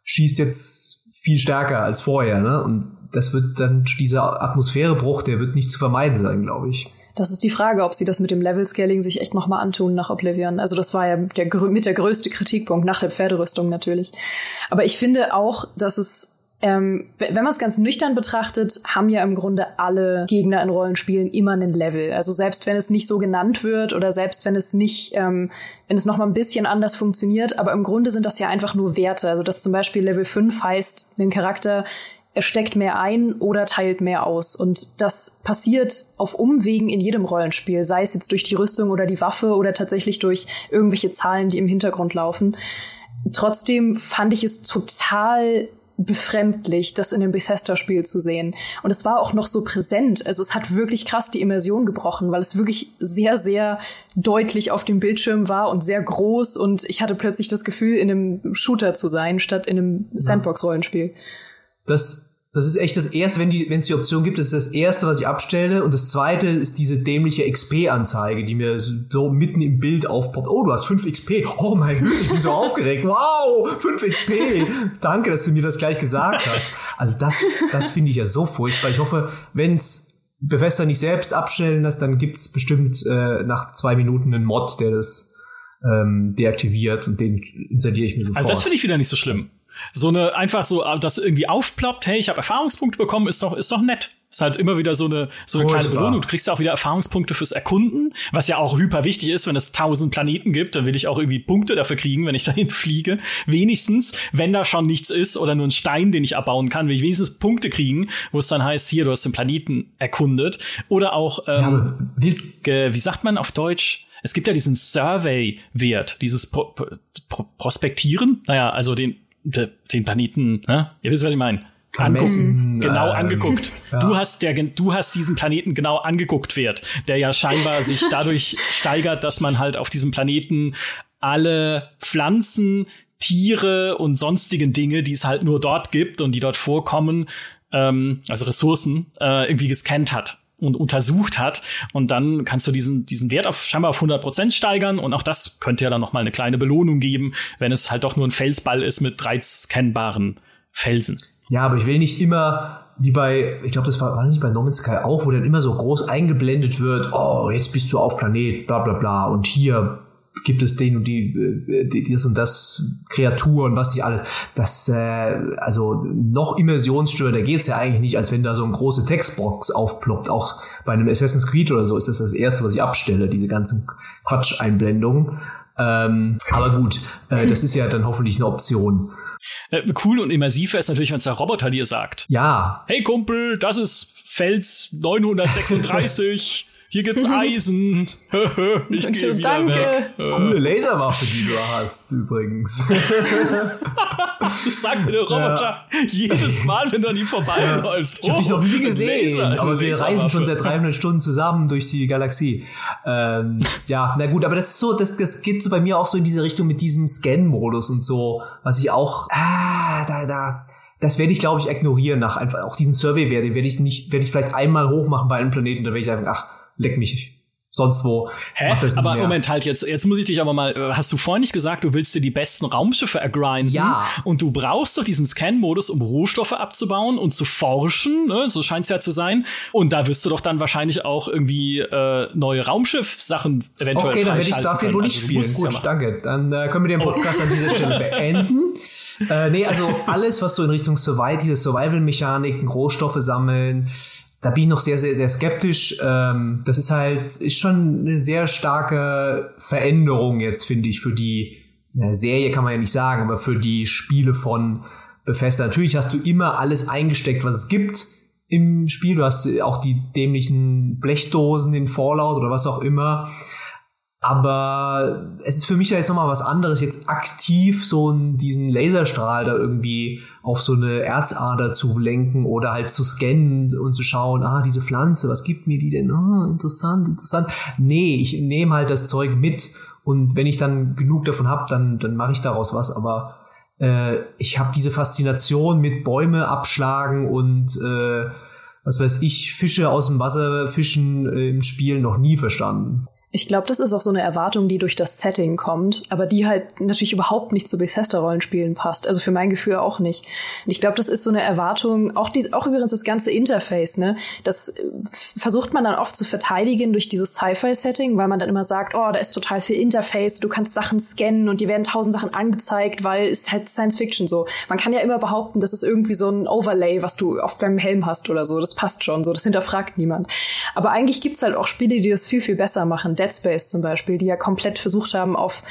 schießt 0.04 0.38
jetzt 0.38 1.20
viel 1.22 1.38
stärker 1.38 1.80
als 1.80 2.00
vorher, 2.00 2.40
ne? 2.40 2.62
Und 2.62 2.96
das 3.12 3.32
wird 3.32 3.58
dann 3.58 3.84
dieser 3.98 4.42
Atmosphärebruch, 4.42 5.22
der 5.22 5.38
wird 5.38 5.54
nicht 5.54 5.70
zu 5.70 5.78
vermeiden 5.78 6.16
sein, 6.16 6.42
glaube 6.42 6.70
ich. 6.70 6.92
Das 7.14 7.30
ist 7.30 7.42
die 7.42 7.50
Frage, 7.50 7.84
ob 7.84 7.94
sie 7.94 8.04
das 8.04 8.20
mit 8.20 8.30
dem 8.30 8.40
Level-Scaling 8.40 9.02
sich 9.02 9.20
echt 9.20 9.34
nochmal 9.34 9.62
antun 9.62 9.94
nach 9.94 10.10
Oblivion. 10.10 10.60
Also 10.60 10.76
das 10.76 10.94
war 10.94 11.06
ja 11.06 11.16
der, 11.16 11.54
mit 11.64 11.84
der 11.84 11.94
größte 11.94 12.30
Kritikpunkt 12.30 12.86
nach 12.86 13.00
der 13.00 13.10
Pferderüstung 13.10 13.68
natürlich. 13.68 14.12
Aber 14.70 14.84
ich 14.84 14.96
finde 14.96 15.34
auch, 15.34 15.66
dass 15.76 15.98
es 15.98 16.32
ähm, 16.64 17.08
wenn 17.18 17.34
man 17.34 17.48
es 17.48 17.58
ganz 17.58 17.76
nüchtern 17.78 18.14
betrachtet, 18.14 18.80
haben 18.86 19.08
ja 19.08 19.24
im 19.24 19.34
Grunde 19.34 19.80
alle 19.80 20.26
Gegner 20.28 20.62
in 20.62 20.68
Rollenspielen 20.68 21.26
immer 21.26 21.52
einen 21.52 21.74
Level. 21.74 22.12
Also 22.12 22.30
selbst 22.30 22.66
wenn 22.66 22.76
es 22.76 22.88
nicht 22.88 23.08
so 23.08 23.18
genannt 23.18 23.64
wird 23.64 23.92
oder 23.92 24.12
selbst 24.12 24.44
wenn 24.44 24.54
es 24.54 24.72
nicht, 24.72 25.12
ähm, 25.16 25.50
wenn 25.88 25.96
es 25.96 26.06
noch 26.06 26.18
mal 26.18 26.26
ein 26.26 26.34
bisschen 26.34 26.64
anders 26.64 26.94
funktioniert, 26.94 27.58
aber 27.58 27.72
im 27.72 27.82
Grunde 27.82 28.12
sind 28.12 28.24
das 28.24 28.38
ja 28.38 28.48
einfach 28.48 28.76
nur 28.76 28.96
Werte. 28.96 29.28
Also 29.28 29.42
dass 29.42 29.60
zum 29.60 29.72
Beispiel 29.72 30.04
Level 30.04 30.24
5 30.24 30.62
heißt, 30.62 31.18
den 31.18 31.30
Charakter 31.30 31.82
er 31.82 31.84
steckt 32.38 32.76
mehr 32.76 32.98
ein 32.98 33.34
oder 33.34 33.66
teilt 33.66 34.00
mehr 34.00 34.26
aus. 34.26 34.56
Und 34.56 35.00
das 35.00 35.40
passiert 35.44 36.06
auf 36.16 36.34
Umwegen 36.34 36.88
in 36.88 37.00
jedem 37.00 37.24
Rollenspiel, 37.24 37.84
sei 37.84 38.02
es 38.02 38.14
jetzt 38.14 38.32
durch 38.32 38.42
die 38.42 38.54
Rüstung 38.54 38.90
oder 38.90 39.06
die 39.06 39.20
Waffe 39.20 39.54
oder 39.54 39.74
tatsächlich 39.74 40.18
durch 40.18 40.46
irgendwelche 40.70 41.12
Zahlen, 41.12 41.50
die 41.50 41.58
im 41.58 41.68
Hintergrund 41.68 42.14
laufen. 42.14 42.56
Trotzdem 43.32 43.96
fand 43.96 44.32
ich 44.32 44.44
es 44.44 44.62
total 44.62 45.68
befremdlich, 45.98 46.94
das 46.94 47.12
in 47.12 47.20
dem 47.20 47.32
Bethesda-Spiel 47.32 48.04
zu 48.04 48.18
sehen. 48.18 48.54
Und 48.82 48.90
es 48.90 49.04
war 49.04 49.20
auch 49.20 49.34
noch 49.34 49.46
so 49.46 49.62
präsent. 49.62 50.26
Also 50.26 50.42
es 50.42 50.54
hat 50.54 50.74
wirklich 50.74 51.04
krass 51.04 51.30
die 51.30 51.40
Immersion 51.40 51.86
gebrochen, 51.86 52.32
weil 52.32 52.40
es 52.40 52.56
wirklich 52.56 52.92
sehr, 52.98 53.36
sehr 53.36 53.78
deutlich 54.16 54.70
auf 54.70 54.84
dem 54.84 55.00
Bildschirm 55.00 55.48
war 55.48 55.70
und 55.70 55.84
sehr 55.84 56.02
groß. 56.02 56.56
Und 56.56 56.84
ich 56.88 57.02
hatte 57.02 57.14
plötzlich 57.14 57.48
das 57.48 57.62
Gefühl, 57.62 57.96
in 57.96 58.10
einem 58.10 58.54
Shooter 58.54 58.94
zu 58.94 59.06
sein, 59.06 59.38
statt 59.38 59.66
in 59.66 59.78
einem 59.78 60.08
Sandbox-Rollenspiel. 60.12 61.14
Das 61.86 62.32
das 62.54 62.66
ist 62.66 62.76
echt 62.76 62.98
das 62.98 63.06
erste, 63.06 63.40
wenn 63.40 63.48
die, 63.48 63.70
wenn 63.70 63.78
es 63.78 63.86
die 63.86 63.94
Option 63.94 64.22
gibt, 64.24 64.36
das 64.36 64.52
ist 64.52 64.52
das 64.52 64.74
erste, 64.74 65.06
was 65.06 65.20
ich 65.20 65.26
abstelle. 65.26 65.82
Und 65.84 65.94
das 65.94 66.10
zweite 66.10 66.46
ist 66.46 66.78
diese 66.78 66.98
dämliche 66.98 67.50
XP-Anzeige, 67.50 68.44
die 68.44 68.54
mir 68.54 68.78
so 68.78 69.30
mitten 69.30 69.62
im 69.62 69.78
Bild 69.78 70.06
aufpoppt. 70.06 70.48
Oh, 70.48 70.62
du 70.62 70.70
hast 70.70 70.86
5 70.86 71.10
XP. 71.10 71.46
Oh 71.56 71.74
mein 71.74 71.98
Gott, 71.98 72.12
ich 72.20 72.28
bin 72.28 72.40
so 72.42 72.50
aufgeregt. 72.50 73.06
Wow, 73.06 73.74
5 73.80 74.02
XP. 74.02 74.32
Danke, 75.00 75.30
dass 75.30 75.46
du 75.46 75.52
mir 75.52 75.62
das 75.62 75.78
gleich 75.78 75.98
gesagt 75.98 76.46
hast. 76.46 76.74
Also 76.98 77.18
das, 77.18 77.42
das 77.72 77.90
finde 77.90 78.10
ich 78.10 78.16
ja 78.16 78.26
so 78.26 78.44
furchtbar. 78.44 78.90
Ich 78.90 78.98
hoffe, 78.98 79.32
wenn's 79.54 80.20
Bethesda 80.38 80.84
nicht 80.84 80.98
selbst 80.98 81.32
abstellen 81.32 81.82
lässt, 81.84 82.02
dann 82.02 82.18
gibt's 82.18 82.52
bestimmt 82.52 83.02
äh, 83.06 83.44
nach 83.44 83.72
zwei 83.72 83.96
Minuten 83.96 84.34
einen 84.34 84.44
Mod, 84.44 84.78
der 84.78 84.90
das 84.90 85.34
ähm, 85.84 86.34
deaktiviert 86.36 87.08
und 87.08 87.18
den 87.18 87.42
installiere 87.70 88.06
ich 88.06 88.16
mir 88.18 88.26
sofort. 88.26 88.36
Also 88.36 88.48
das 88.48 88.62
finde 88.62 88.76
ich 88.76 88.82
wieder 88.82 88.98
nicht 88.98 89.08
so 89.08 89.16
schlimm 89.16 89.48
so 89.92 90.08
eine 90.08 90.34
einfach 90.34 90.64
so, 90.64 90.84
äh, 90.84 90.98
dass 90.98 91.18
irgendwie 91.18 91.48
aufploppt, 91.48 92.06
hey, 92.06 92.18
ich 92.18 92.28
habe 92.28 92.38
Erfahrungspunkte 92.38 92.98
bekommen, 92.98 93.26
ist 93.28 93.42
doch, 93.42 93.54
ist 93.54 93.70
doch 93.72 93.82
nett. 93.82 94.10
Ist 94.32 94.40
halt 94.40 94.56
immer 94.56 94.78
wieder 94.78 94.94
so 94.94 95.04
eine, 95.04 95.28
so 95.44 95.58
eine 95.58 95.68
kleine 95.68 95.90
Belohnung. 95.90 96.22
Du 96.22 96.26
kriegst 96.26 96.46
ja 96.46 96.54
auch 96.54 96.58
wieder 96.58 96.70
Erfahrungspunkte 96.70 97.34
fürs 97.34 97.52
Erkunden, 97.52 98.14
was 98.32 98.48
ja 98.48 98.56
auch 98.56 98.78
hyper 98.78 99.04
wichtig 99.04 99.28
ist, 99.28 99.46
wenn 99.46 99.56
es 99.56 99.72
tausend 99.72 100.10
Planeten 100.10 100.54
gibt, 100.54 100.74
dann 100.74 100.86
will 100.86 100.96
ich 100.96 101.06
auch 101.06 101.18
irgendwie 101.18 101.38
Punkte 101.38 101.74
dafür 101.74 101.96
kriegen, 101.96 102.24
wenn 102.24 102.34
ich 102.34 102.44
dahin 102.44 102.70
fliege. 102.70 103.18
Wenigstens, 103.44 104.14
wenn 104.32 104.54
da 104.54 104.64
schon 104.64 104.86
nichts 104.86 105.10
ist 105.10 105.36
oder 105.36 105.54
nur 105.54 105.66
ein 105.66 105.70
Stein, 105.70 106.12
den 106.12 106.24
ich 106.24 106.34
abbauen 106.34 106.70
kann, 106.70 106.88
will 106.88 106.94
ich 106.94 107.02
wenigstens 107.02 107.38
Punkte 107.38 107.68
kriegen, 107.68 108.08
wo 108.30 108.38
es 108.38 108.48
dann 108.48 108.64
heißt, 108.64 108.88
hier, 108.88 109.04
du 109.04 109.10
hast 109.10 109.22
den 109.22 109.32
Planeten 109.32 109.92
erkundet. 109.98 110.58
Oder 110.88 111.12
auch, 111.12 111.40
ähm, 111.46 112.12
ja, 112.18 112.94
wie 112.94 112.98
sagt 112.98 113.24
man 113.24 113.36
auf 113.36 113.52
Deutsch? 113.52 114.06
Es 114.22 114.32
gibt 114.32 114.46
ja 114.46 114.54
diesen 114.54 114.76
Survey-Wert, 114.76 116.22
dieses 116.22 116.50
Pro 116.50 116.74
Pro 117.28 117.44
Prospektieren. 117.58 118.42
Naja, 118.46 118.70
also 118.70 118.94
den 118.94 119.16
den 119.44 120.04
Planeten, 120.04 120.62
ne? 120.66 120.90
ihr 121.02 121.10
wisst, 121.10 121.24
was 121.24 121.32
ich 121.32 121.38
meine. 121.38 121.62
Angucken, 121.98 122.80
genau 122.80 123.10
ähm, 123.10 123.16
angeguckt. 123.16 123.70
Ja. 123.90 123.98
Du 123.98 124.16
hast 124.16 124.42
der, 124.42 124.54
du 124.54 124.94
hast 124.94 125.14
diesen 125.14 125.36
Planeten 125.36 125.74
genau 125.74 125.98
angeguckt, 125.98 126.56
Wert, 126.56 126.82
der 127.06 127.18
ja 127.18 127.34
scheinbar 127.34 127.82
sich 127.82 128.02
dadurch 128.10 128.56
steigert, 128.70 129.24
dass 129.24 129.40
man 129.40 129.58
halt 129.58 129.76
auf 129.76 129.90
diesem 129.90 130.10
Planeten 130.10 130.74
alle 131.20 131.90
Pflanzen, 132.00 132.86
Tiere 133.18 133.98
und 133.98 134.16
sonstigen 134.16 134.72
Dinge, 134.72 135.02
die 135.02 135.12
es 135.12 135.24
halt 135.24 135.44
nur 135.44 135.60
dort 135.60 135.92
gibt 135.92 136.22
und 136.22 136.32
die 136.32 136.40
dort 136.40 136.56
vorkommen, 136.56 137.28
ähm, 137.72 138.22
also 138.28 138.46
Ressourcen, 138.46 139.12
äh, 139.20 139.48
irgendwie 139.48 139.68
gescannt 139.68 140.12
hat 140.12 140.41
und 140.66 140.76
untersucht 140.76 141.38
hat. 141.38 141.62
Und 141.92 142.10
dann 142.10 142.44
kannst 142.44 142.66
du 142.66 142.72
diesen, 142.72 143.06
diesen 143.06 143.30
Wert 143.30 143.46
auf 143.46 143.62
scheinbar 143.62 143.90
auf 143.90 143.96
100 143.96 144.20
Prozent 144.22 144.54
steigern. 144.54 144.98
Und 144.98 145.14
auch 145.14 145.22
das 145.22 145.60
könnte 145.60 145.84
ja 145.84 145.90
dann 145.90 146.00
noch 146.00 146.12
mal 146.12 146.20
eine 146.20 146.30
kleine 146.30 146.58
Belohnung 146.58 147.00
geben, 147.00 147.34
wenn 147.58 147.72
es 147.72 147.90
halt 147.90 148.04
doch 148.04 148.16
nur 148.16 148.26
ein 148.26 148.30
Felsball 148.30 148.82
ist 148.82 149.00
mit 149.00 149.22
drei 149.22 149.40
scannbaren 149.40 150.38
Felsen. 150.70 151.20
Ja, 151.48 151.62
aber 151.62 151.76
ich 151.76 151.86
will 151.86 151.98
nicht 151.98 152.20
immer 152.20 152.82
wie 152.98 153.10
bei, 153.10 153.60
ich 153.64 153.72
glaube, 153.72 153.86
das 153.86 154.00
war, 154.00 154.16
war 154.16 154.24
nicht 154.26 154.40
bei 154.40 154.50
No 154.50 154.62
Man's 154.62 154.78
Sky 154.78 154.98
auch, 155.02 155.26
wo 155.26 155.30
dann 155.30 155.44
immer 155.44 155.60
so 155.60 155.74
groß 155.74 156.08
eingeblendet 156.08 156.78
wird, 156.80 157.12
oh, 157.12 157.50
jetzt 157.50 157.72
bist 157.72 157.92
du 157.92 157.98
auf 157.98 158.16
Planet, 158.16 158.66
bla 158.66 158.80
bla 158.80 158.94
bla, 158.94 159.24
und 159.26 159.46
hier 159.46 159.98
gibt 160.44 160.62
es 160.62 160.76
den 160.76 160.96
und 160.96 161.04
die, 161.04 161.34
äh, 161.68 161.84
die 161.84 162.12
das 162.12 162.24
und 162.24 162.36
das 162.36 162.84
Kreaturen, 163.08 163.76
was 163.76 163.92
die 163.92 164.02
alles. 164.02 164.22
Das, 164.54 164.88
äh, 164.88 164.94
also 165.58 166.04
noch 166.04 166.56
immersionsstörender 166.58 167.42
geht's 167.42 167.66
ja 167.66 167.76
eigentlich 167.76 168.00
nicht, 168.00 168.16
als 168.16 168.32
wenn 168.32 168.42
da 168.42 168.54
so 168.54 168.64
eine 168.64 168.72
große 168.72 169.06
Textbox 169.06 169.70
aufploppt. 169.70 170.28
Auch 170.28 170.62
bei 170.84 170.92
einem 170.92 171.08
Assassin's 171.08 171.46
Creed 171.46 171.70
oder 171.70 171.84
so 171.84 171.96
ist 171.96 172.08
das 172.08 172.18
das 172.18 172.32
Erste, 172.32 172.64
was 172.64 172.74
ich 172.74 172.82
abstelle, 172.82 173.28
diese 173.28 173.48
ganzen 173.48 173.86
Quatsch-Einblendungen. 174.24 175.40
Ähm, 175.78 176.38
aber 176.50 176.70
gut, 176.70 177.00
äh, 177.30 177.46
das 177.46 177.64
ist 177.64 177.74
ja 177.74 177.88
dann 177.88 178.06
hoffentlich 178.06 178.36
eine 178.36 178.46
Option. 178.46 179.12
Äh, 179.70 179.82
cool 180.04 180.20
und 180.20 180.30
immersiver 180.30 180.78
ist 180.78 180.88
natürlich, 180.88 181.10
wenn 181.10 181.16
es 181.16 181.24
der 181.24 181.32
Roboter 181.32 181.70
dir 181.70 181.84
sagt. 181.84 182.26
Ja. 182.28 182.84
Hey 182.86 183.02
Kumpel, 183.02 183.58
das 183.58 183.78
ist 183.78 184.14
Fels 184.24 184.90
936. 184.92 186.66
hier 186.92 187.04
gibt's 187.04 187.24
Eisen. 187.30 188.02
ich 188.90 189.08
okay, 189.08 189.40
danke. 189.40 189.74
Weg. 189.74 190.12
Coole 190.18 190.58
Laserwaffe, 190.58 191.24
die 191.24 191.46
du 191.46 191.54
hast, 191.72 192.12
übrigens. 192.12 192.86
das 194.66 194.82
sagt 194.82 195.06
mir 195.06 195.12
der 195.12 195.22
Roboter 195.22 195.86
ja. 195.90 196.00
jedes 196.06 196.64
Mal, 196.66 196.92
wenn 196.92 197.00
du 197.00 197.08
an 197.08 197.16
ihm 197.16 197.26
vorbeiläufst. 197.26 198.18
Ich 198.22 198.28
hab 198.28 198.36
dich 198.36 198.50
noch 198.50 198.62
nie 198.62 198.76
oh, 198.78 198.84
gesehen, 198.84 199.38
Laser, 199.38 199.62
aber 199.62 199.80
wir 199.80 199.98
reisen 199.98 200.28
schon 200.28 200.44
seit 200.44 200.60
300 200.60 200.94
Stunden 200.94 201.20
zusammen 201.20 201.66
durch 201.70 201.88
die 201.88 202.06
Galaxie. 202.06 202.66
Ähm, 203.06 203.60
ja, 203.86 204.14
na 204.18 204.26
gut, 204.26 204.44
aber 204.44 204.56
das 204.56 204.68
ist 204.68 204.78
so, 204.78 204.92
das, 204.92 205.16
das 205.16 205.40
geht 205.40 205.62
so 205.62 205.70
bei 205.70 205.80
mir 205.80 205.96
auch 205.96 206.06
so 206.06 206.18
in 206.18 206.24
diese 206.24 206.42
Richtung 206.42 206.66
mit 206.66 206.82
diesem 206.82 207.08
Scan-Modus 207.08 207.88
und 207.88 208.04
so, 208.04 208.42
was 208.64 208.80
ich 208.80 208.90
auch, 208.90 209.28
ah, 209.30 210.04
da, 210.04 210.26
da, 210.26 210.66
das 211.00 211.18
werde 211.18 211.32
ich, 211.32 211.38
glaube 211.38 211.58
ich, 211.58 211.70
ignorieren 211.70 212.20
nach 212.20 212.36
einfach 212.36 212.64
auch 212.64 212.76
diesen 212.76 212.92
Survey 212.92 213.30
werde, 213.30 213.54
werde 213.54 213.66
ich 213.66 213.80
nicht, 213.80 214.12
werde 214.12 214.26
ich 214.26 214.30
vielleicht 214.30 214.54
einmal 214.54 214.90
hochmachen 214.90 215.28
bei 215.28 215.36
einem 215.36 215.50
Planeten, 215.50 215.84
da 215.84 215.90
werde 215.90 216.00
ich 216.00 216.10
einfach, 216.10 216.26
ach, 216.36 216.61
leck 216.82 216.98
mich. 216.98 217.42
sonst 217.74 218.04
wo. 218.04 218.30
Hä? 218.54 218.76
aber. 218.96 219.16
Moment, 219.16 219.48
halt, 219.48 219.64
jetzt, 219.64 219.82
jetzt 219.82 220.04
muss 220.04 220.18
ich 220.18 220.26
dich 220.26 220.40
aber 220.40 220.52
mal, 220.52 220.76
äh, 220.76 220.92
hast 220.92 221.10
du 221.10 221.16
vorhin 221.16 221.40
nicht 221.40 221.54
gesagt, 221.54 221.84
du 221.84 221.94
willst 221.94 222.14
dir 222.14 222.20
die 222.20 222.30
besten 222.30 222.66
Raumschiffe 222.66 223.18
ergrinden? 223.18 223.72
Ja. 223.72 224.06
Und 224.24 224.42
du 224.42 224.52
brauchst 224.52 224.98
doch 224.98 225.04
diesen 225.04 225.24
Scan-Modus, 225.24 225.88
um 225.88 226.02
Rohstoffe 226.02 226.52
abzubauen 226.52 227.18
und 227.18 227.32
zu 227.32 227.46
forschen, 227.46 228.26
ne? 228.26 228.44
so 228.48 228.62
scheint 228.62 228.84
es 228.84 228.90
ja 228.90 229.00
zu 229.00 229.10
sein. 229.10 229.46
Und 229.72 229.94
da 229.94 230.06
wirst 230.06 230.24
du 230.26 230.28
doch 230.28 230.40
dann 230.40 230.60
wahrscheinlich 230.60 231.06
auch 231.06 231.28
irgendwie 231.28 231.78
äh, 231.78 232.28
neue 232.34 232.66
Raumschiff-Sachen 232.66 233.64
eventuell 233.80 234.12
Okay, 234.12 234.24
dann 234.24 234.36
werde 234.36 234.50
ich 234.50 234.54
Starfield 234.54 234.92
wohl 234.92 235.02
nicht 235.02 235.16
also, 235.16 235.42
spielen. 235.42 235.54
Gut, 235.54 235.72
ja 235.72 235.80
danke. 235.80 236.18
Dann 236.22 236.52
äh, 236.52 236.68
können 236.68 236.84
wir 236.84 236.98
den 236.98 237.00
Podcast 237.00 237.40
an 237.40 237.48
dieser 237.48 237.70
Stelle 237.70 237.98
beenden. 238.10 238.74
äh, 239.30 239.48
nee, 239.48 239.64
also 239.64 239.88
alles, 240.06 240.42
was 240.42 240.56
so 240.56 240.64
in 240.64 240.70
Richtung 240.70 240.98
Survival, 240.98 241.38
diese 241.38 241.56
Survival-Mechaniken, 241.56 242.68
Rohstoffe 242.68 243.16
sammeln, 243.16 243.88
da 244.42 244.50
bin 244.50 244.64
ich 244.64 244.68
noch 244.68 244.80
sehr, 244.80 244.98
sehr, 244.98 245.14
sehr 245.14 245.28
skeptisch. 245.28 245.98
Ähm, 246.04 246.62
das 246.66 246.76
ist 246.76 246.90
halt, 246.90 247.36
ist 247.36 247.58
schon 247.58 248.00
eine 248.00 248.20
sehr 248.20 248.48
starke 248.48 249.54
Veränderung 249.58 250.40
jetzt, 250.40 250.64
finde 250.64 250.88
ich, 250.88 251.00
für 251.00 251.14
die 251.14 251.58
ja, 251.94 252.12
Serie 252.12 252.50
kann 252.50 252.64
man 252.64 252.72
ja 252.72 252.78
nicht 252.78 252.92
sagen, 252.92 253.22
aber 253.22 253.38
für 253.38 253.58
die 253.58 253.86
Spiele 253.86 254.34
von 254.34 254.84
Bethesda. 255.24 255.66
Natürlich 255.66 255.94
hast 255.94 256.12
du 256.12 256.18
immer 256.18 256.58
alles 256.58 256.88
eingesteckt, 256.88 257.44
was 257.44 257.56
es 257.56 257.68
gibt 257.68 258.08
im 258.48 258.88
Spiel. 258.88 259.14
Du 259.14 259.24
hast 259.24 259.48
auch 259.60 259.80
die 259.80 260.02
dämlichen 260.16 260.98
Blechdosen 260.98 261.72
in 261.72 261.86
Fallout 261.86 262.36
oder 262.36 262.50
was 262.50 262.66
auch 262.66 262.82
immer. 262.82 263.30
Aber 264.20 265.36
es 265.44 265.56
ist 265.56 265.66
für 265.66 265.76
mich 265.76 265.90
ja 265.90 265.98
jetzt 265.98 266.08
nochmal 266.08 266.28
was 266.28 266.42
anderes, 266.42 266.80
jetzt 266.80 267.08
aktiv 267.08 267.84
so 267.84 268.12
diesen 268.12 268.70
Laserstrahl 268.70 269.44
da 269.44 269.54
irgendwie 269.54 270.20
auf 270.42 270.60
so 270.60 270.74
eine 270.74 271.02
Erzader 271.02 271.70
zu 271.70 271.98
lenken 271.98 272.46
oder 272.46 272.72
halt 272.72 272.90
zu 272.90 273.04
scannen 273.04 273.78
und 273.78 273.94
zu 273.94 274.02
schauen, 274.02 274.42
ah, 274.42 274.62
diese 274.62 274.82
Pflanze, 274.82 275.28
was 275.28 275.44
gibt 275.44 275.68
mir 275.68 275.78
die 275.78 275.90
denn? 275.90 276.10
Ah, 276.10 276.48
interessant, 276.50 277.08
interessant. 277.08 277.46
Nee, 277.78 278.16
ich 278.16 278.40
nehme 278.40 278.74
halt 278.74 278.90
das 278.90 279.06
Zeug 279.06 279.36
mit 279.36 279.70
und 280.04 280.34
wenn 280.34 280.46
ich 280.46 280.56
dann 280.56 280.96
genug 280.96 281.24
davon 281.24 281.48
habe, 281.48 281.66
dann, 281.68 281.98
dann 281.98 282.16
mache 282.16 282.32
ich 282.32 282.40
daraus 282.40 282.74
was. 282.74 282.94
Aber 282.94 283.36
äh, 283.78 284.18
ich 284.38 284.58
habe 284.58 284.72
diese 284.74 284.90
Faszination 284.90 285.80
mit 285.80 286.02
Bäume 286.04 286.48
abschlagen 286.48 287.28
und 287.28 287.76
äh, 287.76 288.24
was 288.84 288.98
weiß 288.98 289.22
ich, 289.22 289.54
Fische 289.54 289.90
aus 289.90 290.08
dem 290.08 290.18
Wasser 290.18 290.68
fischen 290.68 291.26
äh, 291.32 291.50
im 291.50 291.62
Spiel 291.62 292.00
noch 292.00 292.18
nie 292.18 292.36
verstanden. 292.36 293.04
Ich 293.34 293.48
glaube, 293.48 293.66
das 293.66 293.80
ist 293.80 293.94
auch 293.94 294.02
so 294.02 294.10
eine 294.10 294.20
Erwartung, 294.20 294.68
die 294.68 294.76
durch 294.76 294.94
das 294.94 295.18
Setting 295.18 295.56
kommt, 295.56 296.02
aber 296.10 296.26
die 296.26 296.46
halt 296.46 296.82
natürlich 296.82 297.14
überhaupt 297.14 297.52
nicht 297.52 297.66
zu 297.66 297.78
Bethesda-Rollenspielen 297.78 298.74
passt. 298.74 299.08
Also 299.08 299.20
für 299.20 299.30
mein 299.30 299.48
Gefühl 299.48 299.76
auch 299.76 300.00
nicht. 300.00 300.26
Und 300.66 300.70
ich 300.70 300.82
glaube, 300.82 300.96
das 300.96 301.08
ist 301.08 301.24
so 301.24 301.30
eine 301.30 301.40
Erwartung, 301.40 302.14
auch, 302.14 302.28
die, 302.28 302.52
auch 302.52 302.66
übrigens 302.66 302.90
das 302.90 303.04
ganze 303.04 303.30
Interface, 303.30 303.96
ne? 303.96 304.16
Das 304.44 304.68
äh, 304.68 304.84
versucht 305.12 305.72
man 305.72 305.84
dann 305.84 305.94
oft 305.94 306.14
zu 306.14 306.26
verteidigen 306.26 306.92
durch 306.92 307.08
dieses 307.08 307.32
Sci-Fi-Setting, 307.32 308.18
weil 308.18 308.28
man 308.28 308.38
dann 308.38 308.50
immer 308.50 308.64
sagt, 308.64 308.94
oh, 308.94 309.10
da 309.10 309.18
ist 309.18 309.30
total 309.30 309.62
viel 309.62 309.76
Interface, 309.76 310.40
du 310.40 310.50
kannst 310.50 310.74
Sachen 310.74 311.00
scannen 311.00 311.48
und 311.48 311.62
dir 311.62 311.68
werden 311.68 311.84
tausend 311.84 312.14
Sachen 312.14 312.34
angezeigt, 312.34 313.02
weil 313.02 313.28
es 313.28 313.50
halt 313.50 313.66
Science 313.66 313.96
Fiction 313.96 314.28
so. 314.28 314.46
Man 314.68 314.78
kann 314.78 314.92
ja 314.92 315.00
immer 315.00 315.18
behaupten, 315.18 315.60
das 315.60 315.72
ist 315.72 315.84
irgendwie 315.84 316.14
so 316.14 316.28
ein 316.28 316.46
Overlay, 316.46 317.00
was 317.00 317.16
du 317.16 317.40
auf 317.40 317.56
deinem 317.56 317.78
Helm 317.78 318.04
hast 318.04 318.28
oder 318.28 318.44
so. 318.44 318.60
Das 318.60 318.74
passt 318.74 319.04
schon 319.04 319.24
so, 319.24 319.32
das 319.32 319.44
hinterfragt 319.44 319.96
niemand. 319.96 320.26
Aber 320.74 320.90
eigentlich 320.90 321.22
gibt's 321.22 321.40
halt 321.40 321.56
auch 321.56 321.66
Spiele, 321.66 321.98
die 322.02 322.10
das 322.10 322.26
viel, 322.26 322.42
viel 322.42 322.56
besser 322.56 322.84
machen. 322.84 323.16
Dead 323.22 323.32
Space 323.32 323.68
zum 323.68 323.82
Beispiel, 323.82 324.18
die 324.18 324.26
ja 324.26 324.36
komplett 324.36 324.78
versucht 324.78 325.14
haben, 325.14 325.36
auf 325.36 325.62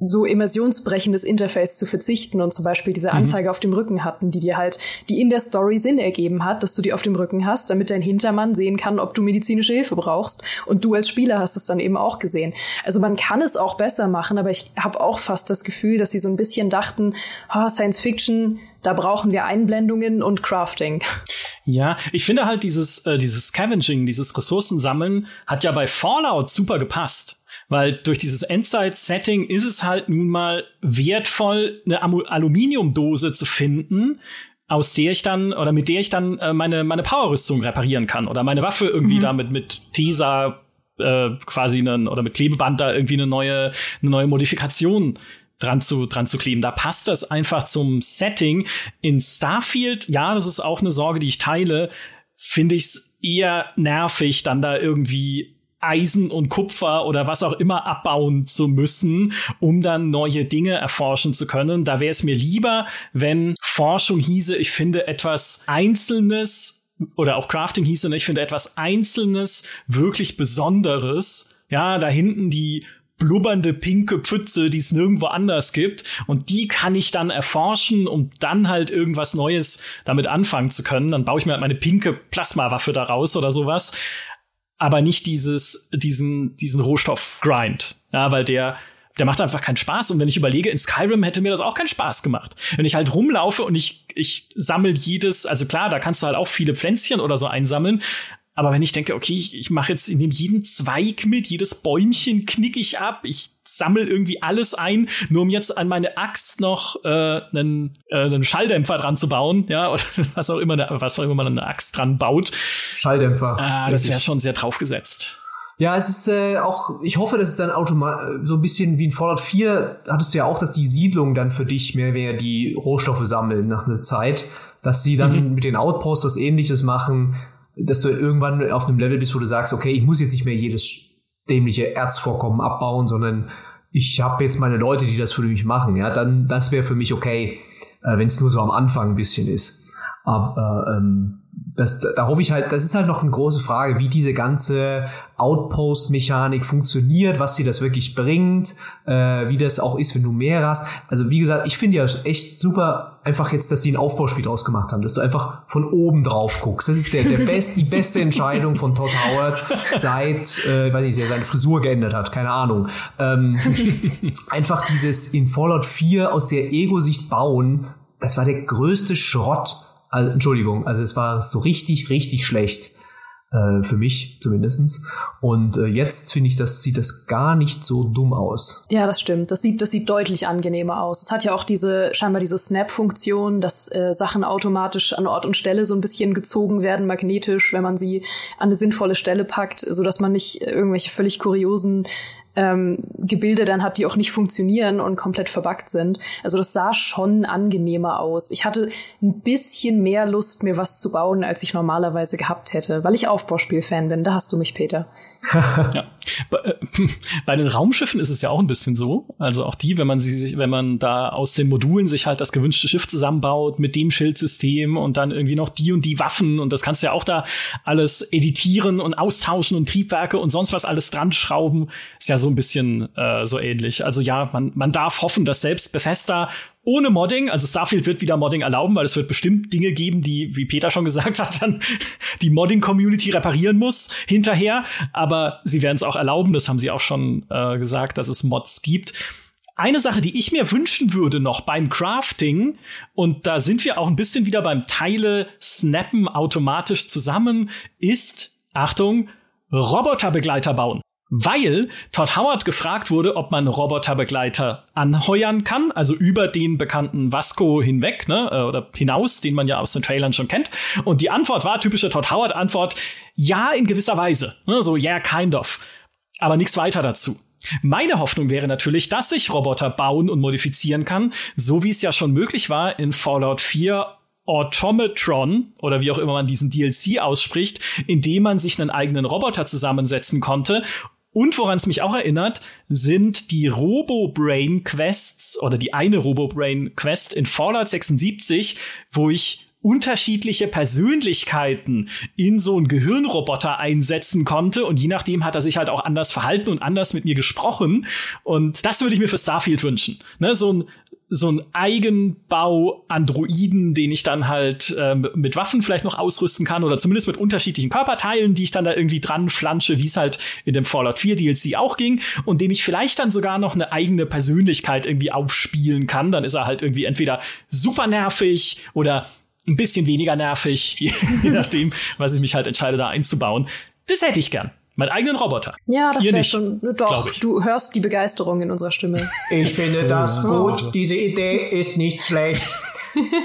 so 0.00 0.24
immersionsbrechendes 0.24 1.24
Interface 1.24 1.76
zu 1.76 1.86
verzichten 1.86 2.40
und 2.40 2.52
zum 2.52 2.64
Beispiel 2.64 2.92
diese 2.92 3.08
mhm. 3.08 3.18
Anzeige 3.18 3.48
mhm. 3.48 3.50
auf 3.50 3.60
dem 3.60 3.72
Rücken 3.72 4.04
hatten, 4.04 4.30
die 4.30 4.38
dir 4.38 4.56
halt, 4.56 4.78
die 5.08 5.20
in 5.20 5.30
der 5.30 5.40
Story 5.40 5.78
Sinn 5.78 5.98
ergeben 5.98 6.44
hat, 6.44 6.62
dass 6.62 6.74
du 6.74 6.82
die 6.82 6.92
auf 6.92 7.02
dem 7.02 7.16
Rücken 7.16 7.46
hast, 7.46 7.70
damit 7.70 7.90
dein 7.90 8.02
Hintermann 8.02 8.54
sehen 8.54 8.76
kann, 8.76 9.00
ob 9.00 9.14
du 9.14 9.22
medizinische 9.22 9.72
Hilfe 9.72 9.96
brauchst. 9.96 10.44
Und 10.66 10.84
du 10.84 10.94
als 10.94 11.08
Spieler 11.08 11.38
hast 11.38 11.56
es 11.56 11.66
dann 11.66 11.80
eben 11.80 11.96
auch 11.96 12.18
gesehen. 12.18 12.54
Also 12.84 13.00
man 13.00 13.16
kann 13.16 13.42
es 13.42 13.56
auch 13.56 13.76
besser 13.76 14.06
machen, 14.06 14.38
aber 14.38 14.50
ich 14.50 14.70
habe 14.78 15.00
auch 15.00 15.18
fast 15.18 15.50
das 15.50 15.64
Gefühl, 15.64 15.98
dass 15.98 16.12
sie 16.12 16.20
so 16.20 16.28
ein 16.28 16.36
bisschen 16.36 16.70
dachten, 16.70 17.14
oh, 17.52 17.68
Science 17.68 18.00
Fiction, 18.00 18.60
da 18.82 18.92
brauchen 18.92 19.32
wir 19.32 19.46
Einblendungen 19.46 20.22
und 20.22 20.42
Crafting. 20.42 21.02
Ja, 21.64 21.96
ich 22.12 22.24
finde 22.24 22.44
halt 22.44 22.62
dieses, 22.62 23.06
äh, 23.06 23.16
dieses 23.18 23.46
Scavenging, 23.46 24.06
dieses 24.06 24.36
Ressourcensammeln 24.36 25.26
hat 25.46 25.64
ja 25.64 25.72
bei 25.72 25.86
Fallout 25.86 26.50
super 26.50 26.78
gepasst. 26.78 27.43
Weil 27.68 27.92
durch 27.92 28.18
dieses 28.18 28.42
Endzeit-Setting 28.42 29.44
ist 29.46 29.64
es 29.64 29.82
halt 29.82 30.08
nun 30.08 30.28
mal 30.28 30.64
wertvoll, 30.82 31.82
eine 31.86 32.02
Aluminiumdose 32.02 33.32
zu 33.32 33.46
finden, 33.46 34.20
aus 34.68 34.94
der 34.94 35.12
ich 35.12 35.22
dann 35.22 35.52
oder 35.52 35.72
mit 35.72 35.88
der 35.88 36.00
ich 36.00 36.10
dann 36.10 36.38
äh, 36.38 36.52
meine 36.52 36.84
meine 36.84 37.02
Powerrüstung 37.02 37.62
reparieren 37.62 38.06
kann 38.06 38.26
oder 38.26 38.42
meine 38.42 38.62
Waffe 38.62 38.86
irgendwie 38.86 39.16
mhm. 39.16 39.20
damit 39.20 39.50
mit 39.50 39.82
Tesa 39.92 40.62
äh, 40.98 41.30
quasi 41.44 41.78
einen, 41.78 42.08
oder 42.08 42.22
mit 42.22 42.34
Klebeband 42.34 42.80
da 42.80 42.94
irgendwie 42.94 43.14
eine 43.14 43.26
neue 43.26 43.72
eine 44.00 44.10
neue 44.10 44.26
Modifikation 44.26 45.18
dran 45.58 45.80
zu, 45.80 46.06
dran 46.06 46.26
zu 46.26 46.38
kleben. 46.38 46.60
Da 46.60 46.70
passt 46.70 47.08
das 47.08 47.30
einfach 47.30 47.64
zum 47.64 48.00
Setting. 48.00 48.66
In 49.00 49.20
Starfield, 49.20 50.08
ja, 50.08 50.34
das 50.34 50.46
ist 50.46 50.60
auch 50.60 50.80
eine 50.80 50.92
Sorge, 50.92 51.20
die 51.20 51.28
ich 51.28 51.38
teile, 51.38 51.90
finde 52.36 52.74
ich 52.74 52.84
es 52.84 53.18
eher 53.22 53.66
nervig, 53.76 54.42
dann 54.42 54.60
da 54.60 54.76
irgendwie 54.76 55.53
Eisen 55.86 56.30
und 56.30 56.48
Kupfer 56.48 57.06
oder 57.06 57.26
was 57.26 57.42
auch 57.42 57.52
immer 57.54 57.86
abbauen 57.86 58.46
zu 58.46 58.68
müssen, 58.68 59.32
um 59.60 59.82
dann 59.82 60.10
neue 60.10 60.44
Dinge 60.44 60.74
erforschen 60.74 61.32
zu 61.32 61.46
können. 61.46 61.84
Da 61.84 62.00
wäre 62.00 62.10
es 62.10 62.22
mir 62.22 62.34
lieber, 62.34 62.86
wenn 63.12 63.54
Forschung 63.60 64.18
hieße, 64.18 64.56
ich 64.56 64.70
finde 64.70 65.06
etwas 65.06 65.64
Einzelnes 65.66 66.92
oder 67.16 67.36
auch 67.36 67.48
Crafting 67.48 67.84
hieße, 67.84 68.14
ich 68.14 68.24
finde 68.24 68.40
etwas 68.40 68.76
Einzelnes 68.76 69.68
wirklich 69.86 70.36
Besonderes. 70.36 71.62
Ja, 71.68 71.98
da 71.98 72.08
hinten 72.08 72.50
die 72.50 72.86
blubbernde 73.18 73.74
pinke 73.74 74.18
Pfütze, 74.18 74.70
die 74.70 74.78
es 74.78 74.92
nirgendwo 74.92 75.26
anders 75.26 75.72
gibt. 75.72 76.04
Und 76.26 76.48
die 76.50 76.68
kann 76.68 76.94
ich 76.94 77.10
dann 77.10 77.30
erforschen, 77.30 78.06
um 78.06 78.30
dann 78.40 78.68
halt 78.68 78.90
irgendwas 78.90 79.34
Neues 79.34 79.84
damit 80.04 80.26
anfangen 80.26 80.70
zu 80.70 80.82
können. 80.82 81.10
Dann 81.10 81.24
baue 81.24 81.38
ich 81.38 81.46
mir 81.46 81.52
halt 81.52 81.60
meine 81.60 81.74
pinke 81.74 82.12
Plasmawaffe 82.12 82.92
daraus 82.92 83.36
oder 83.36 83.52
sowas. 83.52 83.96
Aber 84.78 85.00
nicht 85.00 85.26
dieses, 85.26 85.88
diesen, 85.92 86.56
diesen 86.56 86.80
Rohstoff-Grind. 86.80 87.96
Ja, 88.12 88.30
weil 88.30 88.44
der, 88.44 88.76
der 89.18 89.26
macht 89.26 89.40
einfach 89.40 89.60
keinen 89.60 89.76
Spaß. 89.76 90.10
Und 90.10 90.20
wenn 90.20 90.28
ich 90.28 90.36
überlege, 90.36 90.70
in 90.70 90.78
Skyrim 90.78 91.22
hätte 91.22 91.40
mir 91.40 91.50
das 91.50 91.60
auch 91.60 91.74
keinen 91.74 91.88
Spaß 91.88 92.22
gemacht. 92.22 92.56
Wenn 92.76 92.84
ich 92.84 92.94
halt 92.94 93.14
rumlaufe 93.14 93.62
und 93.62 93.74
ich, 93.74 94.06
ich 94.14 94.48
sammel 94.54 94.96
jedes, 94.96 95.46
also 95.46 95.66
klar, 95.66 95.90
da 95.90 95.98
kannst 96.00 96.22
du 96.22 96.26
halt 96.26 96.36
auch 96.36 96.48
viele 96.48 96.74
Pflänzchen 96.74 97.20
oder 97.20 97.36
so 97.36 97.46
einsammeln, 97.46 98.02
aber 98.54 98.70
wenn 98.70 98.82
ich 98.82 98.92
denke, 98.92 99.14
okay, 99.14 99.34
ich, 99.34 99.54
ich 99.54 99.70
mache 99.70 99.92
jetzt, 99.92 100.08
ich 100.08 100.16
nehme 100.16 100.32
jeden 100.32 100.62
Zweig 100.62 101.26
mit, 101.26 101.48
jedes 101.48 101.82
Bäumchen 101.82 102.46
knick 102.46 102.76
ich 102.76 103.00
ab, 103.00 103.20
ich 103.24 103.50
sammel 103.64 104.06
irgendwie 104.06 104.42
alles 104.42 104.74
ein, 104.74 105.08
nur 105.28 105.42
um 105.42 105.50
jetzt 105.50 105.76
an 105.76 105.88
meine 105.88 106.16
Axt 106.16 106.60
noch 106.60 107.04
äh, 107.04 107.08
einen, 107.08 107.98
äh, 108.10 108.24
einen 108.24 108.44
Schalldämpfer 108.44 108.96
dran 108.96 109.16
zu 109.16 109.28
bauen, 109.28 109.66
ja, 109.68 109.90
oder 109.92 110.02
was 110.34 110.50
auch 110.50 110.58
immer, 110.58 110.76
was 110.90 111.18
auch 111.18 111.24
immer 111.24 111.34
man 111.34 111.48
an 111.48 111.58
eine 111.58 111.66
Axt 111.66 111.96
dran 111.96 112.16
baut. 112.18 112.52
Schalldämpfer. 112.94 113.56
Ah, 113.58 113.90
das 113.90 114.08
wäre 114.08 114.20
schon 114.20 114.38
sehr 114.38 114.52
draufgesetzt. 114.52 115.40
Ja, 115.76 115.96
es 115.96 116.08
ist 116.08 116.28
äh, 116.28 116.58
auch, 116.58 117.02
ich 117.02 117.16
hoffe, 117.16 117.36
dass 117.36 117.48
es 117.48 117.56
dann 117.56 117.72
automatisch, 117.72 118.46
so 118.46 118.54
ein 118.54 118.60
bisschen 118.60 118.96
wie 118.98 119.06
in 119.06 119.12
Fallout 119.12 119.40
4 119.40 120.02
hattest 120.08 120.32
du 120.32 120.38
ja 120.38 120.44
auch, 120.44 120.58
dass 120.58 120.72
die 120.72 120.86
Siedlung 120.86 121.34
dann 121.34 121.50
für 121.50 121.64
dich 121.64 121.96
mehr 121.96 122.12
mehr 122.12 122.34
die 122.34 122.74
Rohstoffe 122.74 123.24
sammeln 123.24 123.66
nach 123.66 123.86
einer 123.86 124.00
Zeit, 124.00 124.44
dass 124.82 125.02
sie 125.02 125.16
dann 125.16 125.48
mhm. 125.48 125.54
mit 125.54 125.64
den 125.64 125.74
Outposts 125.74 126.24
was 126.24 126.36
ähnliches 126.36 126.84
machen, 126.84 127.34
dass 127.76 128.00
du 128.00 128.08
irgendwann 128.08 128.70
auf 128.70 128.86
einem 128.86 128.98
Level 128.98 129.18
bist, 129.18 129.34
wo 129.34 129.38
du 129.38 129.46
sagst, 129.46 129.72
okay, 129.72 129.92
ich 129.92 130.02
muss 130.02 130.20
jetzt 130.20 130.32
nicht 130.32 130.44
mehr 130.44 130.54
jedes 130.54 131.10
dämliche 131.48 131.94
Erzvorkommen 131.94 132.60
abbauen, 132.60 133.06
sondern 133.06 133.50
ich 133.90 134.20
habe 134.20 134.42
jetzt 134.44 134.58
meine 134.58 134.76
Leute, 134.76 135.06
die 135.06 135.16
das 135.16 135.32
für 135.32 135.42
mich 135.42 135.64
machen. 135.64 135.96
Ja, 135.96 136.10
dann 136.10 136.48
das 136.48 136.72
wäre 136.72 136.82
für 136.82 136.94
mich 136.94 137.12
okay, 137.12 137.60
äh, 138.02 138.16
wenn 138.18 138.26
es 138.26 138.40
nur 138.40 138.50
so 138.50 138.60
am 138.60 138.70
Anfang 138.70 139.10
ein 139.10 139.16
bisschen 139.16 139.48
ist. 139.48 139.83
Aber 140.24 140.96
ähm, 140.96 141.40
das, 141.76 142.00
da 142.00 142.28
hoffe 142.28 142.40
ich 142.40 142.52
halt, 142.52 142.70
das 142.70 142.84
ist 142.84 142.94
halt 142.94 143.06
noch 143.06 143.22
eine 143.22 143.30
große 143.30 143.58
Frage, 143.58 143.98
wie 143.98 144.08
diese 144.08 144.32
ganze 144.32 145.06
Outpost-Mechanik 145.36 146.64
funktioniert, 146.64 147.40
was 147.40 147.56
sie 147.56 147.64
das 147.64 147.80
wirklich 147.82 148.14
bringt, 148.14 148.74
äh, 149.06 149.48
wie 149.48 149.58
das 149.58 149.80
auch 149.80 149.98
ist, 149.98 150.14
wenn 150.14 150.22
du 150.22 150.30
mehr 150.30 150.66
hast. 150.66 150.86
Also 151.08 151.30
wie 151.30 151.40
gesagt, 151.40 151.66
ich 151.66 151.76
finde 151.76 151.96
ja 151.96 152.04
echt 152.24 152.58
super 152.58 153.18
einfach 153.24 153.52
jetzt, 153.52 153.72
dass 153.72 153.82
sie 153.82 153.90
ein 153.90 153.96
Aufbauspiel 153.96 154.44
draus 154.44 154.64
gemacht 154.64 154.92
haben, 154.92 155.02
dass 155.02 155.14
du 155.14 155.20
einfach 155.20 155.62
von 155.66 155.84
oben 155.84 156.22
drauf 156.22 156.60
guckst. 156.60 156.88
Das 156.88 156.96
ist 156.96 157.12
der, 157.12 157.24
der 157.24 157.44
best, 157.44 157.76
die 157.76 157.84
beste 157.84 158.20
Entscheidung 158.20 158.76
von 158.76 158.94
Todd 158.94 159.10
Howard 159.10 159.60
seit, 159.96 160.64
äh, 160.66 160.92
weiß 160.92 161.02
nicht, 161.02 161.18
er 161.18 161.26
seine 161.26 161.44
Frisur 161.44 161.80
geändert 161.80 162.14
hat, 162.14 162.30
keine 162.30 162.50
Ahnung. 162.50 162.88
Ähm, 163.18 163.58
einfach 164.50 164.86
dieses 164.86 165.34
in 165.34 165.48
Fallout 165.48 165.86
4 165.86 166.32
aus 166.32 166.48
der 166.48 166.72
Ego-Sicht 166.72 167.28
bauen, 167.28 167.88
das 168.20 168.36
war 168.36 168.44
der 168.44 168.62
größte 168.62 169.16
Schrott, 169.16 169.84
also, 170.14 170.30
Entschuldigung, 170.30 170.86
also 170.86 171.02
es 171.02 171.16
war 171.16 171.40
so 171.40 171.58
richtig, 171.58 172.08
richtig 172.08 172.46
schlecht. 172.46 172.92
Äh, 173.54 173.84
für 173.84 173.96
mich 173.96 174.40
zumindestens. 174.40 175.06
Und 175.40 175.76
äh, 175.76 175.86
jetzt 175.86 176.32
finde 176.32 176.48
ich, 176.48 176.56
das 176.56 176.82
sieht 176.82 176.98
das 176.98 177.26
gar 177.26 177.54
nicht 177.54 177.84
so 177.84 178.02
dumm 178.02 178.32
aus. 178.32 178.84
Ja, 178.90 179.06
das 179.06 179.20
stimmt. 179.20 179.52
Das 179.52 179.62
sieht, 179.62 179.80
das 179.80 179.92
sieht 179.92 180.10
deutlich 180.10 180.48
angenehmer 180.48 181.00
aus. 181.00 181.22
Es 181.22 181.30
hat 181.30 181.44
ja 181.44 181.54
auch 181.54 181.62
diese, 181.62 182.12
scheinbar 182.14 182.40
diese 182.40 182.58
Snap-Funktion, 182.58 183.60
dass 183.60 183.86
äh, 183.94 184.12
Sachen 184.12 184.42
automatisch 184.42 185.12
an 185.12 185.28
Ort 185.28 185.46
und 185.46 185.56
Stelle 185.56 185.86
so 185.86 185.94
ein 185.94 186.00
bisschen 186.00 186.34
gezogen 186.34 186.82
werden, 186.82 187.06
magnetisch, 187.06 187.72
wenn 187.72 187.84
man 187.84 187.96
sie 187.96 188.24
an 188.58 188.70
eine 188.70 188.74
sinnvolle 188.74 189.14
Stelle 189.14 189.44
packt, 189.44 189.80
so 189.80 190.02
dass 190.02 190.18
man 190.18 190.32
nicht 190.32 190.62
irgendwelche 190.62 191.10
völlig 191.10 191.38
kuriosen 191.38 192.08
ähm, 192.56 192.98
Gebilde 193.18 193.64
dann 193.64 193.82
hat, 193.82 193.98
die 193.98 194.06
auch 194.06 194.16
nicht 194.16 194.32
funktionieren 194.32 195.00
und 195.00 195.16
komplett 195.16 195.48
verbuggt 195.48 195.90
sind. 195.90 196.18
Also 196.42 196.58
das 196.58 196.72
sah 196.72 196.94
schon 196.94 197.44
angenehmer 197.44 198.20
aus. 198.20 198.50
Ich 198.50 198.64
hatte 198.64 198.88
ein 199.22 199.40
bisschen 199.40 200.02
mehr 200.02 200.26
Lust, 200.26 200.62
mir 200.62 200.76
was 200.76 201.00
zu 201.00 201.12
bauen, 201.12 201.44
als 201.44 201.62
ich 201.62 201.74
normalerweise 201.74 202.36
gehabt 202.36 202.72
hätte, 202.72 203.04
weil 203.04 203.14
ich 203.14 203.28
Aufbauspielfan 203.28 204.08
bin. 204.08 204.24
Da 204.24 204.34
hast 204.34 204.52
du 204.52 204.56
mich, 204.56 204.74
Peter. 204.74 205.06
Ja. 205.52 206.06
Bei, 206.50 206.58
äh, 206.58 206.74
bei 207.46 207.56
den 207.56 207.66
Raumschiffen 207.66 208.20
ist 208.20 208.30
es 208.30 208.40
ja 208.42 208.50
auch 208.50 208.58
ein 208.58 208.66
bisschen 208.66 208.96
so. 208.96 209.34
Also 209.38 209.64
auch 209.64 209.74
die, 209.74 209.98
wenn 209.98 210.06
man 210.06 210.20
sie, 210.20 210.56
wenn 210.56 210.70
man 210.70 210.98
da 210.98 211.28
aus 211.28 211.54
den 211.54 211.68
Modulen 211.68 212.06
sich 212.06 212.26
halt 212.26 212.40
das 212.40 212.52
gewünschte 212.52 212.88
Schiff 212.88 213.06
zusammenbaut 213.06 213.78
mit 213.78 213.94
dem 213.94 214.10
Schildsystem 214.10 214.96
und 214.96 215.16
dann 215.16 215.30
irgendwie 215.30 215.56
noch 215.56 215.68
die 215.68 215.92
und 215.92 216.04
die 216.04 216.18
Waffen 216.18 216.58
und 216.58 216.72
das 216.72 216.82
kannst 216.82 217.02
du 217.02 217.06
ja 217.06 217.12
auch 217.12 217.24
da 217.24 217.44
alles 217.84 218.32
editieren 218.32 219.00
und 219.00 219.14
austauschen 219.14 219.76
und 219.76 219.88
Triebwerke 219.88 220.38
und 220.38 220.50
sonst 220.50 220.72
was 220.72 220.84
alles 220.84 221.10
dran 221.10 221.32
schrauben, 221.32 221.88
ist 222.18 222.28
ja 222.28 222.38
so 222.38 222.48
ein 222.48 222.54
bisschen 222.54 223.14
äh, 223.16 223.44
so 223.44 223.58
ähnlich. 223.58 224.04
Also 224.04 224.20
ja, 224.20 224.50
man, 224.52 224.72
man 224.74 224.92
darf 224.92 225.22
hoffen, 225.22 225.44
dass 225.44 225.60
selbst 225.60 225.92
Bethesda 225.92 226.48
ohne 226.84 227.10
Modding, 227.10 227.50
also 227.50 227.66
Starfield 227.66 228.06
wird 228.06 228.20
wieder 228.20 228.36
Modding 228.36 228.60
erlauben, 228.60 228.94
weil 228.94 229.04
es 229.04 229.16
wird 229.16 229.28
bestimmt 229.28 229.72
Dinge 229.72 229.92
geben, 229.92 230.22
die, 230.22 230.54
wie 230.56 230.66
Peter 230.66 230.90
schon 230.90 231.04
gesagt 231.04 231.38
hat, 231.38 231.60
dann 231.62 231.80
die 232.42 232.50
Modding-Community 232.50 233.30
reparieren 233.30 233.78
muss 233.78 234.10
hinterher. 234.26 234.84
Aber 235.12 235.60
sie 235.64 235.82
werden 235.82 235.96
es 235.96 236.02
auch 236.02 236.16
erlauben, 236.16 236.52
das 236.52 236.68
haben 236.68 236.78
sie 236.78 236.90
auch 236.90 237.00
schon 237.00 237.46
äh, 237.50 237.78
gesagt, 237.78 238.18
dass 238.18 238.28
es 238.28 238.44
Mods 238.44 238.82
gibt. 238.82 239.12
Eine 239.76 239.98
Sache, 240.00 240.20
die 240.20 240.38
ich 240.38 240.52
mir 240.52 240.70
wünschen 240.70 241.14
würde 241.14 241.40
noch 241.40 241.62
beim 241.62 241.88
Crafting, 241.88 242.78
und 243.14 243.46
da 243.46 243.58
sind 243.58 243.84
wir 243.84 243.98
auch 243.98 244.06
ein 244.06 244.14
bisschen 244.14 244.46
wieder 244.46 244.62
beim 244.62 244.86
Teile 244.86 245.48
snappen 245.60 246.28
automatisch 246.28 247.08
zusammen, 247.08 247.70
ist, 247.98 248.52
Achtung, 248.72 249.28
Roboterbegleiter 249.72 250.74
bauen 250.74 251.00
weil 251.30 251.88
Todd 252.12 252.36
Howard 252.36 252.64
gefragt 252.64 253.10
wurde, 253.10 253.36
ob 253.36 253.50
man 253.50 253.66
Roboterbegleiter 253.66 254.84
anheuern 254.94 255.64
kann, 255.64 255.90
also 255.92 256.14
über 256.14 256.48
den 256.48 256.78
bekannten 256.78 257.32
Vasco 257.32 257.82
hinweg, 257.82 258.28
ne, 258.28 258.48
äh, 258.52 258.62
oder 258.62 258.90
hinaus, 258.94 259.40
den 259.40 259.54
man 259.54 259.66
ja 259.66 259.78
aus 259.78 259.92
den 259.92 260.02
Trailern 260.02 260.32
schon 260.32 260.48
kennt. 260.48 260.70
Und 261.04 261.20
die 261.20 261.30
Antwort 261.30 261.64
war, 261.64 261.80
typische 261.80 262.10
Todd 262.10 262.30
Howard-Antwort, 262.30 262.96
ja, 263.34 263.72
in 263.72 263.86
gewisser 263.86 264.16
Weise. 264.16 264.56
Ne, 264.66 264.82
so, 264.82 264.96
yeah, 264.96 265.20
kind 265.20 265.54
of. 265.54 265.80
Aber 266.38 266.56
nichts 266.56 266.76
weiter 266.76 267.02
dazu. 267.02 267.38
Meine 267.82 268.18
Hoffnung 268.18 268.50
wäre 268.50 268.68
natürlich, 268.68 269.08
dass 269.08 269.32
ich 269.32 269.52
Roboter 269.52 269.88
bauen 269.88 270.28
und 270.28 270.40
modifizieren 270.40 271.04
kann, 271.04 271.32
so 271.56 271.82
wie 271.82 271.90
es 271.90 272.02
ja 272.02 272.12
schon 272.12 272.32
möglich 272.32 272.68
war 272.68 272.98
in 272.98 273.12
Fallout 273.12 273.62
4 273.62 274.06
Automatron 274.46 275.72
oder 275.80 276.02
wie 276.02 276.10
auch 276.10 276.18
immer 276.18 276.34
man 276.34 276.46
diesen 276.46 276.68
DLC 276.68 277.18
ausspricht, 277.18 277.80
indem 278.06 278.42
man 278.42 278.58
sich 278.58 278.78
einen 278.78 278.90
eigenen 278.90 279.24
Roboter 279.24 279.64
zusammensetzen 279.64 280.40
konnte 280.40 280.82
und 281.34 281.58
woran 281.58 281.76
es 281.76 281.86
mich 281.86 282.00
auch 282.00 282.14
erinnert, 282.14 282.62
sind 282.88 283.50
die 283.50 283.66
Robo-Brain 283.66 284.84
Quests 284.84 285.60
oder 285.60 285.76
die 285.76 285.92
eine 285.92 286.16
Robo-Brain 286.16 286.94
Quest 286.96 287.34
in 287.34 287.44
Fallout 287.44 287.88
76, 287.88 288.76
wo 289.12 289.28
ich 289.28 289.68
unterschiedliche 289.84 290.66
Persönlichkeiten 290.66 292.08
in 292.36 292.58
so 292.58 292.78
einen 292.78 292.88
Gehirnroboter 292.88 293.78
einsetzen 293.78 294.46
konnte 294.46 294.86
und 294.86 294.98
je 294.98 295.08
nachdem 295.08 295.44
hat 295.44 295.56
er 295.56 295.60
sich 295.60 295.76
halt 295.76 295.90
auch 295.90 296.02
anders 296.02 296.32
verhalten 296.32 296.70
und 296.70 296.80
anders 296.80 297.12
mit 297.12 297.26
mir 297.26 297.34
gesprochen 297.34 298.06
und 298.44 298.86
das 298.86 299.02
würde 299.02 299.12
ich 299.12 299.20
mir 299.20 299.28
für 299.28 299.36
Starfield 299.36 299.82
wünschen. 299.82 300.20
Ne, 300.38 300.54
so 300.54 300.72
ein 300.72 300.84
so 301.34 301.50
ein 301.50 301.62
Eigenbau-Androiden, 301.72 303.92
den 303.92 304.12
ich 304.12 304.22
dann 304.22 304.46
halt 304.46 304.94
äh, 304.96 305.16
mit 305.16 305.56
Waffen 305.56 305.82
vielleicht 305.82 306.04
noch 306.04 306.16
ausrüsten 306.16 306.64
kann 306.64 306.84
oder 306.84 306.96
zumindest 306.96 307.26
mit 307.26 307.36
unterschiedlichen 307.36 307.90
Körperteilen, 307.90 308.54
die 308.54 308.62
ich 308.62 308.70
dann 308.70 308.84
da 308.84 308.94
irgendwie 308.94 309.18
dran 309.18 309.50
flansche, 309.50 309.98
wie 309.98 310.06
es 310.06 310.16
halt 310.16 310.38
in 310.64 310.74
dem 310.74 310.84
Fallout 310.84 311.18
4 311.18 311.34
DLC 311.34 311.74
auch 311.76 311.96
ging 311.96 312.20
und 312.44 312.60
dem 312.60 312.70
ich 312.70 312.84
vielleicht 312.84 313.18
dann 313.18 313.32
sogar 313.32 313.58
noch 313.58 313.74
eine 313.74 313.90
eigene 313.90 314.26
Persönlichkeit 314.26 315.06
irgendwie 315.06 315.32
aufspielen 315.32 316.06
kann. 316.06 316.30
Dann 316.30 316.44
ist 316.44 316.54
er 316.54 316.66
halt 316.66 316.82
irgendwie 316.82 317.04
entweder 317.04 317.40
super 317.68 318.06
nervig 318.06 318.76
oder 318.92 319.26
ein 319.66 319.74
bisschen 319.74 320.06
weniger 320.06 320.36
nervig, 320.36 320.94
je 321.00 321.50
nachdem, 321.50 321.90
was 322.16 322.32
ich 322.34 322.40
mich 322.40 322.54
halt 322.54 322.68
entscheide, 322.68 322.96
da 322.96 323.08
einzubauen. 323.08 323.66
Das 324.06 324.22
hätte 324.22 324.38
ich 324.38 324.52
gern. 324.52 324.70
Meinen 324.96 325.10
eigenen 325.10 325.36
Roboter. 325.36 325.74
Ja, 325.86 326.12
das 326.12 326.24
wäre 326.24 326.44
schon. 326.44 326.80
Doch, 326.96 327.28
du 327.40 327.64
hörst 327.64 327.94
die 327.94 328.00
Begeisterung 328.00 328.60
in 328.60 328.70
unserer 328.70 328.92
Stimme. 328.92 329.28
Ich 329.50 329.74
finde 329.74 330.06
das 330.06 330.42
gut. 330.42 330.94
Diese 330.94 331.16
Idee 331.16 331.68
ist 331.68 331.96
nicht 331.96 332.22
schlecht. 332.22 332.74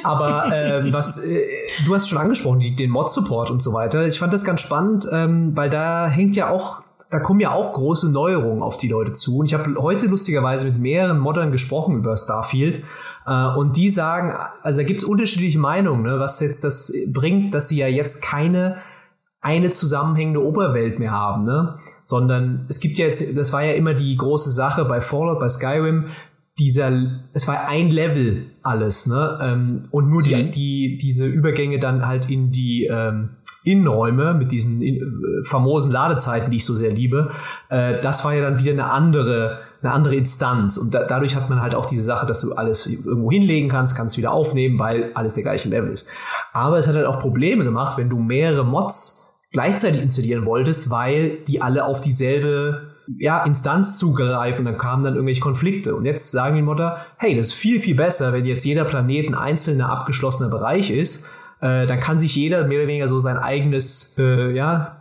Aber 0.03 0.49
ähm, 0.53 0.93
was 0.93 1.25
äh, 1.25 1.41
du 1.85 1.93
hast 1.93 2.09
schon 2.09 2.17
angesprochen, 2.17 2.59
die, 2.59 2.75
den 2.75 2.89
Mod-Support 2.89 3.49
und 3.49 3.61
so 3.61 3.73
weiter. 3.73 4.05
Ich 4.05 4.19
fand 4.19 4.33
das 4.33 4.43
ganz 4.43 4.61
spannend, 4.61 5.07
ähm, 5.11 5.55
weil 5.55 5.69
da 5.69 6.07
hängt 6.07 6.35
ja 6.35 6.49
auch, 6.49 6.81
da 7.11 7.19
kommen 7.19 7.39
ja 7.39 7.51
auch 7.51 7.73
große 7.73 8.11
Neuerungen 8.11 8.63
auf 8.63 8.77
die 8.77 8.87
Leute 8.87 9.13
zu. 9.13 9.37
Und 9.37 9.45
ich 9.45 9.53
habe 9.53 9.75
heute 9.79 10.07
lustigerweise 10.07 10.65
mit 10.65 10.79
mehreren 10.79 11.19
Moddern 11.19 11.51
gesprochen 11.51 11.97
über 11.97 12.17
Starfield. 12.17 12.83
Äh, 13.25 13.47
und 13.55 13.77
die 13.77 13.89
sagen, 13.89 14.33
also 14.63 14.79
da 14.79 14.83
gibt 14.83 15.01
es 15.01 15.05
unterschiedliche 15.05 15.59
Meinungen, 15.59 16.03
ne, 16.03 16.19
was 16.19 16.39
jetzt 16.39 16.63
das 16.63 16.93
bringt, 17.07 17.53
dass 17.53 17.69
sie 17.69 17.77
ja 17.77 17.87
jetzt 17.87 18.23
keine 18.23 18.77
eine 19.41 19.69
zusammenhängende 19.69 20.43
Oberwelt 20.43 20.99
mehr 20.99 21.11
haben, 21.11 21.45
ne? 21.45 21.79
Sondern 22.03 22.65
es 22.69 22.79
gibt 22.79 22.97
ja 22.97 23.05
jetzt, 23.05 23.37
das 23.37 23.53
war 23.53 23.63
ja 23.63 23.73
immer 23.73 23.93
die 23.93 24.17
große 24.17 24.51
Sache 24.51 24.85
bei 24.85 25.01
Fallout, 25.01 25.39
bei 25.39 25.49
Skyrim, 25.49 26.07
dieser, 26.57 26.91
es 27.33 27.47
war 27.47 27.67
ein 27.67 27.89
Level 27.89 28.47
alles, 28.63 29.07
ne? 29.07 29.37
Ähm, 29.41 29.87
und 29.91 30.09
nur 30.09 30.21
die, 30.21 30.35
mhm. 30.35 30.51
die, 30.51 30.97
diese 31.01 31.25
Übergänge 31.25 31.79
dann 31.79 32.05
halt 32.05 32.29
in 32.29 32.51
die 32.51 32.85
ähm, 32.85 33.37
Innenräume 33.63 34.33
mit 34.33 34.51
diesen 34.51 34.81
in, 34.81 34.95
äh, 34.95 35.45
famosen 35.45 35.91
Ladezeiten, 35.91 36.51
die 36.51 36.57
ich 36.57 36.65
so 36.65 36.75
sehr 36.75 36.91
liebe, 36.91 37.31
äh, 37.69 38.01
das 38.01 38.25
war 38.25 38.33
ja 38.33 38.41
dann 38.41 38.59
wieder 38.59 38.73
eine 38.73 38.91
andere, 38.91 39.59
eine 39.81 39.93
andere 39.93 40.15
Instanz. 40.15 40.77
Und 40.77 40.93
da, 40.93 41.05
dadurch 41.05 41.37
hat 41.37 41.49
man 41.49 41.61
halt 41.61 41.75
auch 41.75 41.85
diese 41.85 42.03
Sache, 42.03 42.25
dass 42.25 42.41
du 42.41 42.53
alles 42.53 42.87
irgendwo 42.87 43.31
hinlegen 43.31 43.69
kannst, 43.69 43.95
kannst 43.95 44.17
wieder 44.17 44.33
aufnehmen, 44.33 44.77
weil 44.79 45.11
alles 45.13 45.35
der 45.35 45.43
gleiche 45.43 45.69
Level 45.69 45.91
ist. 45.91 46.09
Aber 46.51 46.77
es 46.77 46.87
hat 46.89 46.95
halt 46.95 47.05
auch 47.05 47.19
Probleme 47.19 47.63
gemacht, 47.63 47.97
wenn 47.97 48.09
du 48.09 48.17
mehrere 48.17 48.65
Mods 48.65 49.18
gleichzeitig 49.51 50.01
installieren 50.01 50.45
wolltest, 50.45 50.89
weil 50.89 51.43
die 51.47 51.61
alle 51.61 51.85
auf 51.85 52.01
dieselbe 52.01 52.95
ja, 53.17 53.43
Instanz 53.43 53.97
zugreifen 53.97 54.59
und 54.59 54.65
dann 54.65 54.77
kamen 54.77 55.03
dann 55.03 55.15
irgendwelche 55.15 55.41
Konflikte. 55.41 55.95
Und 55.95 56.05
jetzt 56.05 56.31
sagen 56.31 56.55
die 56.55 56.61
Mutter, 56.61 57.05
hey, 57.17 57.35
das 57.35 57.47
ist 57.47 57.53
viel, 57.53 57.79
viel 57.79 57.95
besser, 57.95 58.33
wenn 58.33 58.45
jetzt 58.45 58.65
jeder 58.65 58.85
Planet 58.85 59.27
ein 59.27 59.35
einzelner 59.35 59.89
abgeschlossener 59.89 60.49
Bereich 60.49 60.91
ist, 60.91 61.27
äh, 61.61 61.87
dann 61.87 61.99
kann 61.99 62.19
sich 62.19 62.35
jeder 62.35 62.67
mehr 62.67 62.79
oder 62.79 62.87
weniger 62.87 63.07
so 63.07 63.19
sein 63.19 63.37
eigenes, 63.37 64.15
äh, 64.19 64.51
ja, 64.51 64.98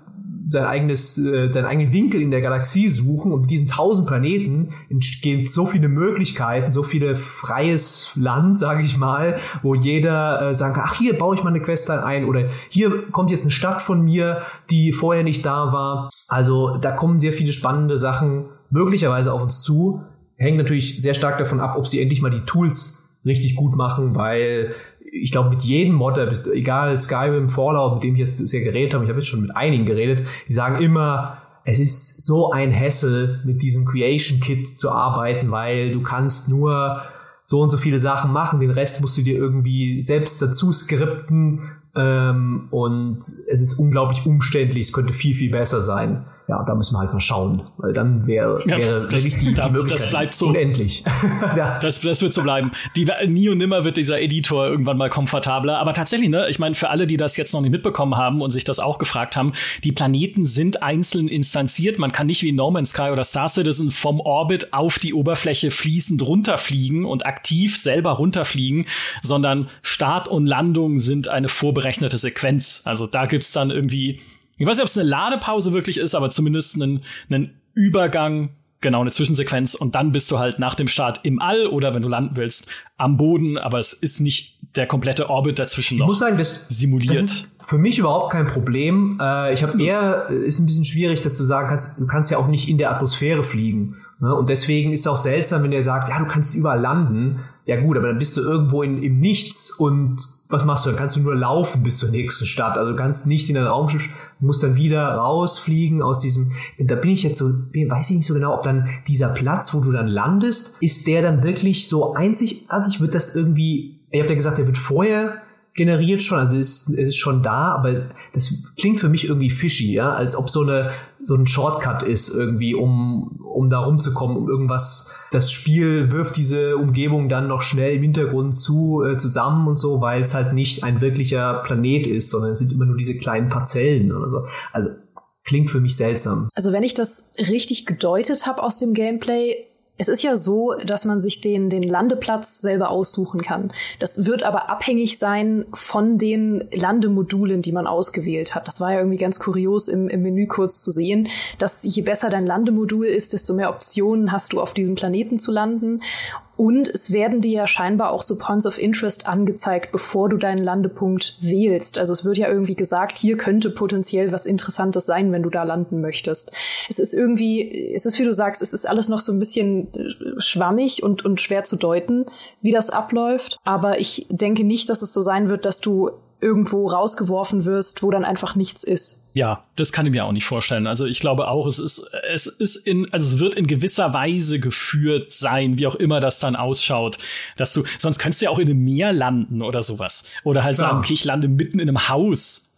sein 0.48 0.64
eigenes, 0.64 1.18
äh, 1.18 1.52
seinen 1.52 1.66
eigenen 1.66 1.92
Winkel 1.92 2.22
in 2.22 2.30
der 2.30 2.40
Galaxie 2.40 2.88
suchen 2.88 3.32
und 3.32 3.42
mit 3.42 3.50
diesen 3.50 3.68
tausend 3.68 4.08
Planeten 4.08 4.72
entstehen 4.88 5.46
so 5.46 5.66
viele 5.66 5.88
Möglichkeiten, 5.88 6.72
so 6.72 6.82
viele 6.82 7.16
freies 7.18 8.12
Land, 8.16 8.58
sage 8.58 8.82
ich 8.82 8.96
mal, 8.96 9.38
wo 9.62 9.74
jeder 9.74 10.50
äh, 10.50 10.54
sagen 10.54 10.74
kann, 10.74 10.84
ach 10.86 10.94
hier 10.94 11.18
baue 11.18 11.34
ich 11.34 11.44
mal 11.44 11.50
eine 11.50 11.60
Quest 11.60 11.90
ein 11.90 12.24
oder 12.24 12.48
hier 12.70 13.10
kommt 13.10 13.30
jetzt 13.30 13.44
eine 13.44 13.50
Stadt 13.50 13.82
von 13.82 14.04
mir, 14.04 14.42
die 14.70 14.92
vorher 14.92 15.22
nicht 15.22 15.44
da 15.44 15.72
war. 15.72 16.08
Also 16.28 16.76
da 16.78 16.92
kommen 16.92 17.18
sehr 17.18 17.32
viele 17.32 17.52
spannende 17.52 17.98
Sachen 17.98 18.46
möglicherweise 18.70 19.32
auf 19.32 19.42
uns 19.42 19.62
zu. 19.62 20.02
Hängt 20.36 20.58
natürlich 20.58 21.00
sehr 21.00 21.14
stark 21.14 21.38
davon 21.38 21.60
ab, 21.60 21.76
ob 21.76 21.88
sie 21.88 22.00
endlich 22.00 22.22
mal 22.22 22.30
die 22.30 22.40
Tools 22.40 23.08
richtig 23.24 23.56
gut 23.56 23.74
machen, 23.74 24.14
weil 24.14 24.74
ich 25.12 25.32
glaube, 25.32 25.50
mit 25.50 25.62
jedem 25.62 25.94
Modder, 25.94 26.30
egal 26.52 26.98
Skyrim, 26.98 27.48
Fallout, 27.48 27.94
mit 27.94 28.02
dem 28.02 28.14
ich 28.14 28.20
jetzt 28.20 28.38
bisher 28.38 28.62
geredet 28.62 28.94
habe, 28.94 29.04
ich 29.04 29.10
habe 29.10 29.20
jetzt 29.20 29.28
schon 29.28 29.42
mit 29.42 29.56
einigen 29.56 29.86
geredet, 29.86 30.26
die 30.48 30.52
sagen 30.52 30.82
immer, 30.82 31.38
es 31.64 31.78
ist 31.78 32.24
so 32.24 32.50
ein 32.50 32.70
Hessel, 32.70 33.40
mit 33.44 33.62
diesem 33.62 33.84
Creation 33.84 34.40
Kit 34.40 34.66
zu 34.66 34.90
arbeiten, 34.90 35.50
weil 35.50 35.92
du 35.92 36.02
kannst 36.02 36.48
nur 36.48 37.02
so 37.44 37.60
und 37.60 37.70
so 37.70 37.78
viele 37.78 37.98
Sachen 37.98 38.32
machen, 38.32 38.60
den 38.60 38.70
Rest 38.70 39.00
musst 39.00 39.18
du 39.18 39.22
dir 39.22 39.36
irgendwie 39.36 40.02
selbst 40.02 40.40
dazu 40.42 40.72
skripten 40.72 41.70
ähm, 41.94 42.68
und 42.70 43.18
es 43.18 43.60
ist 43.60 43.78
unglaublich 43.78 44.24
umständlich, 44.26 44.88
es 44.88 44.92
könnte 44.92 45.12
viel, 45.12 45.34
viel 45.34 45.50
besser 45.50 45.80
sein 45.80 46.26
ja, 46.48 46.62
da 46.62 46.74
müssen 46.74 46.94
wir 46.94 47.00
halt 47.00 47.12
mal 47.12 47.20
schauen, 47.20 47.62
weil 47.76 47.92
dann 47.92 48.26
wäre 48.26 48.62
ja, 48.66 48.78
wäre 48.78 49.06
das, 49.06 49.22
die, 49.22 49.28
die 49.28 49.70
Möglichkeit 49.70 50.00
das 50.00 50.10
bleibt 50.10 50.34
so 50.34 50.48
unendlich. 50.48 51.04
ja. 51.56 51.78
das, 51.78 52.00
das 52.00 52.22
wird 52.22 52.32
so 52.32 52.42
bleiben. 52.42 52.70
Die, 52.96 53.06
nie 53.26 53.50
und 53.50 53.58
nimmer 53.58 53.84
wird 53.84 53.98
dieser 53.98 54.18
Editor 54.18 54.66
irgendwann 54.66 54.96
mal 54.96 55.10
komfortabler. 55.10 55.78
Aber 55.78 55.92
tatsächlich, 55.92 56.30
ne, 56.30 56.48
ich 56.48 56.58
meine, 56.58 56.74
für 56.74 56.88
alle, 56.88 57.06
die 57.06 57.18
das 57.18 57.36
jetzt 57.36 57.52
noch 57.52 57.60
nicht 57.60 57.70
mitbekommen 57.70 58.16
haben 58.16 58.40
und 58.40 58.50
sich 58.50 58.64
das 58.64 58.78
auch 58.78 58.98
gefragt 58.98 59.36
haben, 59.36 59.52
die 59.84 59.92
Planeten 59.92 60.46
sind 60.46 60.82
einzeln 60.82 61.28
instanziert. 61.28 61.98
Man 61.98 62.12
kann 62.12 62.26
nicht 62.26 62.42
wie 62.42 62.52
No 62.52 62.70
Man's 62.70 62.90
Sky 62.90 63.10
oder 63.10 63.24
Star 63.24 63.50
Citizen 63.50 63.90
vom 63.90 64.18
Orbit 64.18 64.72
auf 64.72 64.98
die 64.98 65.12
Oberfläche 65.12 65.70
fließend 65.70 66.26
runterfliegen 66.26 67.04
und 67.04 67.26
aktiv 67.26 67.76
selber 67.76 68.12
runterfliegen, 68.12 68.86
sondern 69.20 69.68
Start 69.82 70.28
und 70.28 70.46
Landung 70.46 70.98
sind 70.98 71.28
eine 71.28 71.50
vorberechnete 71.50 72.16
Sequenz. 72.16 72.80
Also 72.86 73.06
da 73.06 73.26
gibt's 73.26 73.52
dann 73.52 73.70
irgendwie 73.70 74.20
Ich 74.58 74.66
weiß 74.66 74.76
nicht, 74.76 74.82
ob 74.82 74.88
es 74.88 74.98
eine 74.98 75.08
Ladepause 75.08 75.72
wirklich 75.72 75.98
ist, 75.98 76.14
aber 76.14 76.30
zumindest 76.30 76.80
einen, 76.80 77.02
einen 77.30 77.54
Übergang 77.74 78.50
genau 78.80 79.00
eine 79.00 79.10
Zwischensequenz 79.10 79.74
und 79.74 79.94
dann 79.94 80.12
bist 80.12 80.30
du 80.30 80.38
halt 80.38 80.58
nach 80.58 80.74
dem 80.74 80.88
Start 80.88 81.20
im 81.24 81.40
All 81.40 81.66
oder 81.66 81.94
wenn 81.94 82.02
du 82.02 82.08
landen 82.08 82.36
willst 82.36 82.70
am 82.96 83.16
Boden, 83.16 83.58
aber 83.58 83.78
es 83.78 83.92
ist 83.92 84.20
nicht 84.20 84.58
der 84.76 84.86
komplette 84.86 85.30
Orbit 85.30 85.58
dazwischen 85.58 85.94
ich 85.94 86.00
noch 86.00 86.06
muss 86.06 86.18
sagen, 86.20 86.38
das, 86.38 86.68
simuliert. 86.68 87.14
Das 87.14 87.22
ist 87.22 87.64
für 87.64 87.78
mich 87.78 87.98
überhaupt 87.98 88.32
kein 88.32 88.46
Problem. 88.46 89.18
Äh, 89.20 89.52
ich 89.52 89.62
habe 89.62 89.82
eher 89.82 90.28
ist 90.28 90.58
ein 90.58 90.66
bisschen 90.66 90.84
schwierig, 90.84 91.22
dass 91.22 91.36
du 91.36 91.44
sagen 91.44 91.68
kannst, 91.68 92.00
du 92.00 92.06
kannst 92.06 92.30
ja 92.30 92.38
auch 92.38 92.46
nicht 92.46 92.68
in 92.68 92.78
der 92.78 92.90
Atmosphäre 92.90 93.42
fliegen. 93.42 93.96
Ne? 94.20 94.34
Und 94.34 94.48
deswegen 94.48 94.92
ist 94.92 95.00
es 95.00 95.06
auch 95.06 95.16
seltsam, 95.16 95.62
wenn 95.62 95.72
er 95.72 95.82
sagt, 95.82 96.08
ja, 96.08 96.18
du 96.18 96.26
kannst 96.26 96.54
überall 96.54 96.80
landen. 96.80 97.40
Ja 97.68 97.78
gut, 97.78 97.98
aber 97.98 98.06
dann 98.06 98.16
bist 98.16 98.34
du 98.34 98.40
irgendwo 98.40 98.82
in, 98.82 99.02
im 99.02 99.20
Nichts 99.20 99.70
und 99.70 100.26
was 100.48 100.64
machst 100.64 100.86
du? 100.86 100.90
Dann 100.90 100.98
kannst 100.98 101.16
du 101.16 101.20
nur 101.20 101.36
laufen 101.36 101.82
bis 101.82 101.98
zur 101.98 102.08
nächsten 102.08 102.46
Stadt. 102.46 102.78
Also 102.78 102.92
du 102.92 102.96
kannst 102.96 103.26
nicht 103.26 103.50
in 103.50 103.58
ein 103.58 103.66
Raumschiff, 103.66 104.08
musst 104.40 104.62
dann 104.62 104.76
wieder 104.76 105.06
rausfliegen 105.06 106.00
aus 106.00 106.20
diesem. 106.20 106.52
Da 106.78 106.94
bin 106.94 107.10
ich 107.10 107.24
jetzt 107.24 107.36
so, 107.36 107.44
weiß 107.44 108.08
ich 108.08 108.16
nicht 108.16 108.26
so 108.26 108.32
genau, 108.32 108.54
ob 108.54 108.62
dann 108.62 108.88
dieser 109.06 109.28
Platz, 109.28 109.74
wo 109.74 109.80
du 109.80 109.92
dann 109.92 110.06
landest, 110.08 110.80
ist 110.80 111.06
der 111.06 111.20
dann 111.20 111.42
wirklich 111.42 111.90
so 111.90 112.14
einzigartig? 112.14 113.02
Wird 113.02 113.14
das 113.14 113.36
irgendwie, 113.36 114.00
ihr 114.12 114.20
habt 114.20 114.30
ja 114.30 114.36
gesagt, 114.36 114.56
der 114.56 114.66
wird 114.66 114.78
vorher 114.78 115.42
generiert 115.78 116.22
schon, 116.22 116.38
also 116.38 116.58
es 116.58 116.88
ist, 116.88 116.98
ist 116.98 117.16
schon 117.16 117.42
da, 117.42 117.72
aber 117.72 117.94
das 118.34 118.52
klingt 118.78 119.00
für 119.00 119.08
mich 119.08 119.28
irgendwie 119.28 119.48
fishy, 119.48 119.94
ja, 119.94 120.12
als 120.12 120.36
ob 120.36 120.50
so 120.50 120.60
eine 120.60 120.90
so 121.22 121.34
ein 121.34 121.46
Shortcut 121.46 122.02
ist 122.02 122.34
irgendwie, 122.34 122.74
um 122.74 123.40
um 123.42 123.70
da 123.70 123.78
rumzukommen, 123.78 124.36
um 124.36 124.48
irgendwas. 124.48 125.14
Das 125.32 125.50
Spiel 125.50 126.12
wirft 126.12 126.36
diese 126.36 126.76
Umgebung 126.76 127.28
dann 127.28 127.48
noch 127.48 127.62
schnell 127.62 127.94
im 127.96 128.02
Hintergrund 128.02 128.54
zu 128.54 129.02
äh, 129.02 129.16
zusammen 129.16 129.66
und 129.66 129.76
so, 129.76 130.00
weil 130.00 130.22
es 130.22 130.34
halt 130.34 130.52
nicht 130.52 130.84
ein 130.84 131.00
wirklicher 131.00 131.62
Planet 131.64 132.06
ist, 132.06 132.30
sondern 132.30 132.52
es 132.52 132.58
sind 132.58 132.72
immer 132.72 132.84
nur 132.84 132.96
diese 132.96 133.16
kleinen 133.16 133.48
Parzellen 133.48 134.12
oder 134.12 134.30
so. 134.30 134.46
Also 134.72 134.90
klingt 135.44 135.70
für 135.70 135.80
mich 135.80 135.96
seltsam. 135.96 136.48
Also 136.54 136.72
wenn 136.72 136.82
ich 136.82 136.94
das 136.94 137.32
richtig 137.38 137.86
gedeutet 137.86 138.46
habe 138.46 138.62
aus 138.62 138.78
dem 138.78 138.94
Gameplay, 138.94 139.54
es 139.98 140.08
ist 140.08 140.22
ja 140.22 140.36
so, 140.36 140.74
dass 140.74 141.04
man 141.04 141.20
sich 141.20 141.40
den, 141.40 141.68
den 141.70 141.82
Landeplatz 141.82 142.60
selber 142.60 142.90
aussuchen 142.90 143.42
kann. 143.42 143.72
Das 143.98 144.26
wird 144.26 144.44
aber 144.44 144.70
abhängig 144.70 145.18
sein 145.18 145.66
von 145.74 146.18
den 146.18 146.68
Landemodulen, 146.72 147.62
die 147.62 147.72
man 147.72 147.88
ausgewählt 147.88 148.54
hat. 148.54 148.68
Das 148.68 148.80
war 148.80 148.92
ja 148.92 148.98
irgendwie 148.98 149.18
ganz 149.18 149.40
kurios 149.40 149.88
im, 149.88 150.08
im 150.08 150.22
Menü 150.22 150.46
kurz 150.46 150.82
zu 150.82 150.92
sehen, 150.92 151.28
dass 151.58 151.82
je 151.82 152.02
besser 152.02 152.30
dein 152.30 152.46
Landemodul 152.46 153.06
ist, 153.06 153.32
desto 153.32 153.54
mehr 153.54 153.70
Optionen 153.70 154.30
hast 154.30 154.52
du 154.52 154.60
auf 154.60 154.72
diesem 154.72 154.94
Planeten 154.94 155.40
zu 155.40 155.50
landen. 155.50 156.00
Und 156.58 156.88
es 156.88 157.12
werden 157.12 157.40
dir 157.40 157.52
ja 157.52 157.66
scheinbar 157.68 158.10
auch 158.10 158.20
so 158.20 158.36
Points 158.36 158.66
of 158.66 158.78
Interest 158.78 159.28
angezeigt, 159.28 159.92
bevor 159.92 160.28
du 160.28 160.38
deinen 160.38 160.58
Landepunkt 160.58 161.38
wählst. 161.40 161.98
Also 161.98 162.12
es 162.12 162.24
wird 162.24 162.36
ja 162.36 162.48
irgendwie 162.48 162.74
gesagt, 162.74 163.18
hier 163.18 163.36
könnte 163.36 163.70
potenziell 163.70 164.32
was 164.32 164.44
Interessantes 164.44 165.06
sein, 165.06 165.30
wenn 165.30 165.44
du 165.44 165.50
da 165.50 165.62
landen 165.62 166.00
möchtest. 166.00 166.50
Es 166.88 166.98
ist 166.98 167.14
irgendwie, 167.14 167.92
es 167.94 168.06
ist 168.06 168.18
wie 168.18 168.24
du 168.24 168.34
sagst, 168.34 168.60
es 168.60 168.72
ist 168.72 168.88
alles 168.88 169.08
noch 169.08 169.20
so 169.20 169.30
ein 169.30 169.38
bisschen 169.38 169.94
äh, 169.94 170.40
schwammig 170.40 171.04
und, 171.04 171.24
und 171.24 171.40
schwer 171.40 171.62
zu 171.62 171.76
deuten, 171.76 172.26
wie 172.60 172.72
das 172.72 172.90
abläuft. 172.90 173.58
Aber 173.62 174.00
ich 174.00 174.26
denke 174.28 174.64
nicht, 174.64 174.90
dass 174.90 175.02
es 175.02 175.12
so 175.12 175.22
sein 175.22 175.48
wird, 175.48 175.64
dass 175.64 175.80
du 175.80 176.10
irgendwo 176.40 176.86
rausgeworfen 176.86 177.64
wirst, 177.64 178.02
wo 178.02 178.10
dann 178.10 178.24
einfach 178.24 178.54
nichts 178.54 178.84
ist. 178.84 179.28
Ja, 179.34 179.64
das 179.76 179.92
kann 179.92 180.06
ich 180.06 180.12
mir 180.12 180.24
auch 180.24 180.32
nicht 180.32 180.44
vorstellen. 180.44 180.86
Also 180.86 181.06
ich 181.06 181.20
glaube 181.20 181.48
auch, 181.48 181.66
es 181.66 181.78
ist, 181.78 182.10
es 182.32 182.46
ist 182.46 182.76
in, 182.76 183.12
also 183.12 183.36
es 183.36 183.40
wird 183.40 183.56
in 183.56 183.66
gewisser 183.66 184.14
Weise 184.14 184.60
geführt 184.60 185.32
sein, 185.32 185.78
wie 185.78 185.86
auch 185.86 185.96
immer 185.96 186.20
das 186.20 186.40
dann 186.40 186.56
ausschaut, 186.56 187.18
dass 187.56 187.72
du, 187.72 187.82
sonst 187.98 188.18
könntest 188.18 188.40
du 188.40 188.46
ja 188.46 188.50
auch 188.50 188.58
in 188.58 188.68
einem 188.68 188.84
Meer 188.84 189.12
landen 189.12 189.62
oder 189.62 189.82
sowas. 189.82 190.24
Oder 190.44 190.62
halt 190.62 190.78
ja. 190.78 190.86
sagen, 190.86 190.98
okay, 190.98 191.14
ich 191.14 191.24
lande 191.24 191.48
mitten 191.48 191.80
in 191.80 191.88
einem 191.88 192.08
Haus. 192.08 192.72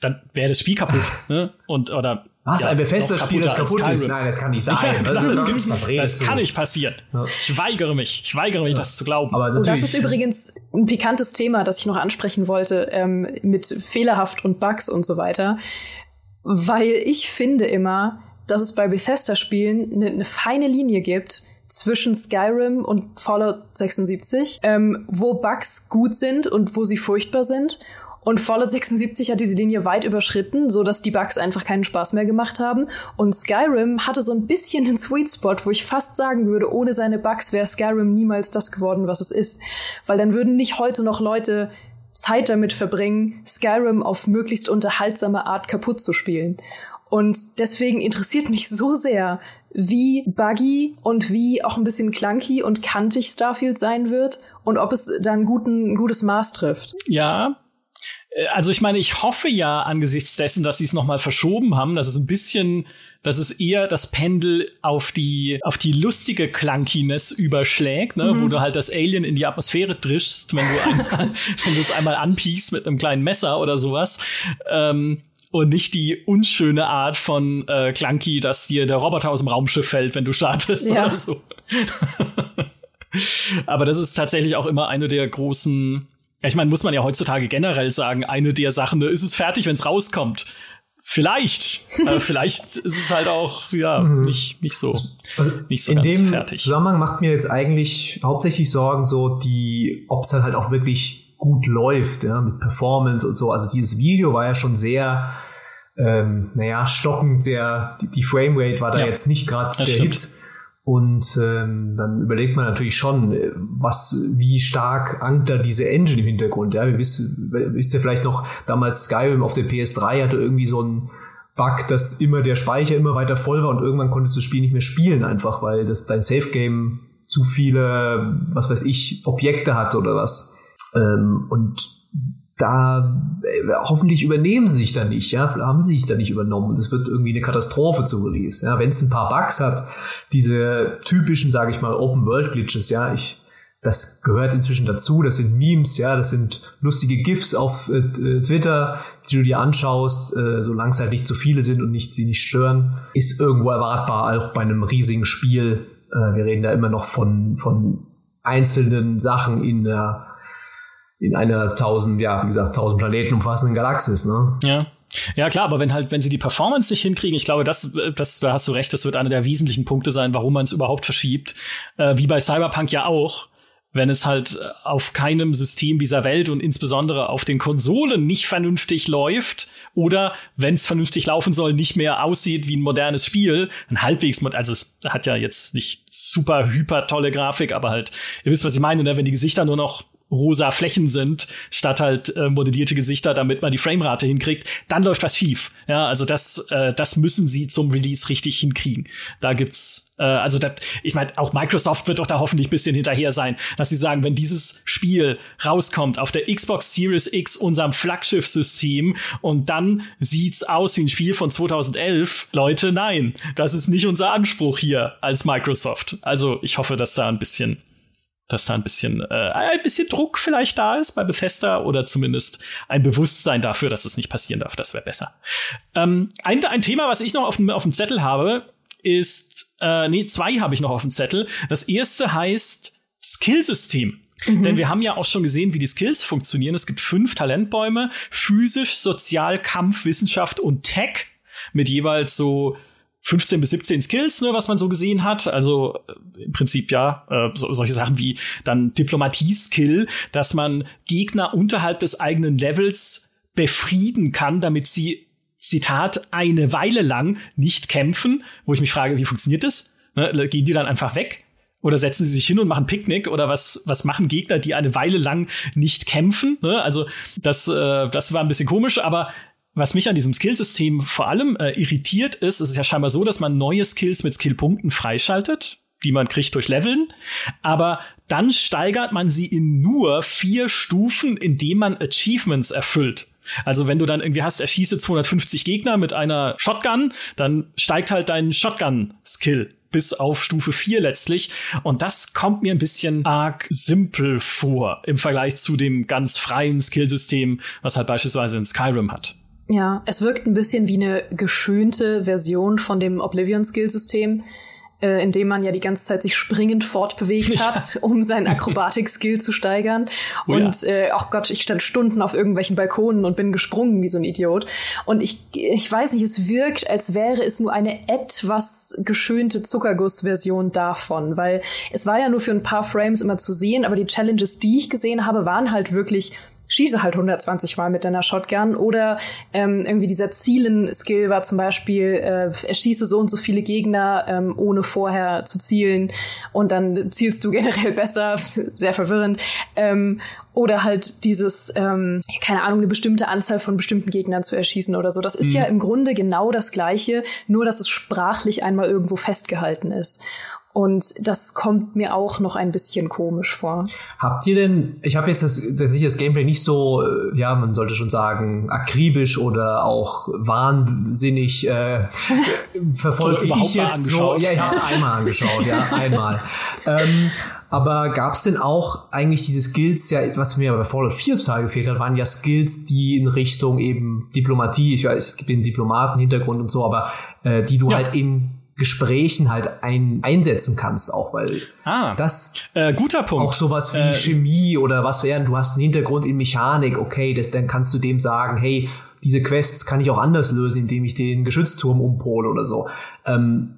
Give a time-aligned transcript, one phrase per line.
[0.00, 1.52] Dann wäre das Spiel kaputt, ne?
[1.66, 2.62] Und, oder was?
[2.62, 4.06] Ja, ein Bethesda-Spiel, das kaputt ist?
[4.06, 4.76] Nein, das kann nicht sein.
[4.82, 6.94] Ja, klar, das, gibt's, was das kann nicht passieren.
[7.24, 8.22] Ich weigere mich.
[8.24, 8.78] Ich weigere mich, ja.
[8.78, 9.34] das zu glauben.
[9.34, 13.66] Aber und das ist übrigens ein pikantes Thema, das ich noch ansprechen wollte, ähm, mit
[13.66, 15.58] fehlerhaft und Bugs und so weiter.
[16.42, 22.84] Weil ich finde immer, dass es bei Bethesda-Spielen eine ne feine Linie gibt zwischen Skyrim
[22.84, 27.78] und Fallout 76, ähm, wo Bugs gut sind und wo sie furchtbar sind
[28.24, 32.12] und Fallout 76 hat diese Linie weit überschritten, so dass die Bugs einfach keinen Spaß
[32.12, 32.86] mehr gemacht haben.
[33.16, 36.94] Und Skyrim hatte so ein bisschen den Sweet Spot, wo ich fast sagen würde, ohne
[36.94, 39.60] seine Bugs wäre Skyrim niemals das geworden, was es ist.
[40.06, 41.70] Weil dann würden nicht heute noch Leute
[42.12, 46.56] Zeit damit verbringen, Skyrim auf möglichst unterhaltsame Art kaputt zu spielen.
[47.10, 49.40] Und deswegen interessiert mich so sehr,
[49.72, 54.92] wie buggy und wie auch ein bisschen clunky und kantig Starfield sein wird und ob
[54.92, 56.94] es da ein, guten, ein gutes Maß trifft.
[57.06, 57.56] Ja,
[58.54, 62.06] also ich meine, ich hoffe ja angesichts dessen, dass sie es nochmal verschoben haben, dass
[62.06, 62.86] es ein bisschen,
[63.22, 68.42] dass es eher das Pendel auf die, auf die lustige Clunkiness überschlägt, ne, mhm.
[68.42, 71.34] wo du halt das Alien in die Atmosphäre drischst, wenn du, einmal,
[71.64, 74.20] wenn du es einmal anpiekst mit einem kleinen Messer oder sowas.
[74.70, 79.48] Ähm, und nicht die unschöne Art von äh, Clunky, dass dir der Roboter aus dem
[79.48, 81.06] Raumschiff fällt, wenn du startest ja.
[81.06, 81.40] oder so.
[83.66, 86.06] Aber das ist tatsächlich auch immer eine der großen
[86.42, 89.74] ich meine, muss man ja heutzutage generell sagen, eine der Sachen, ist es fertig, wenn
[89.74, 90.46] es rauskommt.
[91.02, 91.80] Vielleicht.
[92.06, 94.22] äh, vielleicht ist es halt auch, ja, mhm.
[94.22, 94.94] nicht, nicht so,
[95.36, 96.62] also nicht so in ganz dem fertig.
[96.62, 101.34] Zusammenhang macht mir jetzt eigentlich hauptsächlich Sorgen, so die, ob es dann halt auch wirklich
[101.38, 103.50] gut läuft, ja, mit Performance und so.
[103.50, 105.32] Also dieses Video war ja schon sehr,
[105.96, 110.14] ähm, naja, stockend, sehr, die, die Framerate war da ja, jetzt nicht gerade der stimmt.
[110.14, 110.28] Hit.
[110.88, 116.22] Und ähm, dann überlegt man natürlich schon, äh, was, wie stark ankt da diese Engine
[116.22, 116.72] im Hintergrund.
[116.72, 117.20] Ja, wisst,
[117.52, 121.10] wisst ihr vielleicht noch, damals Skyrim auf der PS3 hatte irgendwie so ein
[121.56, 124.62] Bug, dass immer der Speicher immer weiter voll war und irgendwann konntest du das Spiel
[124.62, 129.74] nicht mehr spielen, einfach weil das dein Safe Game zu viele, was weiß ich, Objekte
[129.74, 130.56] hat oder was.
[130.94, 131.97] Ähm, und
[132.58, 136.70] da äh, hoffentlich übernehmen sie sich da nicht, ja, haben sie sich da nicht übernommen.
[136.70, 139.84] Und es wird irgendwie eine Katastrophe zu Release, ja, wenn es ein paar Bugs hat,
[140.32, 143.40] diese typischen, sage ich mal, Open World Glitches, ja, ich
[143.80, 148.42] das gehört inzwischen dazu, das sind Memes, ja, das sind lustige GIFs auf äh, äh
[148.42, 152.12] Twitter, die du dir anschaust, äh, solange es halt nicht zu viele sind und nicht
[152.12, 155.86] sie nicht stören, ist irgendwo erwartbar, auch bei einem riesigen Spiel.
[156.10, 158.06] Äh, wir reden da immer noch von, von
[158.42, 160.26] einzelnen Sachen in der
[161.20, 164.58] in einer tausend, ja, wie gesagt, tausend Planeten umfassenden Galaxis, ne?
[164.62, 164.86] Ja.
[165.36, 168.40] Ja, klar, aber wenn halt, wenn sie die Performance nicht hinkriegen, ich glaube, das, das,
[168.40, 171.06] da hast du recht, das wird einer der wesentlichen Punkte sein, warum man es überhaupt
[171.06, 171.54] verschiebt.
[171.96, 173.48] Äh, wie bei Cyberpunk ja auch.
[173.92, 179.08] wenn es halt auf keinem System dieser Welt und insbesondere auf den Konsolen nicht vernünftig
[179.08, 184.02] läuft oder wenn es vernünftig laufen soll, nicht mehr aussieht wie ein modernes Spiel, ein
[184.02, 188.10] halbwegs, also es hat ja jetzt nicht super hyper tolle Grafik, aber halt,
[188.44, 189.16] ihr wisst, was ich meine, ne?
[189.16, 193.72] wenn die Gesichter nur noch rosa Flächen sind, statt halt äh, modellierte Gesichter, damit man
[193.72, 195.70] die Framerate hinkriegt, dann läuft was schief.
[195.86, 199.08] Ja, also das, äh, das müssen sie zum Release richtig hinkriegen.
[199.40, 200.72] Da gibt's, äh, also das,
[201.02, 204.34] ich meine, auch Microsoft wird doch da hoffentlich bisschen hinterher sein, dass sie sagen, wenn
[204.34, 211.02] dieses Spiel rauskommt auf der Xbox Series X, unserem Flaggschiff-System, und dann sieht's aus wie
[211.02, 216.18] ein Spiel von 2011, Leute, nein, das ist nicht unser Anspruch hier als Microsoft.
[216.22, 217.82] Also ich hoffe, dass da ein bisschen
[218.48, 222.58] dass da ein bisschen, äh, ein bisschen Druck vielleicht da ist bei Bethesda oder zumindest
[222.88, 224.74] ein Bewusstsein dafür, dass es nicht passieren darf.
[224.74, 225.34] Das wäre besser.
[225.94, 228.72] Ähm, ein, ein Thema, was ich noch auf dem, auf dem Zettel habe,
[229.02, 231.46] ist, äh, nee, zwei habe ich noch auf dem Zettel.
[231.68, 234.20] Das erste heißt Skillsystem.
[234.46, 234.62] Mhm.
[234.62, 236.74] Denn wir haben ja auch schon gesehen, wie die Skills funktionieren.
[236.74, 238.10] Es gibt fünf Talentbäume.
[238.30, 241.26] Physisch, Sozial, Kampf, Wissenschaft und Tech
[241.72, 242.76] mit jeweils so
[243.28, 245.48] 15 bis 17 Skills, ne, was man so gesehen hat.
[245.48, 251.52] Also äh, im Prinzip ja äh, so, solche Sachen wie dann Diplomatie-Skill, dass man Gegner
[251.52, 255.26] unterhalb des eigenen Levels befrieden kann, damit sie
[255.58, 258.44] Zitat eine Weile lang nicht kämpfen.
[258.64, 259.94] Wo ich mich frage, wie funktioniert das?
[260.14, 261.44] Ne, gehen die dann einfach weg?
[261.82, 264.94] Oder setzen sie sich hin und machen Picknick oder was, was machen Gegner, die eine
[264.94, 266.56] Weile lang nicht kämpfen?
[266.62, 266.82] Ne?
[266.82, 267.06] Also
[267.36, 269.28] das, äh, das war ein bisschen komisch, aber
[269.78, 273.24] was mich an diesem Skillsystem vor allem äh, irritiert ist, ist es ja scheinbar so,
[273.24, 277.12] dass man neue Skills mit Skillpunkten freischaltet, die man kriegt durch Leveln,
[277.62, 283.28] aber dann steigert man sie in nur vier Stufen, indem man Achievements erfüllt.
[283.64, 288.28] Also wenn du dann irgendwie hast, erschieße 250 Gegner mit einer Shotgun, dann steigt halt
[288.28, 291.50] dein Shotgun-Skill bis auf Stufe 4 letztlich.
[291.82, 296.82] Und das kommt mir ein bisschen arg simpel vor im Vergleich zu dem ganz freien
[296.82, 299.37] Skillsystem, was halt beispielsweise in Skyrim hat.
[299.68, 304.42] Ja, es wirkt ein bisschen wie eine geschönte Version von dem Oblivion-Skill-System,
[305.02, 307.74] äh, in dem man ja die ganze Zeit sich springend fortbewegt ja.
[307.74, 310.06] hat, um seinen Akrobatik-Skill zu steigern.
[310.46, 310.88] Oh, und ja.
[310.88, 314.24] äh, ach Gott, ich stand Stunden auf irgendwelchen Balkonen und bin gesprungen wie so ein
[314.24, 314.64] Idiot.
[315.04, 320.72] Und ich, ich weiß nicht, es wirkt, als wäre es nur eine etwas geschönte Zuckerguss-Version
[320.72, 321.60] davon, weil
[321.92, 324.78] es war ja nur für ein paar Frames immer zu sehen, aber die Challenges, die
[324.78, 326.32] ich gesehen habe, waren halt wirklich
[326.68, 329.18] schieße halt 120 Mal mit deiner Shotgun oder
[329.52, 334.54] ähm, irgendwie dieser Zielen-Skill war zum Beispiel, äh, erschieße so und so viele Gegner, ähm,
[334.56, 336.10] ohne vorher zu zielen
[336.52, 339.42] und dann zielst du generell besser, sehr verwirrend.
[339.76, 340.20] Ähm,
[340.58, 345.12] oder halt dieses, ähm, keine Ahnung, eine bestimmte Anzahl von bestimmten Gegnern zu erschießen oder
[345.12, 345.20] so.
[345.20, 345.54] Das ist mhm.
[345.54, 350.20] ja im Grunde genau das Gleiche, nur dass es sprachlich einmal irgendwo festgehalten ist.
[350.74, 353.86] Und das kommt mir auch noch ein bisschen komisch vor.
[354.18, 357.74] Habt ihr denn, ich habe jetzt das, das, das Gameplay nicht so, äh, ja, man
[357.74, 362.08] sollte schon sagen, akribisch oder auch wahnsinnig äh,
[362.92, 364.40] verfolgt ich jetzt angeschaut.
[364.40, 364.46] so.
[364.46, 366.42] Ja, ich habe es einmal angeschaut, ja, einmal.
[366.86, 367.30] ähm,
[367.70, 371.62] aber gab es denn auch eigentlich diese Skills, ja, was mir bei Fallout 4 total
[371.62, 375.62] gefehlt hat, waren ja Skills, die in Richtung eben Diplomatie, ich weiß, es gibt den
[375.62, 377.12] Diplomaten-Hintergrund und so, aber
[377.42, 377.96] äh, die du ja.
[377.96, 383.48] halt in Gesprächen halt ein, einsetzen kannst, auch weil ah, das äh, guter Punkt.
[383.48, 387.34] Auch sowas wie äh, Chemie oder was wären, du hast einen Hintergrund in Mechanik, okay,
[387.34, 388.88] das, dann kannst du dem sagen, hey,
[389.24, 392.88] diese Quests kann ich auch anders lösen, indem ich den Geschützturm umpole oder so.
[393.26, 393.74] Ähm,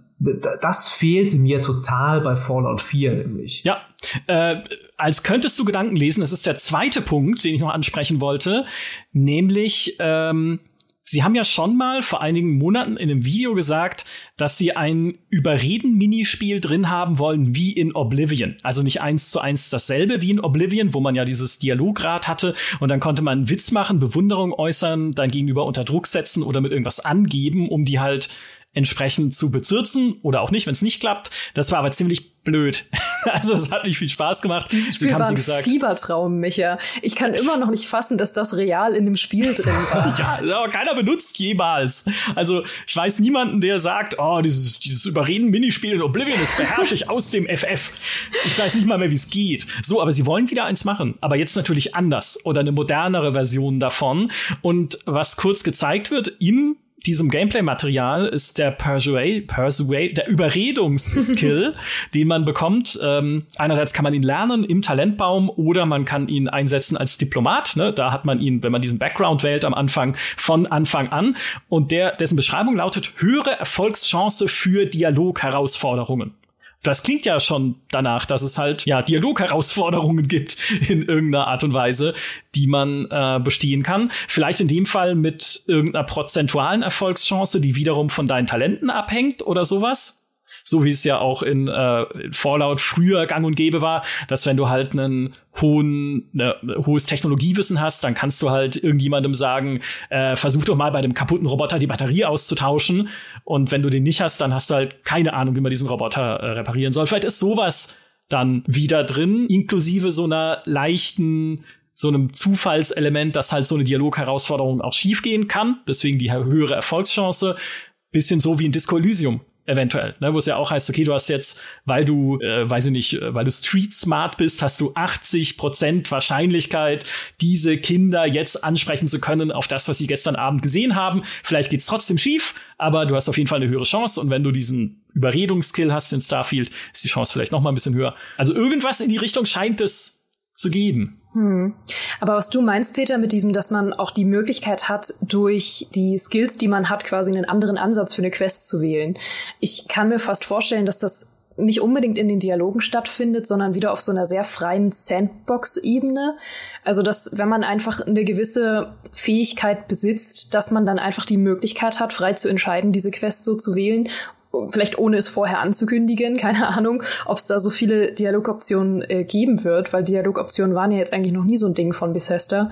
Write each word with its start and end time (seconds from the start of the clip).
das 0.60 0.90
fehlte 0.90 1.38
mir 1.38 1.62
total 1.62 2.20
bei 2.20 2.36
Fallout 2.36 2.82
4 2.82 3.14
nämlich. 3.14 3.64
Ja, 3.64 3.80
äh, 4.26 4.56
als 4.98 5.22
könntest 5.22 5.58
du 5.58 5.64
Gedanken 5.64 5.96
lesen, 5.96 6.20
das 6.20 6.32
ist 6.32 6.44
der 6.44 6.56
zweite 6.56 7.00
Punkt, 7.00 7.42
den 7.42 7.54
ich 7.54 7.60
noch 7.60 7.70
ansprechen 7.70 8.20
wollte, 8.20 8.66
nämlich 9.12 9.96
ähm, 9.98 10.60
Sie 11.10 11.24
haben 11.24 11.34
ja 11.34 11.42
schon 11.42 11.76
mal 11.76 12.02
vor 12.02 12.20
einigen 12.20 12.56
Monaten 12.56 12.96
in 12.96 13.10
einem 13.10 13.24
Video 13.24 13.54
gesagt, 13.54 14.04
dass 14.36 14.56
Sie 14.56 14.76
ein 14.76 15.18
Überreden-Minispiel 15.28 16.60
drin 16.60 16.88
haben 16.88 17.18
wollen 17.18 17.52
wie 17.52 17.72
in 17.72 17.96
Oblivion. 17.96 18.54
Also 18.62 18.84
nicht 18.84 19.00
eins 19.00 19.30
zu 19.30 19.40
eins 19.40 19.70
dasselbe 19.70 20.20
wie 20.20 20.30
in 20.30 20.38
Oblivion, 20.38 20.94
wo 20.94 21.00
man 21.00 21.16
ja 21.16 21.24
dieses 21.24 21.58
Dialograd 21.58 22.28
hatte 22.28 22.54
und 22.78 22.90
dann 22.90 23.00
konnte 23.00 23.22
man 23.22 23.38
einen 23.38 23.50
Witz 23.50 23.72
machen, 23.72 23.98
Bewunderung 23.98 24.52
äußern, 24.52 25.10
dein 25.10 25.32
Gegenüber 25.32 25.66
unter 25.66 25.82
Druck 25.82 26.06
setzen 26.06 26.44
oder 26.44 26.60
mit 26.60 26.70
irgendwas 26.70 27.00
angeben, 27.00 27.68
um 27.68 27.84
die 27.84 27.98
halt 27.98 28.28
entsprechend 28.72 29.34
zu 29.34 29.50
bezirzen 29.50 30.14
oder 30.22 30.40
auch 30.42 30.50
nicht, 30.50 30.66
wenn 30.66 30.72
es 30.72 30.82
nicht 30.82 31.00
klappt. 31.00 31.30
Das 31.54 31.72
war 31.72 31.80
aber 31.80 31.90
ziemlich 31.90 32.30
blöd. 32.44 32.86
also 33.24 33.52
es 33.52 33.70
hat 33.70 33.84
nicht 33.84 33.98
viel 33.98 34.08
Spaß 34.08 34.42
gemacht. 34.42 34.70
Dieses 34.70 34.94
Spiel 34.94 35.12
war 35.12 35.26
ein 35.26 35.34
gesagt. 35.34 35.64
Fiebertraum, 35.64 36.38
Micha. 36.38 36.78
Ich 37.02 37.16
kann 37.16 37.34
immer 37.34 37.56
noch 37.56 37.68
nicht 37.68 37.86
fassen, 37.86 38.16
dass 38.16 38.32
das 38.32 38.56
real 38.56 38.94
in 38.94 39.04
dem 39.04 39.16
Spiel 39.16 39.54
drin 39.54 39.74
war. 39.90 40.18
ja, 40.18 40.58
aber 40.58 40.70
keiner 40.70 40.94
benutzt 40.94 41.38
jemals. 41.38 42.06
Also 42.34 42.64
ich 42.86 42.96
weiß 42.96 43.18
niemanden, 43.18 43.60
der 43.60 43.80
sagt, 43.80 44.16
oh, 44.18 44.40
dieses, 44.40 44.78
dieses 44.78 45.04
Überreden-Minispiel 45.04 45.94
in 45.94 46.02
Oblivion, 46.02 46.38
das 46.38 46.56
beherrsche 46.56 46.94
ich 46.94 47.10
aus 47.10 47.30
dem 47.30 47.46
FF. 47.46 47.92
Ich 48.44 48.58
weiß 48.58 48.76
nicht 48.76 48.86
mal 48.86 48.98
mehr, 48.98 49.10
wie 49.10 49.16
es 49.16 49.30
geht. 49.30 49.66
So, 49.82 50.00
aber 50.00 50.12
sie 50.12 50.26
wollen 50.26 50.48
wieder 50.48 50.64
eins 50.64 50.84
machen. 50.84 51.18
Aber 51.20 51.36
jetzt 51.36 51.56
natürlich 51.56 51.94
anders 51.94 52.38
oder 52.44 52.60
eine 52.60 52.72
modernere 52.72 53.32
Version 53.32 53.80
davon. 53.80 54.30
Und 54.62 54.98
was 55.06 55.36
kurz 55.36 55.64
gezeigt 55.64 56.10
wird 56.10 56.36
im 56.38 56.76
diesem 57.06 57.30
Gameplay-Material 57.30 58.26
ist 58.26 58.58
der 58.58 58.70
Persuade, 58.70 59.42
Persuade, 59.42 60.14
der 60.14 60.28
Überredungsskill, 60.28 61.74
den 62.14 62.28
man 62.28 62.44
bekommt. 62.44 62.98
Ähm, 63.02 63.46
einerseits 63.56 63.92
kann 63.92 64.04
man 64.04 64.14
ihn 64.14 64.22
lernen 64.22 64.64
im 64.64 64.82
Talentbaum 64.82 65.50
oder 65.50 65.86
man 65.86 66.04
kann 66.04 66.28
ihn 66.28 66.48
einsetzen 66.48 66.96
als 66.96 67.18
Diplomat. 67.18 67.76
Ne? 67.76 67.92
Da 67.92 68.12
hat 68.12 68.24
man 68.24 68.40
ihn, 68.40 68.62
wenn 68.62 68.72
man 68.72 68.82
diesen 68.82 68.98
Background 68.98 69.42
wählt 69.42 69.64
am 69.64 69.74
Anfang, 69.74 70.16
von 70.36 70.66
Anfang 70.66 71.08
an. 71.08 71.36
Und 71.68 71.90
der, 71.90 72.12
dessen 72.16 72.36
Beschreibung 72.36 72.76
lautet 72.76 73.12
höhere 73.16 73.58
Erfolgschance 73.58 74.48
für 74.48 74.86
Dialogherausforderungen. 74.86 76.34
Das 76.82 77.02
klingt 77.02 77.26
ja 77.26 77.38
schon 77.40 77.76
danach, 77.90 78.24
dass 78.24 78.42
es 78.42 78.56
halt 78.56 78.86
ja 78.86 79.02
Dialogherausforderungen 79.02 80.28
gibt 80.28 80.56
in 80.88 81.02
irgendeiner 81.02 81.46
Art 81.46 81.62
und 81.62 81.74
Weise, 81.74 82.14
die 82.54 82.66
man 82.66 83.06
äh, 83.10 83.40
bestehen 83.42 83.82
kann. 83.82 84.10
Vielleicht 84.28 84.60
in 84.60 84.68
dem 84.68 84.86
Fall 84.86 85.14
mit 85.14 85.62
irgendeiner 85.66 86.04
prozentualen 86.04 86.82
Erfolgschance, 86.82 87.60
die 87.60 87.76
wiederum 87.76 88.08
von 88.08 88.26
deinen 88.26 88.46
Talenten 88.46 88.88
abhängt 88.90 89.42
oder 89.42 89.64
sowas 89.64 90.19
so 90.64 90.84
wie 90.84 90.90
es 90.90 91.04
ja 91.04 91.18
auch 91.18 91.42
in 91.42 91.68
äh, 91.68 92.04
Fallout 92.32 92.80
früher 92.80 93.26
gang 93.26 93.44
und 93.44 93.54
gäbe 93.54 93.80
war, 93.80 94.04
dass 94.28 94.46
wenn 94.46 94.56
du 94.56 94.68
halt 94.68 94.92
einen 94.92 95.34
hohen, 95.60 96.28
ne, 96.32 96.54
hohes 96.86 97.06
Technologiewissen 97.06 97.80
hast, 97.80 98.04
dann 98.04 98.14
kannst 98.14 98.40
du 98.42 98.50
halt 98.50 98.76
irgendjemandem 98.76 99.34
sagen, 99.34 99.80
äh, 100.10 100.36
versuch 100.36 100.64
doch 100.64 100.76
mal 100.76 100.90
bei 100.90 101.02
dem 101.02 101.14
kaputten 101.14 101.46
Roboter 101.46 101.78
die 101.78 101.86
Batterie 101.86 102.24
auszutauschen. 102.24 103.08
Und 103.44 103.72
wenn 103.72 103.82
du 103.82 103.90
den 103.90 104.02
nicht 104.02 104.20
hast, 104.20 104.40
dann 104.40 104.54
hast 104.54 104.70
du 104.70 104.74
halt 104.74 105.04
keine 105.04 105.34
Ahnung, 105.34 105.56
wie 105.56 105.60
man 105.60 105.70
diesen 105.70 105.88
Roboter 105.88 106.36
äh, 106.40 106.50
reparieren 106.52 106.92
soll. 106.92 107.06
Vielleicht 107.06 107.24
ist 107.24 107.38
sowas 107.38 107.98
dann 108.28 108.62
wieder 108.66 109.04
drin, 109.04 109.46
inklusive 109.48 110.12
so 110.12 110.24
einer 110.24 110.62
leichten 110.64 111.64
so 111.92 112.08
einem 112.08 112.32
Zufallselement, 112.32 113.36
dass 113.36 113.52
halt 113.52 113.66
so 113.66 113.74
eine 113.74 113.84
Dialogherausforderung 113.84 114.80
auch 114.80 114.94
schiefgehen 114.94 115.48
kann. 115.48 115.80
Deswegen 115.86 116.18
die 116.18 116.32
höhere 116.32 116.74
Erfolgschance. 116.74 117.56
Bisschen 118.10 118.40
so 118.40 118.58
wie 118.58 118.66
in 118.66 118.72
Disco 118.72 118.96
Elysium 118.96 119.42
eventuell, 119.70 120.14
ne, 120.20 120.32
wo 120.34 120.38
es 120.38 120.46
ja 120.46 120.56
auch 120.56 120.70
heißt, 120.70 120.90
okay, 120.90 121.04
du 121.04 121.14
hast 121.14 121.28
jetzt, 121.28 121.60
weil 121.84 122.04
du, 122.04 122.38
äh, 122.40 122.68
weiß 122.68 122.86
ich 122.86 122.92
nicht, 122.92 123.14
äh, 123.14 123.34
weil 123.34 123.44
du 123.44 123.50
street 123.50 123.94
smart 123.94 124.36
bist, 124.36 124.62
hast 124.62 124.80
du 124.80 124.92
80 124.94 125.56
Prozent 125.56 126.10
Wahrscheinlichkeit, 126.10 127.06
diese 127.40 127.78
Kinder 127.78 128.26
jetzt 128.26 128.64
ansprechen 128.64 129.08
zu 129.08 129.20
können 129.20 129.52
auf 129.52 129.68
das, 129.68 129.88
was 129.88 129.98
sie 129.98 130.06
gestern 130.06 130.36
Abend 130.36 130.62
gesehen 130.62 130.96
haben. 130.96 131.22
Vielleicht 131.42 131.70
geht's 131.70 131.86
trotzdem 131.86 132.18
schief, 132.18 132.54
aber 132.78 133.06
du 133.06 133.14
hast 133.14 133.28
auf 133.28 133.36
jeden 133.36 133.48
Fall 133.48 133.60
eine 133.60 133.70
höhere 133.70 133.84
Chance 133.84 134.20
und 134.20 134.30
wenn 134.30 134.42
du 134.42 134.50
diesen 134.52 135.04
Überredungsskill 135.14 135.92
hast 135.92 136.12
in 136.12 136.20
Starfield, 136.20 136.70
ist 136.92 137.04
die 137.04 137.08
Chance 137.08 137.32
vielleicht 137.32 137.52
noch 137.52 137.60
mal 137.60 137.70
ein 137.70 137.74
bisschen 137.74 137.94
höher. 137.94 138.14
Also 138.36 138.54
irgendwas 138.54 139.00
in 139.00 139.08
die 139.08 139.16
Richtung 139.16 139.46
scheint 139.46 139.80
es 139.80 140.28
zu 140.52 140.70
geben. 140.70 141.19
Hm. 141.32 141.74
Aber 142.20 142.34
was 142.34 142.50
du 142.50 142.60
meinst, 142.60 142.94
Peter, 142.94 143.16
mit 143.18 143.32
diesem, 143.32 143.52
dass 143.52 143.70
man 143.70 143.92
auch 143.92 144.10
die 144.10 144.24
Möglichkeit 144.24 144.88
hat, 144.88 145.14
durch 145.22 145.86
die 145.94 146.18
Skills, 146.18 146.58
die 146.58 146.68
man 146.68 146.90
hat, 146.90 147.04
quasi 147.04 147.30
einen 147.30 147.44
anderen 147.44 147.78
Ansatz 147.78 148.14
für 148.14 148.22
eine 148.22 148.30
Quest 148.30 148.68
zu 148.68 148.80
wählen. 148.80 149.14
Ich 149.60 149.86
kann 149.88 150.08
mir 150.08 150.18
fast 150.18 150.44
vorstellen, 150.44 150.86
dass 150.86 150.98
das 150.98 151.34
nicht 151.56 151.80
unbedingt 151.80 152.18
in 152.18 152.28
den 152.28 152.40
Dialogen 152.40 152.80
stattfindet, 152.80 153.46
sondern 153.46 153.74
wieder 153.74 153.92
auf 153.92 154.00
so 154.00 154.12
einer 154.12 154.26
sehr 154.26 154.44
freien 154.44 154.92
Sandbox-Ebene. 154.92 156.36
Also, 156.84 157.02
dass 157.02 157.36
wenn 157.36 157.48
man 157.48 157.64
einfach 157.64 158.00
eine 158.00 158.24
gewisse 158.24 158.94
Fähigkeit 159.12 159.86
besitzt, 159.86 160.54
dass 160.54 160.70
man 160.70 160.86
dann 160.86 160.98
einfach 160.98 161.26
die 161.26 161.36
Möglichkeit 161.36 162.00
hat, 162.00 162.12
frei 162.12 162.32
zu 162.32 162.48
entscheiden, 162.48 162.92
diese 162.92 163.10
Quest 163.10 163.44
so 163.44 163.56
zu 163.56 163.74
wählen 163.74 164.08
vielleicht 164.68 164.98
ohne 164.98 165.16
es 165.16 165.28
vorher 165.28 165.60
anzukündigen, 165.60 166.36
keine 166.38 166.68
Ahnung, 166.68 167.02
ob 167.26 167.38
es 167.38 167.46
da 167.46 167.60
so 167.60 167.70
viele 167.70 168.12
Dialogoptionen 168.12 169.02
äh, 169.02 169.24
geben 169.24 169.64
wird, 169.64 169.92
weil 169.92 170.04
Dialogoptionen 170.04 170.74
waren 170.74 170.90
ja 170.90 170.98
jetzt 170.98 171.12
eigentlich 171.12 171.32
noch 171.32 171.44
nie 171.44 171.56
so 171.56 171.66
ein 171.66 171.74
Ding 171.74 171.92
von 171.92 172.12
Bethesda. 172.12 172.70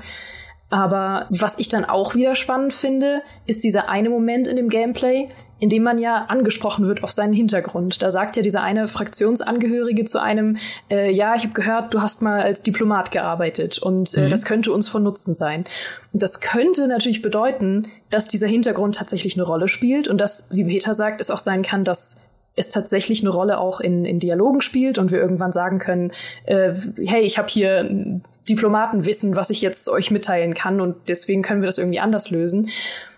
Aber 0.70 1.26
was 1.30 1.59
ich 1.59 1.68
dann 1.68 1.86
auch 1.86 2.14
wieder 2.14 2.34
spannend 2.34 2.74
finde, 2.74 3.22
ist 3.46 3.64
dieser 3.64 3.88
eine 3.88 4.10
Moment 4.10 4.48
in 4.48 4.56
dem 4.56 4.68
Gameplay, 4.68 5.28
in 5.60 5.68
dem 5.68 5.82
man 5.82 5.98
ja 5.98 6.26
angesprochen 6.26 6.86
wird 6.86 7.02
auf 7.02 7.10
seinen 7.10 7.32
Hintergrund. 7.32 8.02
Da 8.02 8.10
sagt 8.10 8.36
ja 8.36 8.43
dieser 8.43 8.62
eine 8.62 8.86
Fraktionsangehörige 8.86 10.05
zu 10.05 10.22
einem, 10.22 10.56
äh, 10.90 11.10
ja, 11.10 11.35
ich 11.35 11.43
habe 11.43 11.55
gehört, 11.55 11.93
du 11.94 12.01
hast 12.01 12.22
mal 12.22 12.40
als 12.40 12.62
Diplomat 12.62 13.10
gearbeitet 13.10 13.78
und 13.78 14.14
äh, 14.14 14.22
mhm. 14.22 14.30
das 14.30 14.44
könnte 14.44 14.72
uns 14.72 14.89
von 14.89 15.02
Nutzen 15.02 15.35
sein. 15.35 15.64
Und 16.12 16.22
das 16.22 16.40
könnte 16.40 16.86
natürlich 16.86 17.22
bedeuten, 17.22 17.89
dass 18.10 18.28
dieser 18.28 18.47
Hintergrund 18.47 18.97
tatsächlich 18.97 19.35
eine 19.35 19.44
Rolle 19.44 19.68
spielt 19.68 20.09
und 20.09 20.18
dass, 20.18 20.48
wie 20.52 20.64
Peter 20.64 20.94
sagt, 20.94 21.20
es 21.20 21.30
auch 21.30 21.39
sein 21.39 21.62
kann, 21.62 21.85
dass 21.85 22.28
es 22.59 22.68
tatsächlich 22.68 23.20
eine 23.20 23.30
Rolle 23.30 23.59
auch 23.59 23.80
in, 23.80 24.05
in 24.05 24.18
Dialogen 24.18 24.60
spielt 24.60 24.98
und 24.98 25.10
wir 25.10 25.20
irgendwann 25.20 25.52
sagen 25.52 25.78
können, 25.78 26.12
äh, 26.44 26.74
hey, 27.05 27.22
ich 27.22 27.39
habe 27.39 27.48
hier 27.48 28.20
Diplomatenwissen, 28.48 29.36
was 29.36 29.51
ich 29.51 29.62
jetzt 29.62 29.89
euch 29.89 30.10
mitteilen 30.10 30.55
kann 30.55 30.80
und 30.80 30.97
deswegen 31.09 31.43
können 31.43 31.62
wir 31.62 31.66
das 31.66 31.78
irgendwie 31.78 32.01
anders 32.01 32.30
lösen. 32.30 32.68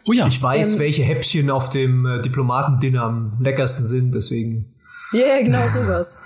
Oh 0.07 0.13
ja. 0.13 0.27
Ich 0.27 0.43
weiß, 0.43 0.75
ähm, 0.75 0.79
welche 0.81 1.03
Häppchen 1.03 1.51
auf 1.51 1.71
dem 1.71 2.07
äh, 2.07 2.23
Diplomatendinner 2.23 3.03
am 3.03 3.33
leckersten 3.41 3.87
sind, 3.87 4.15
deswegen. 4.15 4.67
Ja, 5.13 5.27
yeah, 5.27 5.43
genau 5.43 5.67
sowas. 5.67 6.19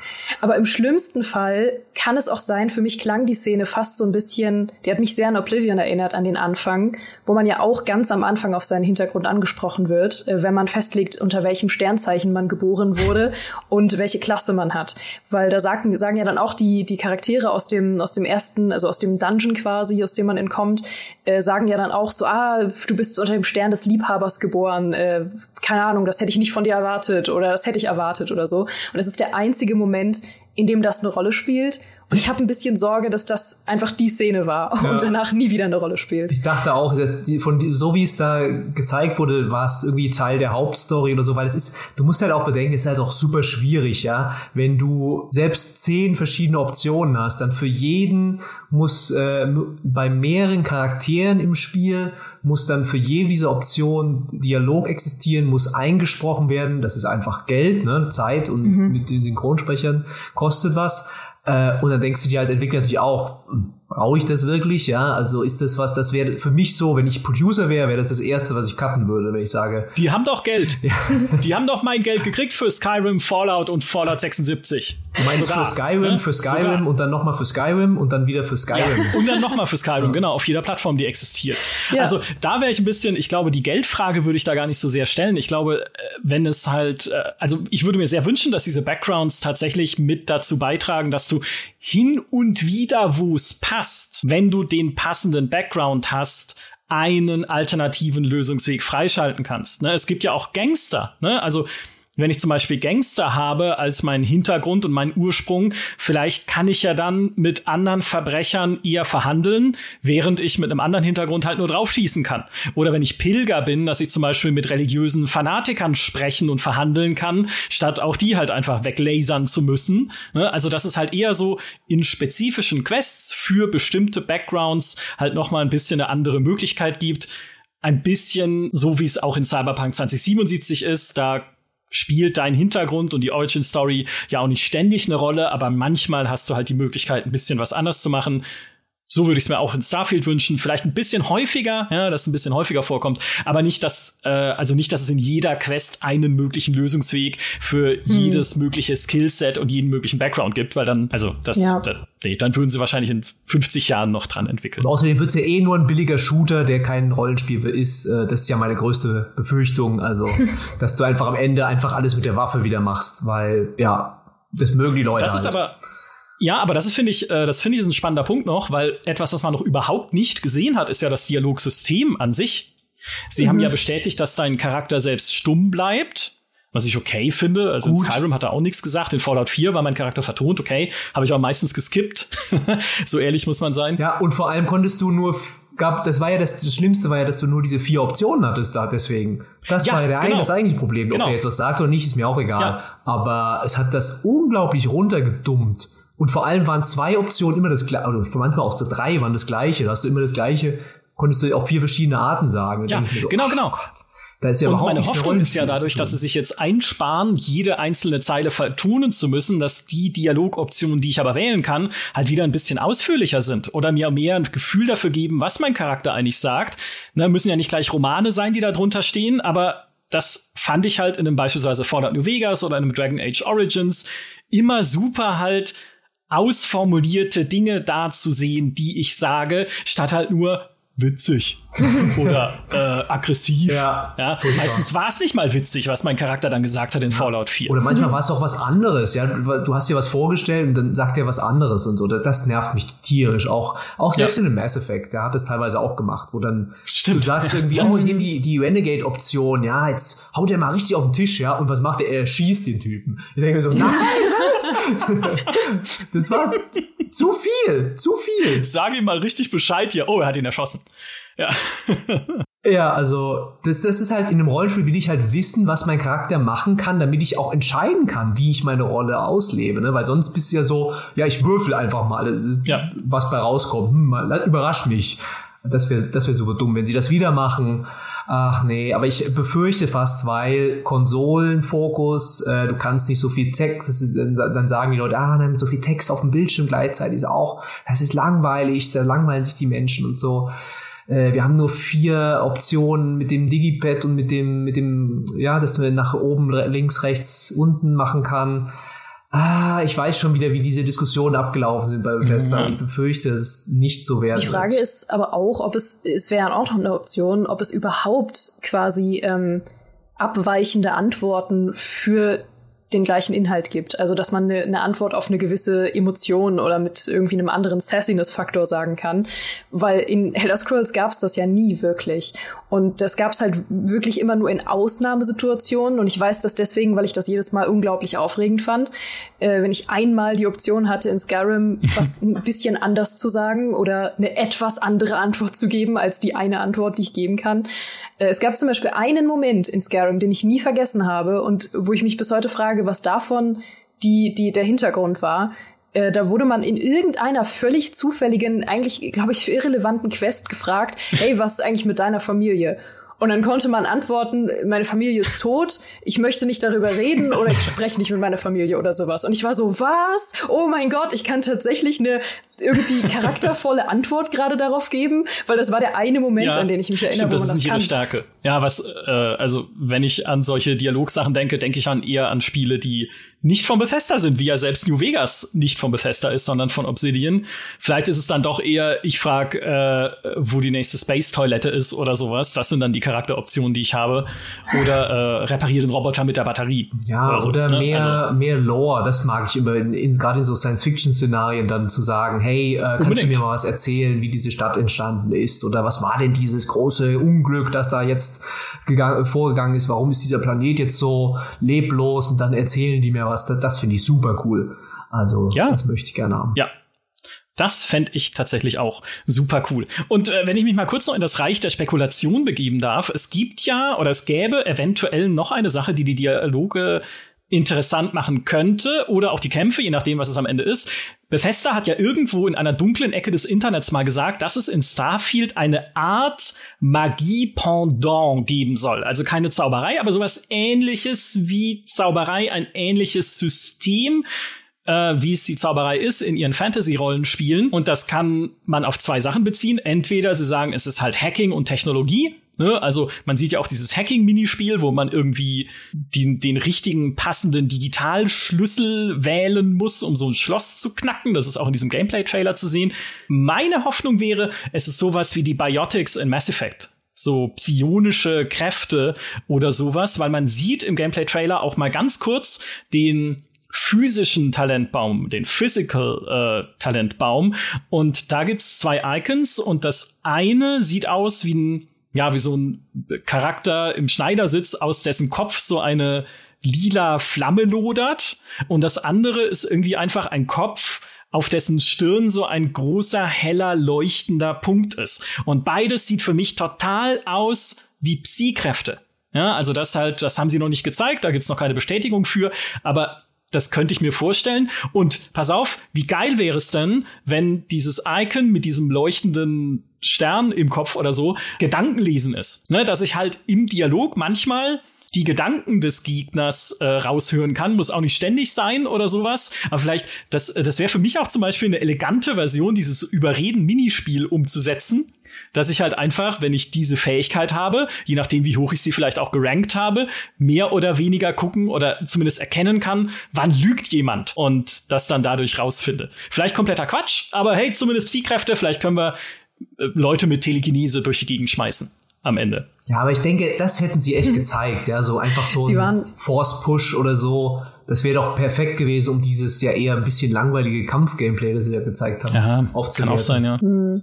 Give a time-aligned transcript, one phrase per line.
[0.43, 4.05] Aber im schlimmsten Fall kann es auch sein, für mich klang die Szene fast so
[4.05, 7.61] ein bisschen, die hat mich sehr an Oblivion erinnert, an den Anfang, wo man ja
[7.61, 11.71] auch ganz am Anfang auf seinen Hintergrund angesprochen wird, äh, wenn man festlegt, unter welchem
[11.71, 13.33] Sternzeichen man geboren wurde
[13.71, 14.97] und welche Klasse man hat.
[15.31, 18.71] Weil da sagen, sagen ja dann auch die, die Charaktere aus dem, aus dem ersten,
[18.71, 20.83] also aus dem Dungeon quasi, aus dem man entkommt,
[21.25, 24.93] äh, sagen ja dann auch so, ah, du bist unter dem Stern des Liebhabers geboren,
[24.93, 25.25] äh,
[25.63, 28.47] keine Ahnung, das hätte ich nicht von dir erwartet oder das hätte ich erwartet oder
[28.47, 28.67] so.
[28.93, 30.23] Und es ist der einzige Moment,
[30.55, 31.81] in dem das eine Rolle spielt.
[32.11, 34.91] Und ich habe ein bisschen Sorge, dass das einfach die Szene war ja.
[34.91, 36.31] und danach nie wieder eine Rolle spielt.
[36.31, 40.11] Ich dachte auch, dass die, von so wie es da gezeigt wurde, war es irgendwie
[40.11, 42.87] Teil der Hauptstory oder so, weil es ist, du musst halt auch bedenken, es ist
[42.87, 48.43] halt auch super schwierig, ja, wenn du selbst zehn verschiedene Optionen hast, dann für jeden
[48.71, 49.47] muss äh,
[49.83, 52.13] bei mehreren Charakteren im Spiel
[52.45, 56.83] muss dann für jede dieser Optionen Dialog existieren, muss eingesprochen werden.
[56.83, 58.09] Das ist einfach Geld, ne?
[58.11, 58.93] Zeit und mhm.
[58.93, 60.05] mit den Synchronsprechern
[60.35, 61.11] kostet was.
[61.45, 64.87] Äh, und dann denkst du dir als Entwickler natürlich auch, hm, brauche ich das wirklich?
[64.87, 67.99] Ja, also ist das was, das wäre für mich so, wenn ich Producer wäre, wäre
[67.99, 69.89] das das Erste, was ich cutten würde, wenn ich sage.
[69.97, 70.79] Die haben doch Geld.
[70.83, 70.93] Ja.
[71.45, 74.97] Die haben doch mein Geld gekriegt für Skyrim, Fallout und Fallout 76.
[75.15, 76.19] Du meinst Sogar, für Skyrim, ne?
[76.19, 76.87] für Skyrim Sogar.
[76.87, 78.83] und dann nochmal für Skyrim und dann wieder für Skyrim.
[78.83, 81.57] Ja, und dann nochmal für Skyrim, genau, auf jeder Plattform, die existiert.
[81.93, 82.03] Ja.
[82.03, 84.79] Also da wäre ich ein bisschen, ich glaube, die Geldfrage würde ich da gar nicht
[84.79, 85.37] so sehr stellen.
[85.37, 85.89] Ich glaube, äh,
[86.23, 90.29] wenn es halt, äh, also ich würde mir sehr wünschen, dass diese Backgrounds tatsächlich mit
[90.31, 91.41] dazu beitragen, dass du
[91.87, 96.59] hin und wieder, wo es passt, wenn du den passenden Background hast,
[96.89, 99.83] einen alternativen Lösungsweg freischalten kannst.
[99.83, 99.93] Ne?
[99.93, 101.19] Es gibt ja auch Gangster.
[101.21, 101.43] Ne?
[101.43, 101.69] Also
[102.17, 106.83] wenn ich zum Beispiel Gangster habe als meinen Hintergrund und meinen Ursprung, vielleicht kann ich
[106.83, 111.69] ja dann mit anderen Verbrechern eher verhandeln, während ich mit einem anderen Hintergrund halt nur
[111.69, 112.45] draufschießen kann.
[112.75, 117.15] Oder wenn ich Pilger bin, dass ich zum Beispiel mit religiösen Fanatikern sprechen und verhandeln
[117.15, 120.13] kann, statt auch die halt einfach weglasern zu müssen.
[120.33, 120.53] Ne?
[120.53, 121.59] Also das ist halt eher so
[121.89, 127.29] in spezifischen Quests für bestimmte Backgrounds halt noch mal ein bisschen eine andere Möglichkeit gibt
[127.81, 131.19] ein bisschen so wie es auch in Cyberpunk 2077 ist.
[131.19, 131.54] Da
[131.91, 136.29] spielt dein Hintergrund und die Origin Story ja auch nicht ständig eine Rolle, aber manchmal
[136.29, 138.45] hast du halt die Möglichkeit, ein bisschen was anders zu machen.
[139.07, 140.59] So würde ich es mir auch in Starfield wünschen.
[140.59, 144.29] Vielleicht ein bisschen häufiger, ja, dass es ein bisschen häufiger vorkommt, aber nicht, dass, äh,
[144.29, 148.01] also nicht, dass es in jeder Quest einen möglichen Lösungsweg für hm.
[148.05, 151.81] jedes mögliche Skillset und jeden möglichen Background gibt, weil dann, also das, ja.
[151.81, 154.85] das nee, dann würden sie wahrscheinlich in 50 Jahren noch dran entwickeln.
[154.85, 158.07] Und außerdem wird es ja eh nur ein billiger Shooter, der kein Rollenspiel ist.
[158.07, 160.01] Äh, das ist ja meine größte Befürchtung.
[160.01, 160.27] Also,
[160.81, 164.23] dass du einfach am Ende einfach alles mit der Waffe wieder machst, weil, ja,
[164.53, 165.25] Das mögen die Leute.
[165.25, 165.55] Das ist halt.
[165.55, 165.77] aber
[166.39, 168.71] ja, aber das ist, finde ich, äh, das finde ich ist ein spannender Punkt noch,
[168.71, 172.75] weil etwas, was man noch überhaupt nicht gesehen hat, ist ja das Dialogsystem an sich.
[173.31, 173.49] Sie mhm.
[173.49, 176.33] haben ja bestätigt, dass dein Charakter selbst stumm bleibt,
[176.73, 177.71] was ich okay finde.
[177.71, 178.05] Also Gut.
[178.05, 179.13] in Skyrim hat er auch nichts gesagt.
[179.13, 180.91] In Fallout 4 war mein Charakter vertont, okay.
[181.15, 182.29] Habe ich auch meistens geskippt.
[183.07, 183.97] so ehrlich muss man sein.
[183.99, 185.39] Ja, und vor allem konntest du nur
[185.77, 188.47] gab, das war ja das, das Schlimmste war ja, dass du nur diese vier Optionen
[188.47, 189.45] hattest da deswegen.
[189.69, 190.39] Das ja, war ja der genau.
[190.39, 191.11] das eigentliche Problem.
[191.11, 191.25] Genau.
[191.25, 192.61] Ob der jetzt was sagt oder nicht, ist mir auch egal.
[192.61, 192.83] Ja.
[193.05, 195.91] Aber es hat das unglaublich runtergedummt.
[196.17, 199.33] Und vor allem waren zwei Optionen immer das gleiche, oder manchmal auch so drei waren
[199.33, 199.85] das gleiche.
[199.85, 200.79] Da hast du immer das gleiche,
[201.17, 202.87] konntest du auch vier verschiedene Arten sagen.
[202.89, 203.75] Ja, so, genau, genau.
[204.45, 207.79] Da ist ja und meine Hoffnung ist ja dadurch, dass sie sich jetzt einsparen, jede
[207.79, 212.45] einzelne Zeile vertonen zu müssen, dass die Dialogoptionen, die ich aber wählen kann, halt wieder
[212.45, 216.39] ein bisschen ausführlicher sind oder mir mehr ein Gefühl dafür geben, was mein Charakter eigentlich
[216.39, 216.77] sagt.
[217.15, 221.01] Ne, müssen ja nicht gleich Romane sein, die da drunter stehen, aber das fand ich
[221.01, 224.11] halt in einem beispielsweise Fallout New Vegas oder in einem Dragon Age Origins
[224.51, 225.75] immer super halt
[226.29, 231.59] ausformulierte Dinge da zu sehen, die ich sage, statt halt nur witzig
[232.19, 233.73] oder äh, aggressiv.
[233.73, 234.39] Ja, ja.
[234.57, 237.71] Meistens war es nicht mal witzig, was mein Charakter dann gesagt hat in Fallout 4.
[237.71, 239.15] Oder manchmal war es auch was anderes.
[239.15, 242.07] Ja, du hast dir was vorgestellt und dann sagt er was anderes und so.
[242.07, 243.49] Das nervt mich tierisch.
[243.49, 244.43] Auch, auch selbst ja.
[244.43, 247.19] in dem Mass Effect, der hat das teilweise auch gemacht, wo dann Stimmt.
[247.19, 250.95] du sagst irgendwie, oh, ich nehme die, die Renegade-Option, ja, jetzt haut er mal richtig
[250.95, 252.09] auf den Tisch, ja, und was macht er?
[252.09, 253.19] Er schießt den Typen.
[253.31, 253.89] Ich denke mir so, nein,
[254.55, 256.07] was?
[256.13, 256.53] das war
[257.11, 258.65] zu viel, zu viel.
[258.65, 260.09] Sag ihm mal richtig Bescheid hier.
[260.09, 260.81] Oh, er hat ihn erschossen.
[261.37, 261.51] Ja.
[262.65, 265.99] ja, also das, das ist halt in einem Rollenspiel will ich halt wissen, was mein
[265.99, 269.81] Charakter machen kann, damit ich auch entscheiden kann, wie ich meine Rolle auslebe.
[269.81, 269.93] Ne?
[269.93, 272.91] Weil sonst bist du ja so, ja, ich würfel einfach mal, ja.
[273.05, 273.91] was bei rauskommt.
[273.91, 274.15] Hm,
[274.47, 275.19] überrascht mich.
[275.65, 277.87] Das wäre das wär super dumm, wenn sie das wieder machen.
[278.27, 283.89] Ach nee, aber ich befürchte fast, weil Konsolenfokus, äh, du kannst nicht so viel Text,
[283.89, 287.27] ist, dann sagen die Leute, ah, dann so viel Text auf dem Bildschirm gleichzeitig ist
[287.27, 290.49] auch, das ist langweilig, da langweilen sich die Menschen und so.
[291.07, 295.61] Äh, wir haben nur vier Optionen mit dem Digipad und mit dem, mit dem, ja,
[295.61, 298.73] dass man nach oben, links, rechts, unten machen kann.
[299.37, 302.69] Ah, ich weiß schon wieder, wie diese Diskussionen abgelaufen sind bei Bethesda.
[302.69, 302.75] Mhm.
[302.75, 304.39] Ich befürchte, dass es nicht so wäre.
[304.39, 307.73] Die Frage ist aber auch, ob es, es wäre auch noch eine Option, ob es
[307.73, 309.63] überhaupt quasi ähm,
[310.19, 312.45] abweichende Antworten für
[312.93, 313.99] den gleichen Inhalt gibt.
[313.99, 317.81] Also, dass man eine, eine Antwort auf eine gewisse Emotion oder mit irgendwie einem anderen
[317.81, 319.27] Sassiness-Faktor sagen kann.
[319.73, 322.35] Weil in Elder Scrolls gab es das ja nie wirklich.
[322.75, 326.01] Und das gab es halt wirklich immer nur in Ausnahmesituationen.
[326.01, 328.91] Und ich weiß das deswegen, weil ich das jedes Mal unglaublich aufregend fand.
[329.39, 333.75] Äh, wenn ich einmal die Option hatte, in Skyrim was ein bisschen anders zu sagen
[333.75, 337.63] oder eine etwas andere Antwort zu geben als die eine Antwort, die ich geben kann.
[338.19, 341.71] Äh, es gab zum Beispiel einen Moment in Skyrim, den ich nie vergessen habe und
[341.75, 343.63] wo ich mich bis heute frage, was davon
[344.03, 345.53] die, die der Hintergrund war.
[345.95, 350.99] Äh, da wurde man in irgendeiner völlig zufälligen, eigentlich, glaube ich, für irrelevanten Quest gefragt,
[351.11, 352.79] hey, was ist eigentlich mit deiner Familie?
[353.21, 357.51] Und dann konnte man antworten, meine Familie ist tot, ich möchte nicht darüber reden oder
[357.53, 359.25] ich spreche nicht mit meiner Familie oder sowas.
[359.25, 360.33] Und ich war so, was?
[360.49, 362.21] Oh mein Gott, ich kann tatsächlich eine
[362.59, 366.81] irgendwie charaktervolle Antwort gerade darauf geben, weil das war der eine Moment, ja, an den
[366.81, 368.25] ich mich erinnere, stimmt, wo man das, das ist ihre Stärke.
[368.43, 372.41] Ja, was, äh, also wenn ich an solche Dialogsachen denke, denke ich an eher an
[372.41, 373.11] Spiele, die
[373.45, 376.87] nicht von Bethesda sind, wie ja selbst New Vegas nicht von Bethesda ist, sondern von
[376.87, 377.45] Obsidian.
[377.79, 382.17] Vielleicht ist es dann doch eher, ich frage, äh, wo die nächste Space-Toilette ist oder
[382.17, 382.55] sowas.
[382.55, 384.25] Das sind dann die Charakteroptionen, die ich habe.
[384.81, 386.91] Oder äh, repariere den Roboter mit der Batterie.
[387.05, 387.79] Ja, oder, so, oder ne?
[387.81, 391.91] mehr, also, mehr Lore, das mag ich immer, in, in, gerade in so Science-Fiction-Szenarien dann
[391.91, 393.25] zu sagen, hey, äh, kannst unbedingt.
[393.25, 395.63] du mir mal was erzählen, wie diese Stadt entstanden ist?
[395.65, 398.43] Oder was war denn dieses große Unglück, das da jetzt
[398.87, 399.91] gegangen, vorgegangen ist?
[399.91, 402.31] Warum ist dieser Planet jetzt so leblos?
[402.31, 404.77] Und dann erzählen die mir was was, das, finde ich super cool.
[405.11, 405.71] Also, ja.
[405.71, 406.53] das möchte ich gerne haben.
[406.57, 406.69] Ja,
[407.57, 409.87] das fände ich tatsächlich auch super cool.
[410.09, 413.11] Und äh, wenn ich mich mal kurz noch in das Reich der Spekulation begeben darf,
[413.15, 417.03] es gibt ja oder es gäbe eventuell noch eine Sache, die die Dialoge
[417.49, 420.91] interessant machen könnte oder auch die Kämpfe, je nachdem, was es am Ende ist.
[421.35, 424.85] Bethesda hat ja irgendwo in einer dunklen Ecke des Internets mal gesagt, dass es in
[424.85, 429.03] Starfield eine Art Magie-Pendant geben soll.
[429.03, 434.25] Also keine Zauberei, aber sowas ähnliches wie Zauberei, ein ähnliches System,
[434.85, 437.71] äh, wie es die Zauberei ist in ihren Fantasy-Rollenspielen.
[437.71, 439.79] Und das kann man auf zwei Sachen beziehen.
[439.79, 442.81] Entweder sie sagen, es ist halt Hacking und Technologie, Ne?
[442.83, 449.25] Also man sieht ja auch dieses Hacking-Minispiel, wo man irgendwie den, den richtigen passenden Digitalschlüssel
[449.25, 451.35] wählen muss, um so ein Schloss zu knacken.
[451.35, 452.93] Das ist auch in diesem Gameplay-Trailer zu sehen.
[453.29, 459.15] Meine Hoffnung wäre, es ist sowas wie die Biotics in Mass Effect so psionische Kräfte
[459.47, 465.45] oder sowas, weil man sieht im Gameplay-Trailer auch mal ganz kurz den physischen Talentbaum, den
[465.45, 467.57] Physical äh, Talentbaum.
[467.91, 472.57] Und da gibt's zwei Icons und das eine sieht aus wie ein, ja, wie so
[472.57, 472.87] ein
[473.27, 476.25] Charakter im Schneidersitz, aus dessen Kopf so eine
[476.63, 478.39] lila Flamme lodert.
[478.69, 483.75] Und das andere ist irgendwie einfach ein Kopf, auf dessen Stirn so ein großer, heller,
[483.75, 485.27] leuchtender Punkt ist.
[485.45, 489.01] Und beides sieht für mich total aus wie Psi-Kräfte.
[489.33, 492.25] Ja, also das halt, das haben sie noch nicht gezeigt, da gibt's noch keine Bestätigung
[492.25, 492.53] für,
[492.85, 494.71] aber das könnte ich mir vorstellen.
[494.93, 500.53] Und pass auf, wie geil wäre es denn, wenn dieses Icon mit diesem leuchtenden Stern
[500.53, 502.71] im Kopf oder so Gedankenlesen ist.
[502.71, 504.81] Ne, dass ich halt im Dialog manchmal
[505.15, 509.53] die Gedanken des Gegners äh, raushören kann, muss auch nicht ständig sein oder sowas.
[509.67, 514.27] Aber vielleicht, das, das wäre für mich auch zum Beispiel eine elegante Version, dieses Überreden-Minispiel
[514.27, 515.13] umzusetzen
[515.55, 518.93] dass ich halt einfach, wenn ich diese Fähigkeit habe, je nachdem, wie hoch ich sie
[518.93, 524.37] vielleicht auch gerankt habe, mehr oder weniger gucken oder zumindest erkennen kann, wann lügt jemand
[524.37, 526.11] und das dann dadurch rausfinde.
[526.31, 529.17] Vielleicht kompletter Quatsch, aber hey, zumindest Psykräfte, vielleicht können wir äh,
[529.77, 531.91] Leute mit Telekinese durch die Gegend schmeißen
[532.23, 532.69] am Ende.
[532.87, 536.97] Ja, aber ich denke, das hätten sie echt gezeigt, ja, so einfach so ein Force-Push
[536.97, 537.63] oder so.
[537.87, 541.73] Das wäre doch perfekt gewesen, um dieses ja eher ein bisschen langweilige Kampf-Gameplay, das sie
[541.73, 543.05] da gezeigt haben, ja, aufzuwerten.
[543.05, 543.59] Kann auch sein, ja.
[543.61, 544.03] Mhm.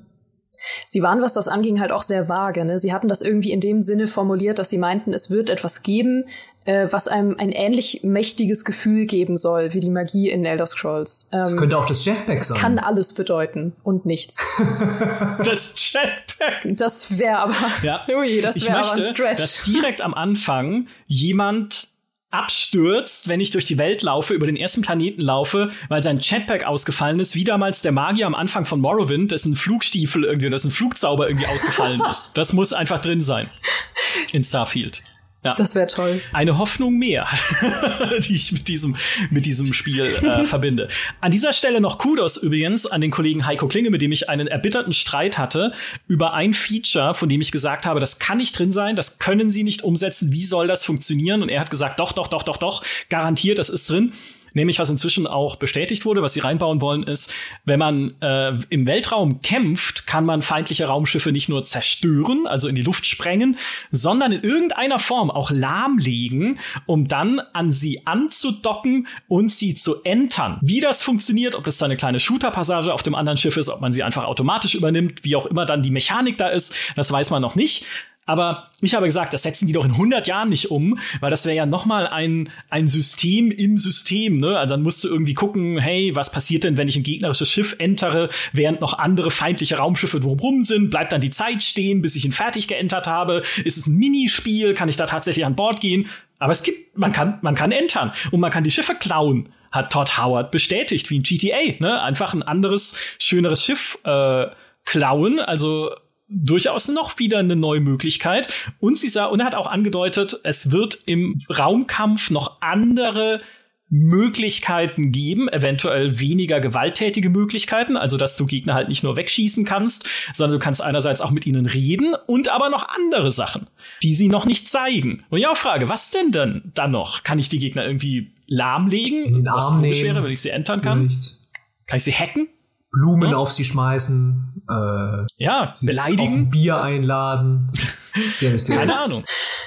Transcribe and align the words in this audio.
Sie 0.86 1.02
waren, 1.02 1.22
was 1.22 1.34
das 1.34 1.48
anging, 1.48 1.80
halt 1.80 1.92
auch 1.92 2.04
sehr 2.04 2.30
vage. 2.30 2.64
Ne? 2.66 2.78
Sie 2.78 2.94
hatten 2.94 3.08
das 3.08 3.22
irgendwie 3.22 3.52
in 3.52 3.60
dem 3.60 3.82
Sinne 3.82 4.08
formuliert, 4.08 4.60
dass 4.60 4.70
sie 4.70 4.78
meinten, 4.78 5.14
es 5.14 5.32
wird 5.32 5.50
etwas 5.50 5.82
geben, 5.82 6.26
äh, 6.66 6.88
was 6.92 7.08
einem 7.08 7.36
ein 7.40 7.52
ähnlich 7.52 8.02
mächtiges 8.04 8.66
Gefühl 8.66 9.06
geben 9.06 9.38
soll, 9.38 9.74
wie 9.74 9.80
die 9.80 9.90
Magie 9.90 10.30
in 10.30 10.46
Elder 10.46 10.68
Scrolls. 10.68 11.30
Ähm, 11.34 11.40
das 11.40 11.58
könnte 11.58 11.78
auch 11.78 11.86
das 11.86 12.06
Jetpack 12.06 12.38
das 12.38 12.48
sein. 12.50 12.56
Das 12.56 12.62
kann 12.62 12.80
alles 12.80 13.14
bedeuten 13.14 13.74
und 13.84 14.06
nichts. 14.06 14.44
das 15.44 15.74
Jetpack. 15.92 16.78
Das 16.78 17.18
wäre 17.18 17.40
aber, 17.40 17.56
ja. 17.82 18.06
ui, 18.16 18.42
das 18.42 18.64
wäre 18.66 18.78
aber 18.78 18.94
ein 18.94 19.02
Stretch. 19.04 19.42
Dass 19.42 19.64
direkt 19.64 20.02
am 20.02 20.14
Anfang 20.14 20.88
jemand 21.08 21.88
abstürzt, 22.32 23.28
wenn 23.28 23.42
ich 23.42 23.52
durch 23.52 23.66
die 23.66 23.78
Welt 23.78 24.04
laufe, 24.04 24.34
über 24.34 24.46
den 24.46 24.56
ersten 24.56 24.82
Planeten 24.82 25.22
laufe, 25.22 25.72
weil 25.90 26.02
sein 26.02 26.20
Jetpack 26.20 26.64
ausgefallen 26.64 27.20
ist, 27.20 27.36
wie 27.36 27.44
damals 27.44 27.82
der 27.82 27.92
Magier 27.92 28.26
am 28.26 28.36
Anfang 28.36 28.66
von 28.66 28.80
Morrowind, 28.80 29.32
dessen 29.32 29.56
Flugstiefel 29.56 30.24
irgendwie, 30.24 30.50
dessen 30.50 30.72
Flugzauber 30.72 31.28
irgendwie 31.28 31.48
ausgefallen 31.48 32.02
ist. 32.10 32.32
Das 32.38 32.54
muss 32.54 32.72
einfach 32.72 33.00
drin 33.00 33.22
sein. 33.22 33.50
In 34.32 34.44
Starfield. 34.44 35.04
Ja. 35.44 35.56
Das 35.56 35.74
wäre 35.74 35.88
toll. 35.88 36.22
Eine 36.34 36.60
Hoffnung 36.60 37.00
mehr, 37.00 37.28
die 38.20 38.36
ich 38.36 38.52
mit 38.52 38.68
diesem, 38.68 38.96
mit 39.32 39.48
diesem 39.48 39.74
Spiel 39.74 40.06
äh, 40.06 40.46
verbinde. 40.46 40.88
An 41.20 41.32
dieser 41.32 41.52
Stelle 41.52 41.82
noch 41.82 41.98
Kudos 41.98 42.38
übrigens 42.38 42.86
an 42.86 43.02
den 43.02 43.10
Kollegen 43.10 43.48
Heiko 43.48 43.68
Klinge, 43.68 43.90
mit 43.90 44.04
dem 44.04 44.12
ich 44.12 44.30
einen 44.30 44.46
erbitterten 44.46 44.94
Streit 44.94 45.40
hatte 45.40 45.74
über 46.08 46.34
ein 46.34 46.54
Feature, 46.54 47.16
von 47.16 47.28
dem 47.28 47.42
ich 47.42 47.52
gesagt 47.52 47.88
habe, 47.88 48.00
das 48.00 48.20
kann 48.20 48.38
nicht 48.38 48.58
drin 48.58 48.72
sein, 48.72 48.96
das 48.96 49.18
können 49.18 49.50
sie 49.50 49.64
nicht 49.64 49.82
umsetzen, 49.82 50.32
wie 50.32 50.46
soll 50.46 50.68
das 50.68 50.86
funktionieren? 50.86 51.42
Und 51.42 51.50
er 51.50 51.62
hat 51.62 51.72
gesagt, 51.72 52.00
doch, 52.00 52.12
doch, 52.12 52.28
doch, 52.28 52.44
doch, 52.44 52.58
doch, 52.58 52.84
garantiert, 53.10 53.58
das 53.58 53.70
ist 53.70 53.90
drin. 53.90 54.14
Nämlich, 54.54 54.80
was 54.80 54.90
inzwischen 54.90 55.28
auch 55.28 55.56
bestätigt 55.56 56.06
wurde, 56.06 56.22
was 56.22 56.34
sie 56.34 56.42
reinbauen 56.42 56.82
wollen, 56.82 57.04
ist, 57.04 57.34
wenn 57.64 57.80
man 57.80 58.16
äh, 58.22 58.54
im 58.70 58.86
Weltraum 58.86 59.42
kämpft, 59.42 60.08
kann 60.08 60.26
man 60.26 60.42
feindliche 60.42 60.86
Raumschiffe 60.86 61.32
nicht 61.32 61.48
nur 61.48 61.64
zerstören, 61.64 62.48
also 62.48 62.68
in 62.68 62.76
die 62.76 62.82
Luft 62.82 63.06
sprengen, 63.06 63.58
sondern 63.92 64.32
in 64.32 64.44
irgendeiner 64.44 65.00
Form 65.00 65.32
auch 65.32 65.52
lahmlegen, 65.52 66.60
um 66.86 67.08
dann 67.08 67.40
an 67.54 67.72
sie 67.72 68.06
anzudocken 68.06 69.08
und 69.28 69.50
sie 69.50 69.76
zu 69.76 70.04
entern. 70.04 70.60
Wie 70.62 70.82
das 70.82 71.02
funktioniert, 71.02 71.56
ob 71.56 71.68
es 71.68 71.78
da 71.78 71.86
eine 71.86 71.98
kleine 71.98 72.20
Shooter-Passage 72.20 72.94
auf 72.94 73.04
dem 73.04 73.16
anderen 73.16 73.38
Schiff 73.38 73.56
ist, 73.58 73.70
ob 73.70 73.82
man 73.82 73.94
sie 73.94 74.04
einfach 74.04 74.26
automatisch 74.26 74.76
übernimmt, 74.76 75.24
wie 75.24 75.36
auch 75.36 75.46
immer 75.46 75.66
dann 75.66 75.82
die 75.82 75.92
Mechanik 75.92 76.38
da 76.38 76.50
ist, 76.50 76.76
das 76.96 77.12
weiß 77.12 77.30
man 77.30 77.42
noch 77.42 77.56
nicht. 77.56 77.86
Aber 78.26 78.70
ich 78.82 78.94
habe 78.94 79.08
gesagt, 79.08 79.34
das 79.34 79.44
setzen 79.44 79.68
die 79.68 79.74
doch 79.74 79.84
in 79.84 79.92
100 79.92 80.28
Jahren 80.28 80.50
nicht 80.50 80.70
um, 80.70 81.00
weil 81.20 81.32
das 81.32 81.46
wäre 81.46 81.56
ja 81.56 81.66
noch 81.66 81.86
mal 81.86 82.08
ein, 82.08 82.50
ein 82.70 82.88
System 82.88 83.50
im 83.50 83.78
System. 83.78 84.38
Ne? 84.38 84.58
Also 84.58 84.76
dann 84.76 84.84
musst 84.84 85.04
du 85.04 85.08
irgendwie 85.08 85.34
gucken, 85.34 85.80
hey, 85.80 86.12
was 86.16 86.32
passiert 86.32 86.64
denn, 86.64 86.78
wenn 86.78 86.88
ich 86.88 86.96
ein 86.96 87.04
gegnerisches 87.04 87.50
Schiff 87.50 87.76
entere, 87.80 88.30
während 88.54 88.80
noch 88.80 88.98
andere 88.98 89.32
feindliche 89.32 89.78
Raumschiffe 89.78 90.20
drumherum 90.20 90.62
sind? 90.62 90.92
Bleibt 90.92 91.12
dann 91.12 91.22
die 91.22 91.32
Zeit 91.32 91.64
stehen, 91.64 92.02
bis 92.02 92.16
ich 92.16 92.24
ihn 92.24 92.32
fertig 92.32 92.68
geentert 92.68 93.08
habe? 93.08 93.42
Ist 93.66 93.78
es 93.78 93.88
ein 93.88 93.98
Minispiel? 93.98 94.76
Kann 94.76 94.88
ich 94.88 94.98
da 94.98 95.08
tatsächlich 95.08 95.46
an 95.46 95.56
Bord 95.56 95.82
gehen? 95.82 96.08
Aber 96.38 96.52
es 96.52 96.64
gibt, 96.64 96.98
man 96.98 97.12
kann, 97.12 97.40
man 97.42 97.56
kann 97.56 97.72
entern 97.72 98.12
und 98.30 98.40
man 98.40 98.52
kann 98.52 98.64
die 98.64 98.72
Schiffe 98.72 98.96
klauen 98.96 99.50
hat 99.72 99.90
Todd 99.90 100.18
Howard 100.18 100.52
bestätigt, 100.52 101.10
wie 101.10 101.16
in 101.16 101.24
GTA, 101.24 101.78
ne? 101.80 102.02
Einfach 102.02 102.34
ein 102.34 102.44
anderes, 102.44 103.00
schöneres 103.20 103.64
Schiff 103.64 103.98
äh, 104.04 104.48
klauen. 104.84 105.40
Also 105.40 105.92
durchaus 106.32 106.88
noch 106.88 107.20
wieder 107.20 107.40
eine 107.40 107.56
neue 107.56 107.82
Möglichkeit. 107.82 108.52
Und 108.80 108.98
sie 108.98 109.10
sah, 109.10 109.26
und 109.26 109.40
er 109.40 109.46
hat 109.46 109.56
auch 109.56 109.68
angedeutet, 109.68 110.40
es 110.44 110.72
wird 110.72 111.00
im 111.06 111.42
Raumkampf 111.50 112.32
noch 112.32 112.62
andere 112.62 113.42
Möglichkeiten 113.94 115.12
geben, 115.12 115.50
eventuell 115.50 116.18
weniger 116.18 116.62
gewalttätige 116.62 117.30
Möglichkeiten, 117.30 117.98
also 117.98 118.16
dass 118.16 118.38
du 118.38 118.46
Gegner 118.46 118.74
halt 118.74 118.88
nicht 118.88 119.04
nur 119.04 119.18
wegschießen 119.18 119.66
kannst, 119.66 120.10
sondern 120.32 120.60
du 120.60 120.64
kannst 120.64 120.82
einerseits 120.82 121.20
auch 121.20 121.32
mit 121.32 121.46
ihnen 121.46 121.66
reden 121.66 122.16
und 122.26 122.48
aber 122.48 122.70
noch 122.70 122.88
andere 122.88 123.34
Sachen, 123.34 123.70
die 124.02 124.14
sie 124.14 124.30
noch 124.30 124.46
nicht 124.46 124.70
zeigen. 124.70 125.26
Und 125.30 125.40
ja, 125.40 125.54
Frage, 125.56 125.90
was 125.90 126.10
denn 126.10 126.32
denn 126.32 126.72
dann 126.74 126.92
noch? 126.92 127.24
Kann 127.24 127.38
ich 127.38 127.50
die 127.50 127.60
Gegner 127.60 127.86
irgendwie 127.86 128.32
lahmlegen? 128.48 129.46
Arm 129.46 129.58
was 129.58 129.82
wäre, 129.82 130.24
wenn 130.24 130.32
ich 130.32 130.40
sie 130.40 130.52
entern 130.52 130.82
kann? 130.82 131.10
Vielleicht. 131.10 131.38
Kann 131.86 131.98
ich 131.98 132.04
sie 132.04 132.14
hacken? 132.14 132.48
Blumen 132.92 133.32
ja. 133.32 133.38
auf 133.38 133.52
sie 133.52 133.64
schmeißen, 133.64 134.64
äh, 134.70 135.26
ja, 135.38 135.74
beleidigen, 135.82 136.46
auf 136.46 136.52
Bier 136.52 136.82
einladen. 136.82 137.72
Sehr 138.38 138.58
Keine 138.58 139.00
Ahnung. 139.00 139.24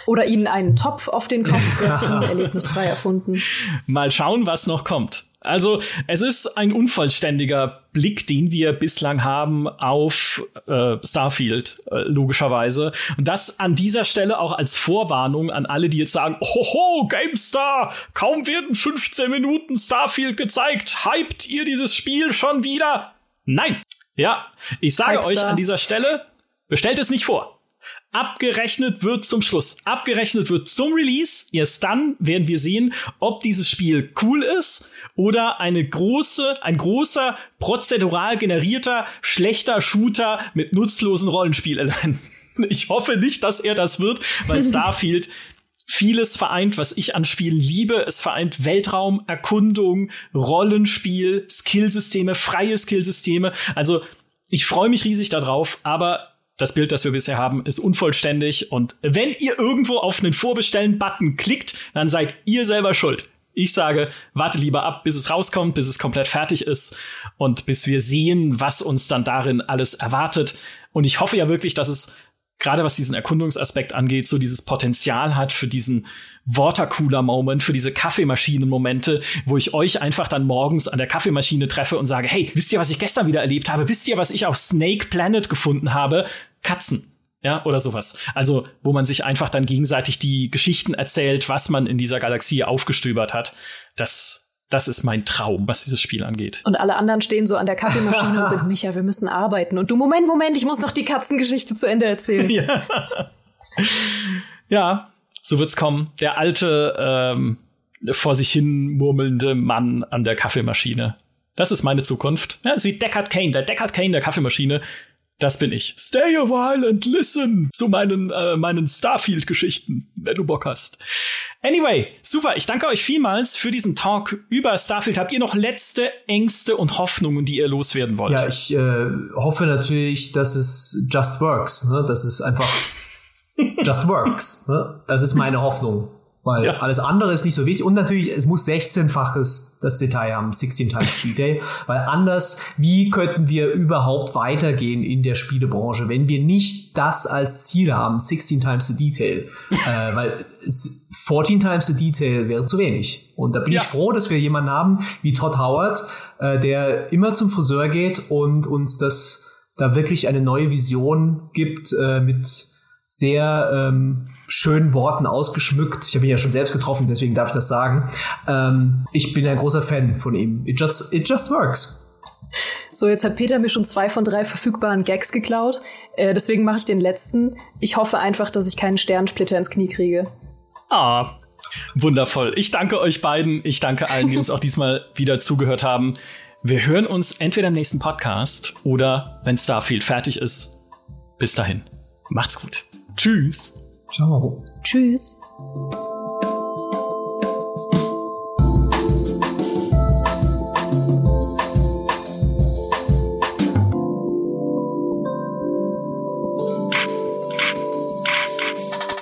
Oder 0.07 0.27
ihnen 0.27 0.47
einen 0.47 0.77
Topf 0.77 1.09
auf 1.09 1.29
den 1.29 1.43
Kopf 1.45 1.63
setzen, 1.73 2.23
erlebnisfrei 2.23 2.85
erfunden. 2.85 3.41
Mal 3.87 4.11
schauen, 4.11 4.47
was 4.47 4.67
noch 4.67 4.85
kommt. 4.85 5.25
Also, 5.45 5.83
es 6.07 6.23
ist 6.23 6.57
ein 6.57 6.73
unvollständiger 6.73 7.85
Blick, 7.93 8.27
den 8.27 8.51
wir 8.51 8.73
bislang 8.73 9.25
haben 9.25 9.69
auf 9.69 10.43
äh, 10.67 10.97
Starfield, 11.05 11.83
äh, 11.91 12.03
logischerweise. 12.09 12.93
Und 13.19 13.29
das 13.29 13.61
an 13.61 13.75
dieser 13.75 14.05
Stelle 14.05 14.39
auch 14.39 14.53
als 14.53 14.77
Vorwarnung 14.77 15.51
an 15.51 15.67
alle, 15.67 15.89
die 15.89 15.99
jetzt 15.99 16.13
sagen, 16.13 16.37
hoho, 16.41 17.07
GameStar, 17.09 17.93
kaum 18.15 18.47
werden 18.47 18.75
15 18.75 19.31
Minuten 19.31 19.77
Starfield 19.77 20.37
gezeigt, 20.37 21.05
hypt 21.05 21.47
ihr 21.49 21.65
dieses 21.65 21.95
Spiel 21.95 22.33
schon 22.33 22.65
wieder? 22.65 23.13
Nein. 23.45 23.81
Ja, 24.17 24.47
ich 24.81 24.95
sage 24.97 25.19
Hypestar. 25.19 25.45
euch 25.45 25.51
an 25.51 25.57
dieser 25.57 25.77
Stelle, 25.77 26.25
bestellt 26.69 26.99
es 26.99 27.11
nicht 27.11 27.25
vor. 27.27 27.61
Abgerechnet 28.13 29.03
wird 29.03 29.25
zum 29.25 29.43
Schluss. 29.43 29.77
Abgerechnet 29.85 30.49
wird 30.49 30.69
zum 30.69 30.93
Release. 30.93 31.47
Erst 31.53 31.83
dann 31.83 32.15
werden 32.21 32.47
wir 32.47 32.61
sehen, 32.61 32.95
ob 33.19 33.41
dieses 33.41 33.69
Spiel 33.69 34.13
cool 34.23 34.45
ist 34.45 34.93
oder 35.17 35.61
eine 35.61 35.87
große, 35.87 36.63
ein 36.63 36.77
großer, 36.77 37.37
prozedural 37.59 38.37
generierter, 38.37 39.07
schlechter 39.23 39.81
Shooter 39.81 40.41
mit 40.55 40.73
nutzlosen 40.73 41.29
Rollenspielelementen. 41.29 42.21
Ich 42.69 42.89
hoffe 42.89 43.17
nicht, 43.17 43.43
dass 43.43 43.59
er 43.59 43.75
das 43.75 43.99
wird, 43.99 44.21
weil 44.47 44.63
Starfield 44.63 45.29
vieles 45.89 46.37
vereint, 46.37 46.79
was 46.79 46.97
ich 46.97 47.17
an 47.17 47.25
Spielen 47.25 47.59
liebe. 47.59 48.05
Es 48.07 48.21
vereint 48.21 48.65
Weltraum, 48.65 49.25
Erkundung, 49.27 50.13
Rollenspiel, 50.35 51.47
Skillsysteme, 51.51 52.37
freie 52.37 52.79
Skillsysteme. 52.79 53.53
Also 53.75 54.03
ich 54.49 54.67
freue 54.67 54.89
mich 54.89 55.05
riesig 55.05 55.31
darauf, 55.31 55.81
aber 55.83 56.35
das 56.57 56.75
Bild, 56.75 56.93
das 56.93 57.05
wir 57.05 57.11
bisher 57.11 57.39
haben, 57.39 57.67
ist 57.67 57.81
unvollständig. 57.81 58.71
Und 58.71 58.97
wenn 59.03 59.33
ihr 59.41 59.59
irgendwo 59.59 59.97
auf 59.97 60.23
einen 60.23 60.33
Vorbestellen-Button 60.33 61.37
klickt, 61.37 61.75
dann 61.93 62.09
seid 62.09 62.37
ihr 62.45 62.65
selber 62.65 62.95
schuld. 62.95 63.29
Ich 63.55 63.73
sage, 63.73 64.11
warte 64.33 64.59
lieber 64.59 64.83
ab, 64.83 65.05
bis 65.05 65.15
es 65.15 65.31
rauskommt, 65.31 65.75
bis 65.75 65.87
es 65.87 65.99
komplett 65.99 66.29
fertig 66.29 66.67
ist 66.67 66.99
und 67.37 67.67
bis 67.67 67.87
wir 67.87 68.01
sehen, 68.01 68.61
was 68.61 68.83
uns 68.83 69.09
dann 69.09 69.25
darin 69.25 69.61
alles 69.61 69.95
erwartet. 69.95 70.57
Und 70.93 71.05
ich 71.05 71.21
hoffe 71.21 71.37
ja 71.37 71.49
wirklich, 71.49 71.75
dass 71.75 71.89
es 71.89 72.19
gerade 72.59 72.85
was 72.85 72.97
diesen 72.97 73.15
Erkundungsaspekt 73.15 73.93
angeht, 73.93 74.27
so 74.27 74.39
dieses 74.39 74.63
Potenzial 74.63 75.37
hat 75.37 75.53
für 75.53 75.69
diesen 75.69 76.07
Watercooler-Moment, 76.47 77.63
für 77.63 77.73
diese 77.73 77.93
Kaffeemaschinen-Momente, 77.93 79.21
wo 79.47 79.57
ich 79.57 79.75
euch 79.75 80.03
einfach 80.03 80.29
dann 80.29 80.47
morgens 80.47 80.89
an 80.89 80.99
der 80.99 81.07
Kaffeemaschine 81.07 81.69
treffe 81.69 81.99
und 81.99 82.07
sage, 82.07 82.29
hey, 82.29 82.51
wisst 82.55 82.73
ihr, 82.73 82.79
was 82.79 82.91
ich 82.91 82.99
gestern 82.99 83.27
wieder 83.27 83.41
erlebt 83.41 83.69
habe? 83.69 83.89
Wisst 83.89 84.09
ihr, 84.09 84.17
was 84.17 84.31
ich 84.31 84.47
auf 84.47 84.57
Snake 84.57 85.07
Planet 85.07 85.49
gefunden 85.49 85.95
habe? 85.95 86.27
Katzen. 86.63 87.14
Ja, 87.45 87.65
oder 87.67 87.79
sowas. 87.79 88.19
Also, 88.35 88.67
wo 88.83 88.93
man 88.95 89.05
sich 89.05 89.25
einfach 89.25 89.51
dann 89.51 89.67
gegenseitig 89.67 90.19
die 90.19 90.51
Geschichten 90.51 90.95
erzählt, 90.95 91.49
was 91.51 91.69
man 91.69 91.87
in 91.87 91.99
dieser 91.99 92.19
Galaxie 92.19 92.65
aufgestöbert 92.65 93.35
hat. 93.35 93.55
Das, 93.97 94.51
das 94.71 94.89
ist 94.89 95.05
mein 95.05 95.27
Traum, 95.27 95.69
was 95.69 95.85
dieses 95.85 96.01
Spiel 96.01 96.25
angeht. 96.25 96.63
Und 96.65 96.77
alle 96.77 96.97
anderen 96.97 97.21
stehen 97.21 97.47
so 97.47 97.57
an 97.57 97.67
der 97.67 97.77
Kaffeemaschine 97.77 98.41
und 98.41 98.49
sind, 98.49 98.67
Micha, 98.67 98.95
wir 98.95 99.03
müssen 99.03 99.29
arbeiten. 99.29 99.77
Und 99.77 99.91
du, 99.91 99.97
Moment, 99.97 100.27
Moment, 100.27 100.57
ich 100.57 100.65
muss 100.65 100.81
noch 100.81 100.91
die 100.91 101.05
Katzengeschichte 101.05 101.75
zu 101.75 101.87
Ende 101.87 102.07
erzählen. 102.07 102.49
ja. 102.51 102.87
ja, 104.69 105.13
so 105.43 105.59
wird's 105.59 105.77
kommen. 105.77 106.13
Der 106.21 106.39
alte, 106.39 106.97
ähm, 106.99 107.59
vor 108.11 108.35
sich 108.35 108.51
hin 108.51 108.93
murmelnde 108.93 109.55
Mann 109.55 110.03
an 110.05 110.25
der 110.25 110.35
Kaffeemaschine. 110.35 111.17
Das 111.57 111.71
ist 111.71 111.83
meine 111.83 112.03
Zukunft. 112.03 112.59
Ja, 112.65 112.73
ist 112.73 112.85
wie 112.85 112.99
Deckard 112.99 113.31
Kane, 113.31 113.51
der 113.51 113.63
Deckard 113.63 113.93
Kane 113.93 114.11
der 114.11 114.21
Kaffeemaschine. 114.21 114.81
Das 115.41 115.59
bin 115.59 115.73
ich. 115.73 115.95
Stay 115.99 116.37
a 116.37 116.49
while 116.49 116.89
and 116.89 117.05
listen 117.07 117.69
zu 117.73 117.89
meinen, 117.89 118.31
äh, 118.31 118.57
meinen 118.57 118.87
Starfield-Geschichten, 118.87 120.11
wenn 120.15 120.37
du 120.37 120.45
Bock 120.45 120.65
hast. 120.65 120.99
Anyway, 121.61 122.07
super. 122.23 122.57
Ich 122.57 122.67
danke 122.67 122.87
euch 122.87 123.03
vielmals 123.03 123.57
für 123.57 123.73
diesen 123.73 123.97
Talk 123.97 124.39
über 124.49 124.79
Starfield. 124.79 125.19
Habt 125.19 125.33
ihr 125.33 125.41
noch 125.41 125.55
letzte 125.57 126.11
Ängste 126.29 126.77
und 126.77 126.99
Hoffnungen, 126.99 127.45
die 127.45 127.57
ihr 127.57 127.67
loswerden 127.67 128.17
wollt? 128.17 128.33
Ja, 128.33 128.47
ich 128.47 128.73
äh, 128.75 129.07
hoffe 129.35 129.67
natürlich, 129.67 130.31
dass 130.33 130.55
es 130.55 131.05
just 131.11 131.41
works. 131.41 131.89
Ne? 131.89 132.05
Dass 132.07 132.25
es 132.25 132.41
einfach 132.41 132.71
just 133.83 134.07
works. 134.07 134.67
Ne? 134.69 135.03
Das 135.09 135.23
ist 135.23 135.35
meine 135.35 135.61
Hoffnung. 135.63 136.14
Weil 136.45 136.67
ja. 136.67 136.77
alles 136.81 136.99
andere 136.99 137.33
ist 137.33 137.47
nicht 137.47 137.55
so 137.55 137.65
wichtig. 137.65 137.85
Und 137.85 137.95
natürlich, 137.95 138.31
es 138.31 138.45
muss 138.45 138.69
16-faches 138.69 139.79
das 139.81 139.99
Detail 139.99 140.35
haben, 140.35 140.53
16 140.53 140.91
times 140.91 141.23
Detail. 141.23 141.61
Weil 141.87 142.01
anders, 142.01 142.63
wie 142.77 143.09
könnten 143.09 143.49
wir 143.49 143.73
überhaupt 143.73 144.35
weitergehen 144.35 145.03
in 145.03 145.23
der 145.23 145.37
Spielebranche, 145.37 146.09
wenn 146.09 146.29
wir 146.29 146.43
nicht 146.43 146.99
das 146.99 147.27
als 147.27 147.65
Ziel 147.65 147.95
haben, 147.95 148.21
16 148.21 148.61
times 148.61 148.89
the 148.89 148.97
Detail? 148.97 149.49
äh, 149.71 150.15
weil 150.15 150.45
14 151.25 151.61
times 151.61 151.87
the 151.87 151.95
Detail 151.95 152.49
wäre 152.49 152.67
zu 152.67 152.77
wenig. 152.77 153.33
Und 153.37 153.57
da 153.57 153.61
bin 153.61 153.73
ja. 153.73 153.81
ich 153.81 153.87
froh, 153.87 154.13
dass 154.13 154.29
wir 154.29 154.39
jemanden 154.39 154.71
haben 154.71 154.99
wie 155.23 155.33
Todd 155.33 155.57
Howard, 155.59 156.05
äh, 156.39 156.61
der 156.61 157.11
immer 157.11 157.33
zum 157.33 157.49
Friseur 157.49 157.89
geht 157.89 158.31
und 158.31 158.67
uns 158.67 158.99
das 158.99 159.51
da 159.77 159.95
wirklich 159.95 160.29
eine 160.29 160.41
neue 160.41 160.71
Vision 160.71 161.51
gibt 161.53 161.93
äh, 161.99 162.21
mit 162.21 162.47
sehr 163.07 163.71
ähm, 163.73 164.27
schönen 164.47 164.95
Worten 164.95 165.27
ausgeschmückt. 165.27 166.07
Ich 166.09 166.15
habe 166.15 166.27
ihn 166.27 166.31
ja 166.31 166.39
schon 166.39 166.53
selbst 166.53 166.73
getroffen, 166.73 167.07
deswegen 167.09 167.35
darf 167.35 167.49
ich 167.49 167.55
das 167.55 167.69
sagen. 167.69 168.11
Ähm, 168.47 169.07
ich 169.13 169.33
bin 169.33 169.47
ein 169.47 169.57
großer 169.57 169.83
Fan 169.83 170.19
von 170.19 170.35
ihm. 170.35 170.67
It 170.67 170.79
just, 170.79 171.13
it 171.13 171.29
just 171.29 171.51
works. 171.51 172.07
So, 172.93 173.09
jetzt 173.09 173.25
hat 173.25 173.37
Peter 173.37 173.59
mir 173.59 173.69
schon 173.69 173.85
zwei 173.85 174.09
von 174.09 174.25
drei 174.25 174.45
verfügbaren 174.45 175.05
Gags 175.05 175.33
geklaut. 175.33 175.81
Äh, 176.17 176.35
deswegen 176.35 176.65
mache 176.65 176.79
ich 176.79 176.85
den 176.85 177.01
letzten. 177.01 177.55
Ich 177.81 177.97
hoffe 177.97 178.19
einfach, 178.19 178.51
dass 178.51 178.67
ich 178.67 178.77
keinen 178.77 178.99
Sternsplitter 178.99 179.59
ins 179.59 179.71
Knie 179.71 179.89
kriege. 179.89 180.25
Ah, 180.91 181.39
wundervoll. 181.95 182.53
Ich 182.57 182.71
danke 182.71 183.01
euch 183.01 183.21
beiden. 183.21 183.61
Ich 183.65 183.81
danke 183.81 184.11
allen, 184.11 184.29
die 184.29 184.37
uns 184.37 184.51
auch 184.51 184.61
diesmal 184.61 185.07
wieder 185.15 185.41
zugehört 185.41 185.83
haben. 185.83 186.17
Wir 186.63 186.87
hören 186.87 187.07
uns 187.07 187.33
entweder 187.33 187.69
im 187.69 187.75
nächsten 187.75 187.99
Podcast 187.99 188.75
oder 188.85 189.43
wenn 189.45 189.59
Starfield 189.59 190.05
fertig 190.05 190.39
ist. 190.39 190.79
Bis 191.39 191.55
dahin. 191.55 191.83
Macht's 192.31 192.61
gut. 192.61 192.85
Tschüss. 193.17 193.84
Ciao. 194.15 194.59
Tschüss. 194.85 195.41